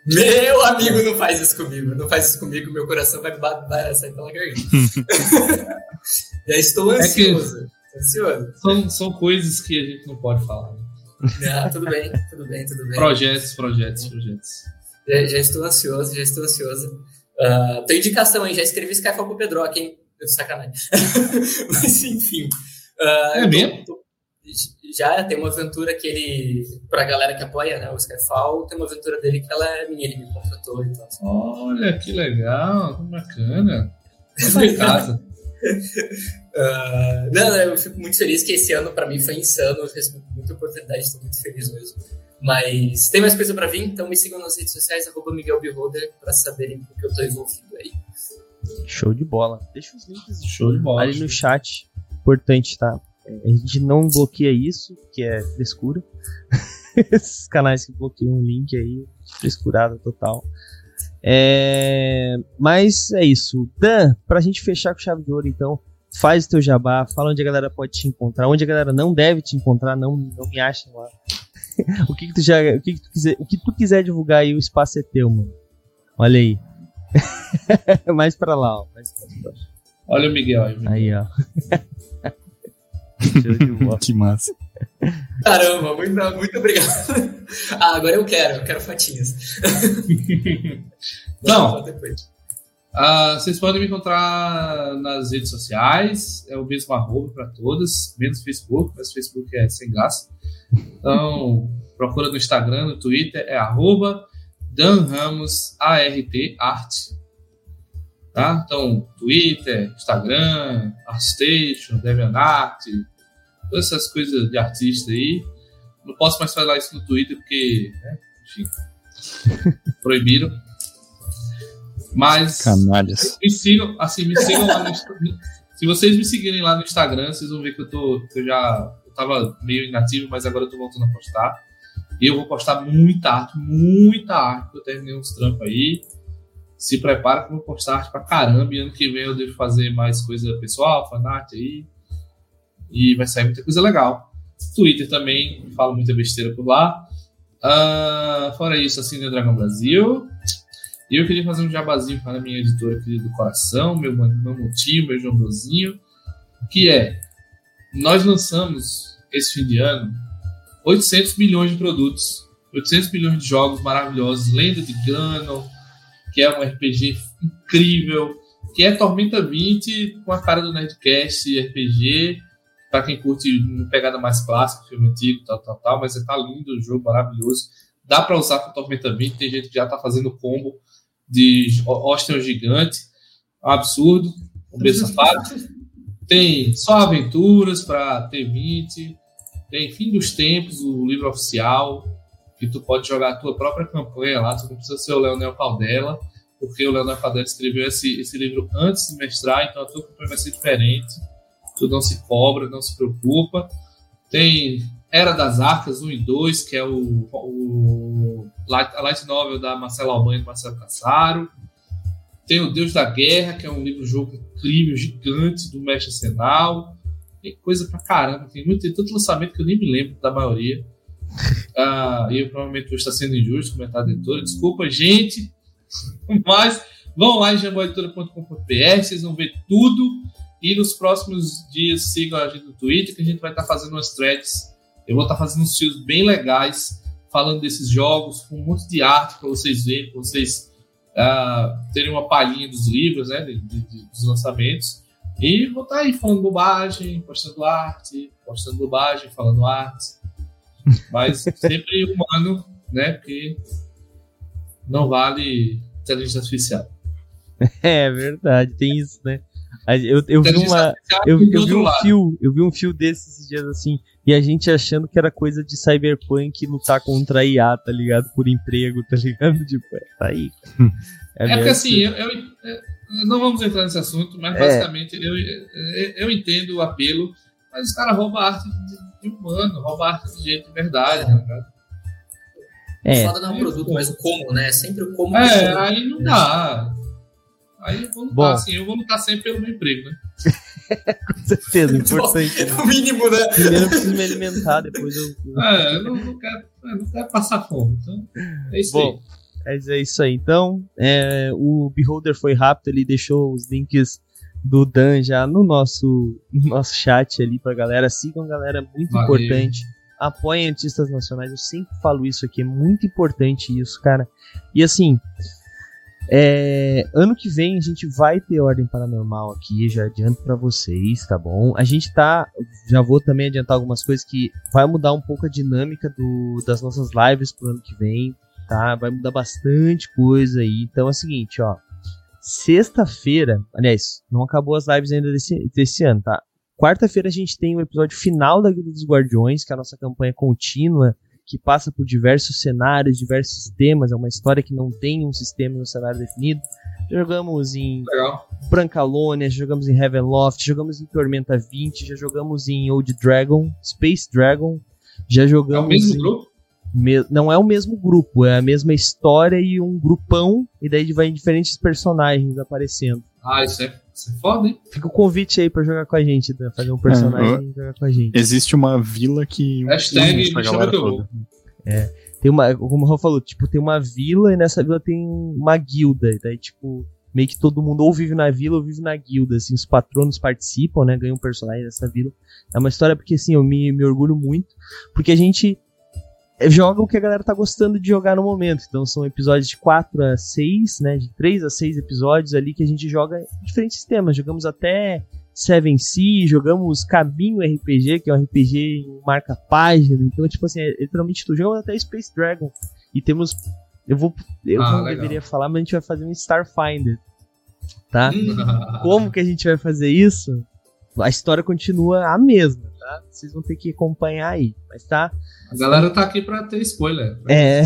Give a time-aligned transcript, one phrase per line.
[0.06, 1.94] Meu amigo, não faz isso comigo.
[1.96, 4.62] Não faz isso comigo, meu coração vai, sair pela garganta.
[6.48, 7.68] Já estou É que- ansioso.
[7.96, 8.54] Ansioso.
[8.58, 10.76] São, são coisas que a gente não pode falar.
[11.52, 12.96] Ah, tudo bem, tudo bem, tudo bem.
[12.96, 14.50] Projetos, projetos, projetos.
[15.08, 17.04] Já, já estou ansioso, já estou ansioso.
[17.42, 18.54] Ah, tem indicação, hein?
[18.56, 19.98] Já escrevi Skyfall pro Pedroca, hein?
[20.26, 20.72] Sacanagem.
[21.72, 22.48] Mas enfim.
[23.00, 23.86] Ah, É eu tô- mesmo?
[23.86, 24.00] tô-
[24.96, 26.64] já tem uma aventura que ele.
[26.90, 27.90] Pra galera que apoia, né?
[27.92, 31.08] O Skyfall, tem uma aventura dele que ela é minha, ele me contratou e tal.
[31.22, 33.94] Olha que legal, que bacana.
[34.64, 35.22] Em casa.
[36.56, 39.80] Uh, não, não, eu fico muito feliz que esse ano para mim foi insano.
[39.80, 42.02] Eu recebi muita oportunidade, estou muito feliz mesmo.
[42.42, 46.14] Mas tem mais coisa para vir, então me sigam nas redes sociais, arroba Miguel Beholder,
[46.22, 47.92] para saberem o que eu tô envolvido aí.
[48.86, 49.60] Show de bola.
[49.74, 51.02] Deixa os links Show de bola.
[51.02, 51.90] ali no chat.
[52.12, 53.00] Importante, tá?
[53.44, 56.04] A gente não bloqueia isso, que é frescura.
[57.12, 59.06] Esses canais que bloqueiam um link aí,
[59.40, 60.44] frescurada total.
[61.24, 62.36] É...
[62.58, 63.70] Mas é isso.
[63.78, 65.80] Dan, pra gente fechar com chave de ouro, então,
[66.20, 69.14] faz o teu jabá, fala onde a galera pode te encontrar, onde a galera não
[69.14, 71.08] deve te encontrar, não, não me achem lá.
[72.10, 72.60] o que, que tu já.
[72.76, 75.30] O que, que tu quiser, o que tu quiser divulgar aí, o espaço é teu,
[75.30, 75.54] mano.
[76.18, 76.60] Olha aí.
[78.14, 78.88] mais pra lá, ó.
[78.94, 79.58] Mais pra lá.
[80.08, 80.78] Olha o Miguel aí.
[80.78, 80.92] Miguel.
[80.92, 81.26] Aí, ó.
[84.02, 84.54] que massa.
[85.44, 87.40] Caramba, muito, muito obrigado.
[87.80, 89.36] Ah, agora eu quero, eu quero fotinhas.
[91.44, 91.82] Não.
[91.82, 98.42] Uh, vocês podem me encontrar nas redes sociais, é o mesmo arroba para todas, menos
[98.42, 100.30] Facebook, mas o Facebook é sem graça.
[100.74, 104.26] Então, procura no Instagram, no Twitter, é arroba
[104.72, 106.94] Dan Ramos ART Art.
[108.40, 108.64] Tá?
[108.66, 112.86] Então, Twitter, Instagram, ArtStation, DeviantArt,
[113.70, 115.44] todas essas coisas de artista aí.
[116.06, 120.50] Não posso mais falar isso no Twitter porque, né, enfim, proibiram.
[122.16, 123.38] Mas Canalhas.
[123.42, 127.52] me sigam, assim, me sigam lá no Se vocês me seguirem lá no Instagram, vocês
[127.52, 128.26] vão ver que eu tô.
[128.32, 131.62] Que eu já eu tava meio inativo, mas agora eu tô voltando a postar.
[132.22, 136.02] E eu vou postar muita arte, muita arte, eu terminei uns trampos aí.
[136.80, 138.74] Se prepara que eu vou postar pra caramba.
[138.74, 141.86] E ano que vem eu devo fazer mais coisa pessoal, fanart aí.
[142.90, 144.32] E vai sair muita coisa legal.
[144.76, 147.06] Twitter também, falo muita besteira por lá.
[147.62, 150.26] Uh, fora isso, assim, no Dragão Brasil.
[151.12, 155.08] E eu queria fazer um jabazinho para a minha editora querida do coração, meu mamutinho,
[155.08, 156.00] meu jombozinho,
[156.70, 157.20] que é,
[157.96, 160.14] nós lançamos esse fim de ano
[160.86, 165.64] 800 milhões de produtos, 800 milhões de jogos maravilhosos, Lenda de Ganon,
[166.40, 168.34] que é um RPG incrível,
[168.74, 172.38] que é Tormenta 20 com a cara do Nerdcast RPG,
[172.90, 176.72] para quem curte uma pegada mais clássica, filme antigo, tal, tal, tal, mas tá lindo
[176.72, 177.70] o jogo, maravilhoso.
[178.06, 180.76] Dá para usar com Tormenta 20, tem gente que já tá fazendo combo
[181.28, 183.00] de Austin Gigante,
[183.62, 184.30] um absurdo,
[184.74, 185.42] um beijo safado.
[186.26, 189.14] Tem só aventuras para T20,
[189.70, 192.06] tem Fim dos Tempos, o livro oficial,
[192.60, 195.56] que tu pode jogar a tua própria campanha lá, tu não precisa ser o Leonel
[195.56, 196.20] Caldela,
[196.60, 200.30] porque o Leonel Caldela escreveu esse, esse livro antes de mestrar, então a tua campanha
[200.30, 201.08] vai ser diferente.
[201.78, 203.70] Tu não se cobra, não se preocupa.
[204.30, 204.80] Tem
[205.10, 209.78] Era das Arcas 1 e 2, que é o, o light, a light novel da
[209.78, 211.50] Marcela Albanha e Marcelo Cassaro.
[212.46, 216.98] Tem o Deus da Guerra, que é um livro-jogo incrível, gigante, do Mestre Senal.
[217.42, 220.30] Tem coisa pra caramba, tem, muito, tem tanto lançamento que eu nem me lembro da
[220.30, 220.86] maioria.
[221.78, 224.42] Ah, e eu provavelmente estar sendo injusto comentar a editora.
[224.42, 225.50] Desculpa, gente.
[226.46, 226.84] Mas
[227.16, 230.04] vão lá em jamboeditora.com.br, vocês vão ver tudo.
[230.62, 233.94] E nos próximos dias sigam a gente no Twitter, que a gente vai estar fazendo
[233.94, 234.76] umas threads.
[235.08, 237.02] Eu vou estar fazendo uns fios bem legais
[237.32, 240.72] falando desses jogos, com um monte de arte para vocês verem, para vocês
[241.12, 245.04] uh, terem uma palhinha dos livros, né, de, de, dos lançamentos.
[245.40, 250.19] E vou estar aí falando bobagem, postando arte, postando bobagem, falando arte.
[251.12, 253.58] Mas sempre humano, né, porque
[254.88, 256.90] não vale inteligência artificial.
[257.84, 259.42] É verdade, tem isso, né?
[259.88, 260.94] Eu, eu vi uma.
[261.26, 264.70] Eu, eu vi um fio, eu vi um fio desses dias assim, e a gente
[264.70, 268.30] achando que era coisa de cyberpunk lutar contra a IA, tá ligado?
[268.36, 269.66] Por emprego, tá ligado?
[269.66, 270.50] Tipo, é, tá aí.
[271.38, 272.30] É, é porque assim, eu, eu,
[273.28, 274.60] não vamos entrar nesse assunto, mas é.
[274.60, 275.34] basicamente eu,
[276.18, 277.32] eu entendo o apelo,
[277.72, 281.46] mas os caras roubam arte de, de humano, roubam arte de jeito de verdade, né,
[281.48, 281.66] cara?
[283.06, 283.26] É.
[283.26, 284.72] Foda não é um produto, mas o como, né?
[284.72, 285.36] Sempre o como.
[285.38, 286.94] É, aí não dá.
[287.82, 288.52] Aí eu vou lutar, Bom.
[288.52, 290.16] assim, eu vou lutar sempre pelo meu emprego, né?
[291.34, 292.62] Com certeza, importante.
[292.62, 293.48] É o mínimo, né?
[293.54, 295.64] Primeiro eu preciso me alimentar, depois eu.
[295.64, 297.98] É, eu não, não, quero, eu não quero passar fome.
[298.02, 298.28] Então,
[298.74, 299.22] é isso Bom,
[299.66, 299.80] aí.
[299.96, 300.34] É isso aí.
[300.34, 304.20] Então, é, o Beholder foi rápido, ele deixou os links
[304.64, 308.10] do Dan já no nosso, no nosso chat ali pra galera.
[308.10, 309.36] Sigam, galera, muito Valeu.
[309.36, 309.80] importante.
[310.20, 314.28] Apoiem artistas nacionais, eu sempre falo isso aqui, é muito importante isso, cara.
[314.76, 315.18] E assim,
[316.32, 321.26] é, ano que vem a gente vai ter Ordem Paranormal aqui, já adianto para vocês,
[321.26, 321.74] tá bom?
[321.76, 322.46] A gente tá,
[322.90, 326.82] já vou também adiantar algumas coisas que vai mudar um pouco a dinâmica do, das
[326.82, 328.36] nossas lives pro ano que vem,
[328.68, 328.96] tá?
[328.96, 330.88] Vai mudar bastante coisa aí.
[330.92, 331.78] Então é o seguinte, ó.
[332.42, 336.42] Sexta-feira, aliás, não acabou as lives ainda desse, desse ano, tá?
[336.78, 339.98] Quarta-feira a gente tem o episódio final da Guilda dos Guardiões, que é a nossa
[339.98, 344.12] campanha contínua, que passa por diversos cenários, diversos sistemas.
[344.12, 346.62] É uma história que não tem um sistema e um cenário definido.
[347.10, 348.48] Jogamos em Legal.
[348.70, 354.80] Brancalônia, jogamos em Heavenloft, jogamos em Tormenta 20, já jogamos em Old Dragon, Space Dragon,
[355.28, 355.86] já É jogamos.
[355.86, 356.49] o mesmo em- grupo?
[356.94, 361.12] Me- não é o mesmo grupo, é a mesma história e um grupão, e daí
[361.14, 363.24] vai diferentes personagens aparecendo.
[363.44, 364.80] Ah, isso é, isso é foda, hein?
[364.92, 366.70] Fica o convite aí pra jogar com a gente, né?
[366.76, 368.36] fazer um personagem e jogar com a gente.
[368.38, 371.12] Existe uma vila que Hashtag me chama galera que eu vou.
[371.18, 371.30] toda.
[372.42, 375.76] Tem uma, como o Raul falou, tipo, tem uma vila e nessa vila tem uma
[375.78, 379.16] guilda, e daí, tipo, meio que todo mundo ou vive na vila ou vive na
[379.16, 382.32] guilda, assim, os patronos participam, né, ganham um personagem dessa vila.
[382.74, 384.68] É uma história porque, assim, eu me, me orgulho muito,
[385.14, 385.78] porque a gente
[386.68, 388.84] joga o que a galera tá gostando de jogar no momento.
[388.88, 392.84] Então são episódios de 4 a 6, né, de 3 a 6 episódios ali que
[392.84, 394.36] a gente joga diferentes temas.
[394.36, 400.24] Jogamos até Seven Sea, jogamos Caminho RPG, que é um RPG em marca-página.
[400.32, 402.72] Então, tipo assim, é literalmente tu jogamos até Space Dragon.
[403.14, 403.56] E temos.
[404.08, 404.34] Eu vou.
[404.66, 405.16] Eu Ah, não legal.
[405.22, 407.18] deveria falar, mas a gente vai fazer um Starfinder.
[408.12, 408.32] Tá?
[409.04, 410.64] Como que a gente vai fazer isso?
[411.22, 413.22] A história continua a mesma, tá?
[413.30, 414.76] Vocês vão ter que acompanhar aí.
[414.90, 415.32] Mas tá.
[415.72, 417.38] A galera tá aqui pra ter spoiler.
[417.48, 417.84] É.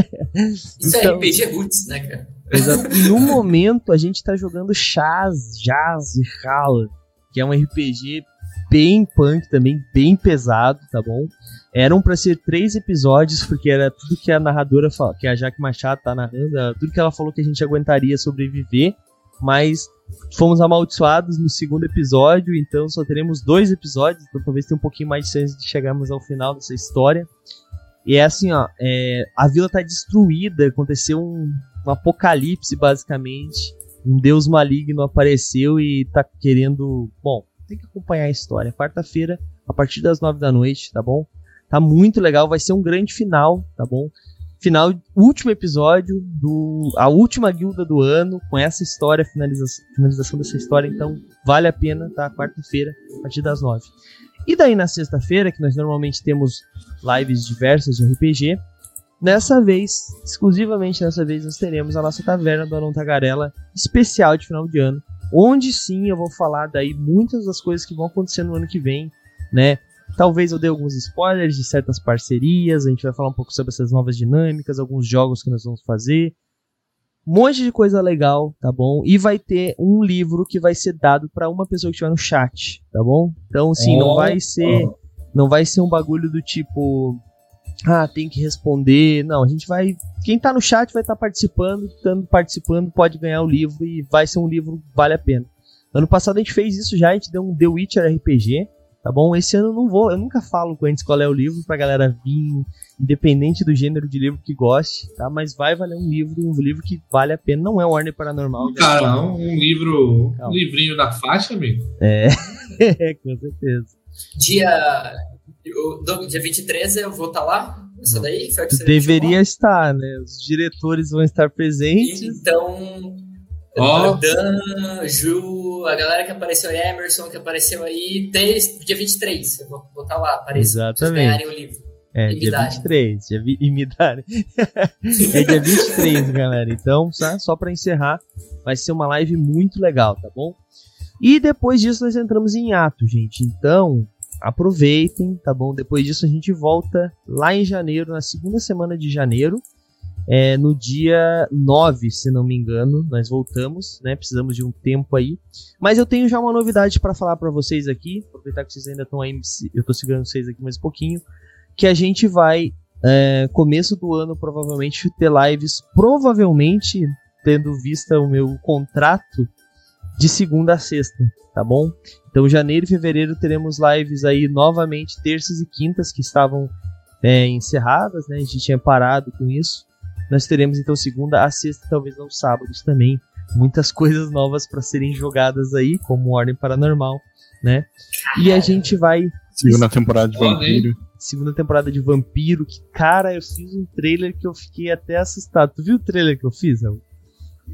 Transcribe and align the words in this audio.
Isso 0.34 0.78
Então- 0.84 1.00
é 1.14 1.14
RPG 1.16 1.44
Roots, 1.54 1.86
né, 1.88 2.00
cara? 2.00 2.28
Exato. 2.52 2.94
E 2.96 3.08
no 3.08 3.18
momento 3.18 3.92
a 3.92 3.96
gente 3.96 4.22
tá 4.22 4.36
jogando 4.36 4.72
Chaz, 4.74 5.58
Jazz 5.60 6.14
e 6.16 6.22
Hala, 6.46 6.86
que 7.32 7.40
é 7.40 7.44
um 7.44 7.50
RPG 7.50 8.22
bem 8.70 9.04
punk 9.16 9.48
também, 9.50 9.80
bem 9.92 10.16
pesado, 10.16 10.78
tá 10.92 11.02
bom? 11.02 11.26
Eram 11.74 12.00
pra 12.00 12.16
ser 12.16 12.36
três 12.36 12.74
episódios, 12.74 13.44
porque 13.44 13.68
era 13.70 13.90
tudo 13.90 14.20
que 14.20 14.30
a 14.32 14.38
narradora 14.40 14.90
fala, 14.90 15.14
que 15.18 15.26
a 15.26 15.34
Jaque 15.34 15.60
Machado 15.60 16.00
tá 16.02 16.14
narrando, 16.14 16.74
tudo 16.78 16.92
que 16.92 17.00
ela 17.00 17.12
falou 17.12 17.32
que 17.32 17.40
a 17.40 17.44
gente 17.44 17.62
aguentaria 17.62 18.16
sobreviver, 18.16 18.94
mas 19.42 19.86
fomos 20.36 20.60
amaldiçoados 20.60 21.38
no 21.38 21.48
segundo 21.48 21.84
episódio, 21.84 22.54
então 22.54 22.88
só 22.88 23.04
teremos 23.04 23.42
dois 23.42 23.70
episódios, 23.70 24.24
então 24.28 24.42
talvez 24.44 24.66
tenha 24.66 24.76
um 24.76 24.80
pouquinho 24.80 25.08
mais 25.08 25.26
de 25.26 25.32
chance 25.32 25.58
de 25.58 25.68
chegarmos 25.68 26.10
ao 26.10 26.20
final 26.20 26.54
dessa 26.54 26.74
história. 26.74 27.26
E 28.04 28.16
é 28.16 28.24
assim, 28.24 28.52
ó, 28.52 28.68
é, 28.80 29.24
a 29.36 29.48
vila 29.48 29.68
tá 29.68 29.82
destruída, 29.82 30.68
aconteceu 30.68 31.20
um, 31.20 31.52
um 31.86 31.90
apocalipse, 31.90 32.76
basicamente. 32.76 33.74
Um 34.04 34.16
deus 34.20 34.46
maligno 34.46 35.02
apareceu 35.02 35.80
e 35.80 36.08
tá 36.12 36.24
querendo. 36.40 37.10
Bom, 37.20 37.44
tem 37.66 37.76
que 37.76 37.84
acompanhar 37.84 38.26
a 38.26 38.30
história. 38.30 38.72
Quarta-feira, 38.72 39.40
a 39.66 39.72
partir 39.72 40.00
das 40.00 40.20
nove 40.20 40.38
da 40.38 40.52
noite, 40.52 40.92
tá 40.92 41.02
bom? 41.02 41.26
Tá 41.68 41.80
muito 41.80 42.20
legal, 42.20 42.48
vai 42.48 42.60
ser 42.60 42.72
um 42.72 42.80
grande 42.80 43.12
final, 43.12 43.64
tá 43.76 43.84
bom? 43.84 44.08
Final, 44.66 45.00
último 45.14 45.52
episódio 45.52 46.20
do. 46.20 46.92
A 46.96 47.06
última 47.08 47.52
guilda 47.52 47.84
do 47.84 48.00
ano, 48.00 48.40
com 48.50 48.58
essa 48.58 48.82
história, 48.82 49.24
finalização, 49.24 49.84
finalização 49.94 50.36
dessa 50.40 50.56
história, 50.56 50.88
então 50.88 51.14
vale 51.46 51.68
a 51.68 51.72
pena, 51.72 52.10
tá? 52.16 52.28
Quarta-feira, 52.30 52.92
a 53.16 53.22
partir 53.22 53.42
das 53.42 53.62
nove. 53.62 53.84
E 54.44 54.56
daí 54.56 54.74
na 54.74 54.88
sexta-feira, 54.88 55.52
que 55.52 55.62
nós 55.62 55.76
normalmente 55.76 56.20
temos 56.20 56.62
lives 57.00 57.46
diversas 57.46 57.94
de 57.98 58.06
RPG, 58.06 58.58
Nessa 59.22 59.62
vez, 59.62 60.08
exclusivamente 60.24 61.02
nessa 61.02 61.24
vez, 61.24 61.44
nós 61.44 61.56
teremos 61.56 61.96
a 61.96 62.02
nossa 62.02 62.22
taverna 62.24 62.66
do 62.66 62.74
Alon 62.74 62.92
Tagarela 62.92 63.52
especial 63.74 64.36
de 64.36 64.48
final 64.48 64.66
de 64.66 64.80
ano, 64.80 65.00
onde 65.32 65.72
sim 65.72 66.10
eu 66.10 66.16
vou 66.16 66.30
falar 66.32 66.66
daí 66.66 66.92
muitas 66.92 67.46
das 67.46 67.60
coisas 67.60 67.86
que 67.86 67.94
vão 67.94 68.06
acontecer 68.06 68.42
no 68.42 68.56
ano 68.56 68.66
que 68.66 68.80
vem, 68.80 69.10
né? 69.52 69.78
Talvez 70.16 70.52
eu 70.52 70.58
dê 70.58 70.68
alguns 70.68 70.94
spoilers 70.94 71.56
de 71.56 71.64
certas 71.64 71.98
parcerias, 71.98 72.86
a 72.86 72.90
gente 72.90 73.02
vai 73.02 73.12
falar 73.12 73.28
um 73.28 73.34
pouco 73.34 73.52
sobre 73.52 73.70
essas 73.70 73.92
novas 73.92 74.16
dinâmicas, 74.16 74.78
alguns 74.78 75.06
jogos 75.06 75.42
que 75.42 75.50
nós 75.50 75.64
vamos 75.64 75.82
fazer. 75.82 76.34
Um 77.26 77.34
monte 77.34 77.62
de 77.62 77.72
coisa 77.72 78.00
legal, 78.00 78.54
tá 78.60 78.70
bom? 78.70 79.02
E 79.04 79.18
vai 79.18 79.38
ter 79.38 79.74
um 79.78 80.02
livro 80.02 80.46
que 80.46 80.60
vai 80.60 80.74
ser 80.74 80.92
dado 80.92 81.28
para 81.28 81.48
uma 81.48 81.66
pessoa 81.66 81.90
que 81.90 81.96
estiver 81.96 82.10
no 82.10 82.16
chat, 82.16 82.82
tá 82.92 83.02
bom? 83.02 83.32
Então, 83.48 83.74
sim, 83.74 83.98
não 83.98 84.14
vai 84.14 84.38
ser 84.40 84.88
não 85.34 85.50
vai 85.50 85.66
ser 85.66 85.82
um 85.82 85.88
bagulho 85.88 86.30
do 86.30 86.40
tipo 86.40 87.20
ah, 87.84 88.08
tem 88.08 88.28
que 88.28 88.40
responder. 88.40 89.22
Não, 89.24 89.42
a 89.42 89.48
gente 89.48 89.66
vai. 89.66 89.96
Quem 90.24 90.38
tá 90.38 90.52
no 90.52 90.60
chat 90.60 90.92
vai 90.92 91.02
estar 91.02 91.16
participando, 91.16 91.86
estando 91.86 92.26
participando, 92.26 92.90
pode 92.90 93.18
ganhar 93.18 93.42
o 93.42 93.46
livro 93.46 93.84
e 93.84 94.02
vai 94.10 94.26
ser 94.26 94.38
um 94.38 94.48
livro 94.48 94.78
que 94.78 94.96
vale 94.96 95.14
a 95.14 95.18
pena. 95.18 95.44
Ano 95.92 96.06
passado 96.06 96.36
a 96.36 96.40
gente 96.40 96.54
fez 96.54 96.76
isso 96.76 96.96
já, 96.96 97.10
a 97.10 97.14
gente 97.14 97.30
deu 97.30 97.46
um 97.46 97.54
The 97.54 97.66
Witcher 97.66 98.14
RPG, 98.14 98.68
tá 99.06 99.12
bom? 99.12 99.36
Esse 99.36 99.56
ano 99.56 99.68
eu 99.68 99.72
não 99.72 99.88
vou, 99.88 100.10
eu 100.10 100.18
nunca 100.18 100.40
falo 100.40 100.76
antes 100.82 101.04
qual 101.04 101.20
é 101.20 101.28
o 101.28 101.32
livro 101.32 101.62
pra 101.64 101.76
galera 101.76 102.18
vir, 102.24 102.50
independente 103.00 103.64
do 103.64 103.72
gênero 103.72 104.08
de 104.08 104.18
livro 104.18 104.40
que 104.44 104.52
goste, 104.52 105.14
tá? 105.14 105.30
Mas 105.30 105.54
vai 105.54 105.76
valer 105.76 105.94
um 105.94 106.10
livro, 106.10 106.34
um 106.38 106.60
livro 106.60 106.82
que 106.82 107.00
vale 107.10 107.32
a 107.32 107.38
pena. 107.38 107.62
Não 107.62 107.80
é 107.80 107.86
Warner 107.86 108.12
Paranormal. 108.12 108.74
Cara, 108.74 109.02
falo. 109.02 109.22
não, 109.22 109.36
um 109.36 109.54
livro. 109.54 110.34
Calma. 110.36 110.52
Um 110.52 110.56
livrinho 110.56 110.96
da 110.96 111.12
faixa, 111.12 111.54
amigo. 111.54 111.84
É, 112.00 112.26
com 113.22 113.38
certeza. 113.38 113.96
Dia, 114.38 115.14
dia 116.28 116.42
23 116.42 116.96
eu 116.96 117.12
vou 117.12 117.28
estar 117.28 117.44
lá. 117.44 117.80
Isso 118.02 118.20
daí 118.20 118.52
foi 118.52 118.66
que 118.66 118.74
você 118.74 118.84
deveria 118.84 119.40
estar, 119.40 119.94
né? 119.94 120.18
Os 120.24 120.44
diretores 120.44 121.10
vão 121.10 121.22
estar 121.22 121.48
presentes. 121.48 122.22
Então, 122.22 123.16
Ó. 123.78 124.14
Dan, 124.14 125.06
Ju, 125.08 125.84
a 125.86 125.94
galera 125.94 126.24
que 126.24 126.30
apareceu 126.32 126.70
aí, 126.70 126.76
Emerson, 126.78 127.28
que 127.28 127.36
apareceu 127.36 127.84
aí, 127.84 128.30
tem- 128.32 128.58
dia 128.84 128.96
23. 128.96 129.60
Eu 129.60 129.68
vou 129.68 129.82
botar 129.94 130.16
lá, 130.18 130.34
apareça. 130.36 130.78
pra 130.78 130.86
vocês 130.96 131.00
Exatamente. 131.10 131.24
ganharem 131.26 131.46
o 131.46 131.50
livro. 131.52 131.86
É, 132.14 132.32
E 132.32 132.38
dia 132.40 132.50
darem. 132.50 132.70
23. 132.70 133.26
Dia 133.26 133.42
vi... 133.42 133.58
E 133.60 133.70
me 133.70 133.84
darem. 133.84 134.24
é 135.34 135.44
dia 135.44 135.60
23, 135.60 136.30
galera. 136.30 136.72
Então, 136.72 137.10
tá? 137.18 137.38
só 137.38 137.54
pra 137.54 137.70
encerrar, 137.70 138.18
vai 138.64 138.74
ser 138.74 138.92
uma 138.92 139.06
live 139.06 139.36
muito 139.36 139.78
legal, 139.80 140.16
tá 140.16 140.30
bom? 140.34 140.54
E 141.20 141.38
depois 141.38 141.80
disso 141.80 142.04
nós 142.04 142.16
entramos 142.16 142.54
em 142.54 142.72
ato, 142.72 143.06
gente. 143.06 143.44
Então, 143.44 144.06
aproveitem, 144.40 145.36
tá 145.44 145.52
bom? 145.52 145.74
Depois 145.74 146.04
disso 146.04 146.24
a 146.24 146.28
gente 146.28 146.52
volta 146.52 147.12
lá 147.28 147.54
em 147.54 147.64
janeiro, 147.64 148.12
na 148.12 148.20
segunda 148.22 148.58
semana 148.58 148.96
de 148.96 149.10
janeiro. 149.10 149.60
É, 150.28 150.56
no 150.56 150.74
dia 150.74 151.48
9, 151.52 152.10
se 152.10 152.30
não 152.32 152.42
me 152.42 152.56
engano, 152.56 153.06
nós 153.08 153.28
voltamos, 153.28 154.00
né? 154.02 154.16
Precisamos 154.16 154.56
de 154.56 154.64
um 154.64 154.72
tempo 154.72 155.14
aí. 155.16 155.38
Mas 155.80 155.98
eu 155.98 156.06
tenho 156.06 156.28
já 156.28 156.40
uma 156.40 156.52
novidade 156.52 156.98
pra 156.98 157.14
falar 157.14 157.36
pra 157.36 157.50
vocês 157.50 157.86
aqui. 157.86 158.24
Aproveitar 158.28 158.64
que 158.64 158.72
vocês 158.72 158.88
ainda 158.88 159.04
estão 159.04 159.20
aí, 159.20 159.38
eu 159.72 159.84
tô 159.84 159.94
segurando 159.94 160.26
vocês 160.26 160.48
aqui 160.48 160.60
mais 160.60 160.76
um 160.76 160.80
pouquinho 160.80 161.20
que 161.76 161.86
a 161.86 161.94
gente 161.94 162.26
vai, 162.26 162.72
é, 163.04 163.48
começo 163.52 163.94
do 163.96 164.14
ano, 164.14 164.34
provavelmente, 164.34 165.10
ter 165.18 165.30
lives, 165.30 165.82
provavelmente, 165.94 167.06
tendo 167.44 167.74
vista 167.82 168.18
o 168.18 168.28
meu 168.28 168.56
contrato, 168.62 169.46
de 170.18 170.28
segunda 170.28 170.72
a 170.72 170.78
sexta, 170.78 171.22
tá 171.54 171.62
bom? 171.62 171.90
Então, 172.30 172.48
janeiro 172.48 172.86
e 172.86 172.88
fevereiro 172.88 173.38
teremos 173.38 173.78
lives 173.78 174.24
aí 174.24 174.48
novamente, 174.48 175.22
terças 175.22 175.60
e 175.60 175.66
quintas, 175.66 176.10
que 176.10 176.22
estavam 176.22 176.68
é, 177.22 177.46
encerradas, 177.46 178.26
né? 178.28 178.36
A 178.36 178.40
gente 178.40 178.58
tinha 178.58 178.78
parado 178.78 179.30
com 179.32 179.50
isso. 179.50 179.85
Nós 180.30 180.46
teremos, 180.46 180.78
então, 180.78 180.96
segunda 180.96 181.44
a 181.44 181.50
sexta, 181.50 181.86
talvez 181.88 182.16
não 182.16 182.30
sábados 182.30 182.82
também. 182.82 183.20
Muitas 183.54 183.90
coisas 183.92 184.30
novas 184.30 184.66
para 184.68 184.82
serem 184.82 185.14
jogadas 185.14 185.74
aí, 185.74 185.98
como 185.98 186.36
Ordem 186.36 186.54
Paranormal, 186.54 187.20
né? 187.62 187.84
E 188.42 188.52
a 188.52 188.60
gente 188.60 188.96
vai 188.96 189.22
Segunda 189.56 189.88
temporada 189.88 190.28
de? 190.28 190.38
Vampiro. 190.38 190.94
segunda 191.18 191.54
temporada 191.54 191.90
de 191.90 191.98
Vampiro, 191.98 192.66
que, 192.66 192.78
cara, 192.92 193.34
eu 193.34 193.40
fiz 193.40 193.74
um 193.74 193.86
trailer 193.96 194.36
que 194.36 194.46
eu 194.46 194.54
fiquei 194.54 194.90
até 194.90 195.16
assustado. 195.16 195.72
Tu 195.74 195.82
viu 195.82 195.96
o 195.96 195.98
trailer 195.98 196.38
que 196.38 196.44
eu 196.44 196.50
fiz, 196.50 196.82
Raul? 196.82 197.00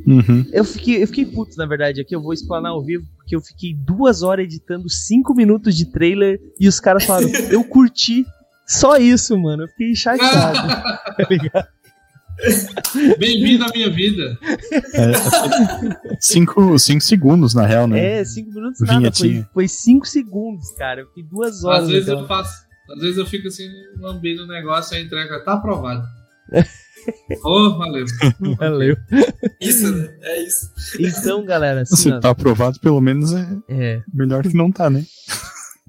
Uhum. 0.07 0.47
Eu 0.53 0.65
fiquei, 0.65 1.03
eu 1.03 1.07
fiquei 1.09 1.27
puto, 1.27 1.57
na 1.57 1.67
verdade, 1.67 2.01
aqui 2.01 2.15
eu 2.15 2.23
vou 2.23 2.33
explanar 2.33 2.71
ao 2.71 2.85
vivo, 2.85 3.05
porque 3.17 3.35
eu 3.35 3.41
fiquei 3.41 3.75
duas 3.75 4.23
horas 4.23 4.45
editando 4.45 4.89
cinco 4.89 5.35
minutos 5.35 5.75
de 5.77 5.91
trailer 5.91 6.41
e 6.59 6.69
os 6.69 6.79
caras 6.79 7.05
falaram, 7.05 7.29
eu 7.51 7.65
curti 7.65 8.25
só 8.67 8.97
isso, 8.97 9.37
mano. 9.37 9.65
Eu 9.65 9.69
fiquei 9.69 9.95
chateado, 9.97 10.69
tá 10.69 11.27
ligado? 11.29 11.69
Bem-vindo 13.19 13.65
à 13.65 13.69
minha 13.69 13.91
vida. 13.91 14.39
É, 14.95 15.13
cinco, 16.21 16.79
cinco 16.79 17.03
segundos, 17.03 17.55
na 17.55 17.67
real, 17.67 17.87
né? 17.87 18.21
É, 18.21 18.25
cinco 18.25 18.51
minutos 18.53 18.81
nada. 18.81 19.13
Foi, 19.13 19.47
foi 19.53 19.69
cinco 19.69 20.07
segundos, 20.07 20.71
cara. 20.77 21.03
Eu 21.03 21.09
fiquei 21.09 21.25
duas 21.25 21.65
horas. 21.65 21.85
Às 21.85 21.91
vezes 21.91 22.09
eu 22.09 22.27
faço. 22.27 22.67
Às 22.95 23.01
vezes 23.01 23.19
eu 23.19 23.27
fico 23.27 23.49
assim, 23.49 23.69
lambendo 23.99 24.45
o 24.45 24.47
negócio 24.47 24.95
e 24.95 24.99
a 24.99 25.01
entrega 25.01 25.45
tá 25.45 25.55
aprovado. 25.55 26.05
oh, 27.45 27.71
valeu. 27.79 28.05
Valeu. 28.59 28.97
Isso, 29.61 29.95
né? 29.95 30.19
É 30.23 30.43
isso. 30.43 30.71
Então, 30.99 31.45
galera. 31.45 31.83
Assim, 31.83 31.97
Se 31.97 32.21
tá 32.21 32.31
aprovado, 32.31 32.79
pelo 32.81 33.01
menos 33.01 33.33
é, 33.33 33.47
é 33.69 34.03
melhor 34.13 34.43
que 34.43 34.57
não 34.57 34.71
tá, 34.71 34.91
né? 34.91 35.05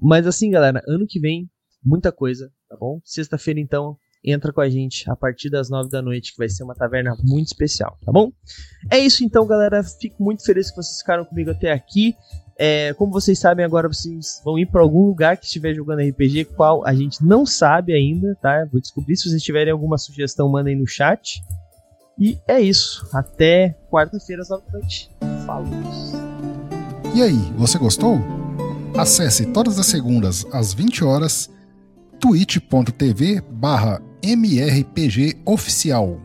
Mas 0.00 0.26
assim, 0.26 0.50
galera, 0.50 0.82
ano 0.86 1.06
que 1.08 1.20
vem, 1.20 1.48
muita 1.84 2.10
coisa, 2.10 2.50
tá 2.68 2.76
bom? 2.78 3.00
Sexta-feira, 3.04 3.60
então, 3.60 3.96
entra 4.24 4.52
com 4.52 4.60
a 4.60 4.68
gente 4.68 5.08
a 5.10 5.14
partir 5.14 5.50
das 5.50 5.68
nove 5.68 5.90
da 5.90 6.00
noite, 6.00 6.32
que 6.32 6.38
vai 6.38 6.48
ser 6.48 6.64
uma 6.64 6.74
taverna 6.74 7.16
muito 7.22 7.48
especial, 7.48 7.98
tá 8.04 8.10
bom? 8.10 8.32
É 8.90 8.98
isso 8.98 9.22
então, 9.22 9.46
galera. 9.46 9.82
Fico 9.82 10.22
muito 10.22 10.44
feliz 10.44 10.70
que 10.70 10.76
vocês 10.76 10.98
ficaram 10.98 11.24
comigo 11.24 11.50
até 11.50 11.72
aqui. 11.72 12.16
É, 12.56 12.94
como 12.94 13.12
vocês 13.12 13.38
sabem, 13.38 13.64
agora 13.64 13.88
vocês 13.88 14.40
vão 14.44 14.58
ir 14.58 14.66
para 14.66 14.80
algum 14.80 15.06
lugar 15.06 15.36
que 15.36 15.44
estiver 15.44 15.74
jogando 15.74 16.08
RPG, 16.08 16.46
qual 16.56 16.86
a 16.86 16.94
gente 16.94 17.24
não 17.24 17.44
sabe 17.44 17.92
ainda, 17.92 18.36
tá? 18.40 18.66
Vou 18.70 18.80
descobrir. 18.80 19.16
Se 19.16 19.28
vocês 19.28 19.42
tiverem 19.42 19.72
alguma 19.72 19.98
sugestão, 19.98 20.48
mandem 20.48 20.76
no 20.76 20.86
chat. 20.86 21.42
E 22.18 22.38
é 22.46 22.60
isso. 22.60 23.08
Até 23.12 23.76
quarta-feira 23.90 24.42
às 24.42 24.48
nove 24.48 24.64
da 24.66 24.78
noite. 24.78 25.10
Falou. 25.44 25.68
E 27.14 27.22
aí, 27.22 27.52
você 27.56 27.76
gostou? 27.76 28.18
Acesse 28.96 29.46
todas 29.46 29.78
as 29.78 29.86
segundas 29.86 30.46
às 30.52 30.72
20 30.72 31.04
horas 31.04 31.50
twitch.tv 32.20 33.42
barra 33.50 34.00
mrpgoficial. 34.24 36.18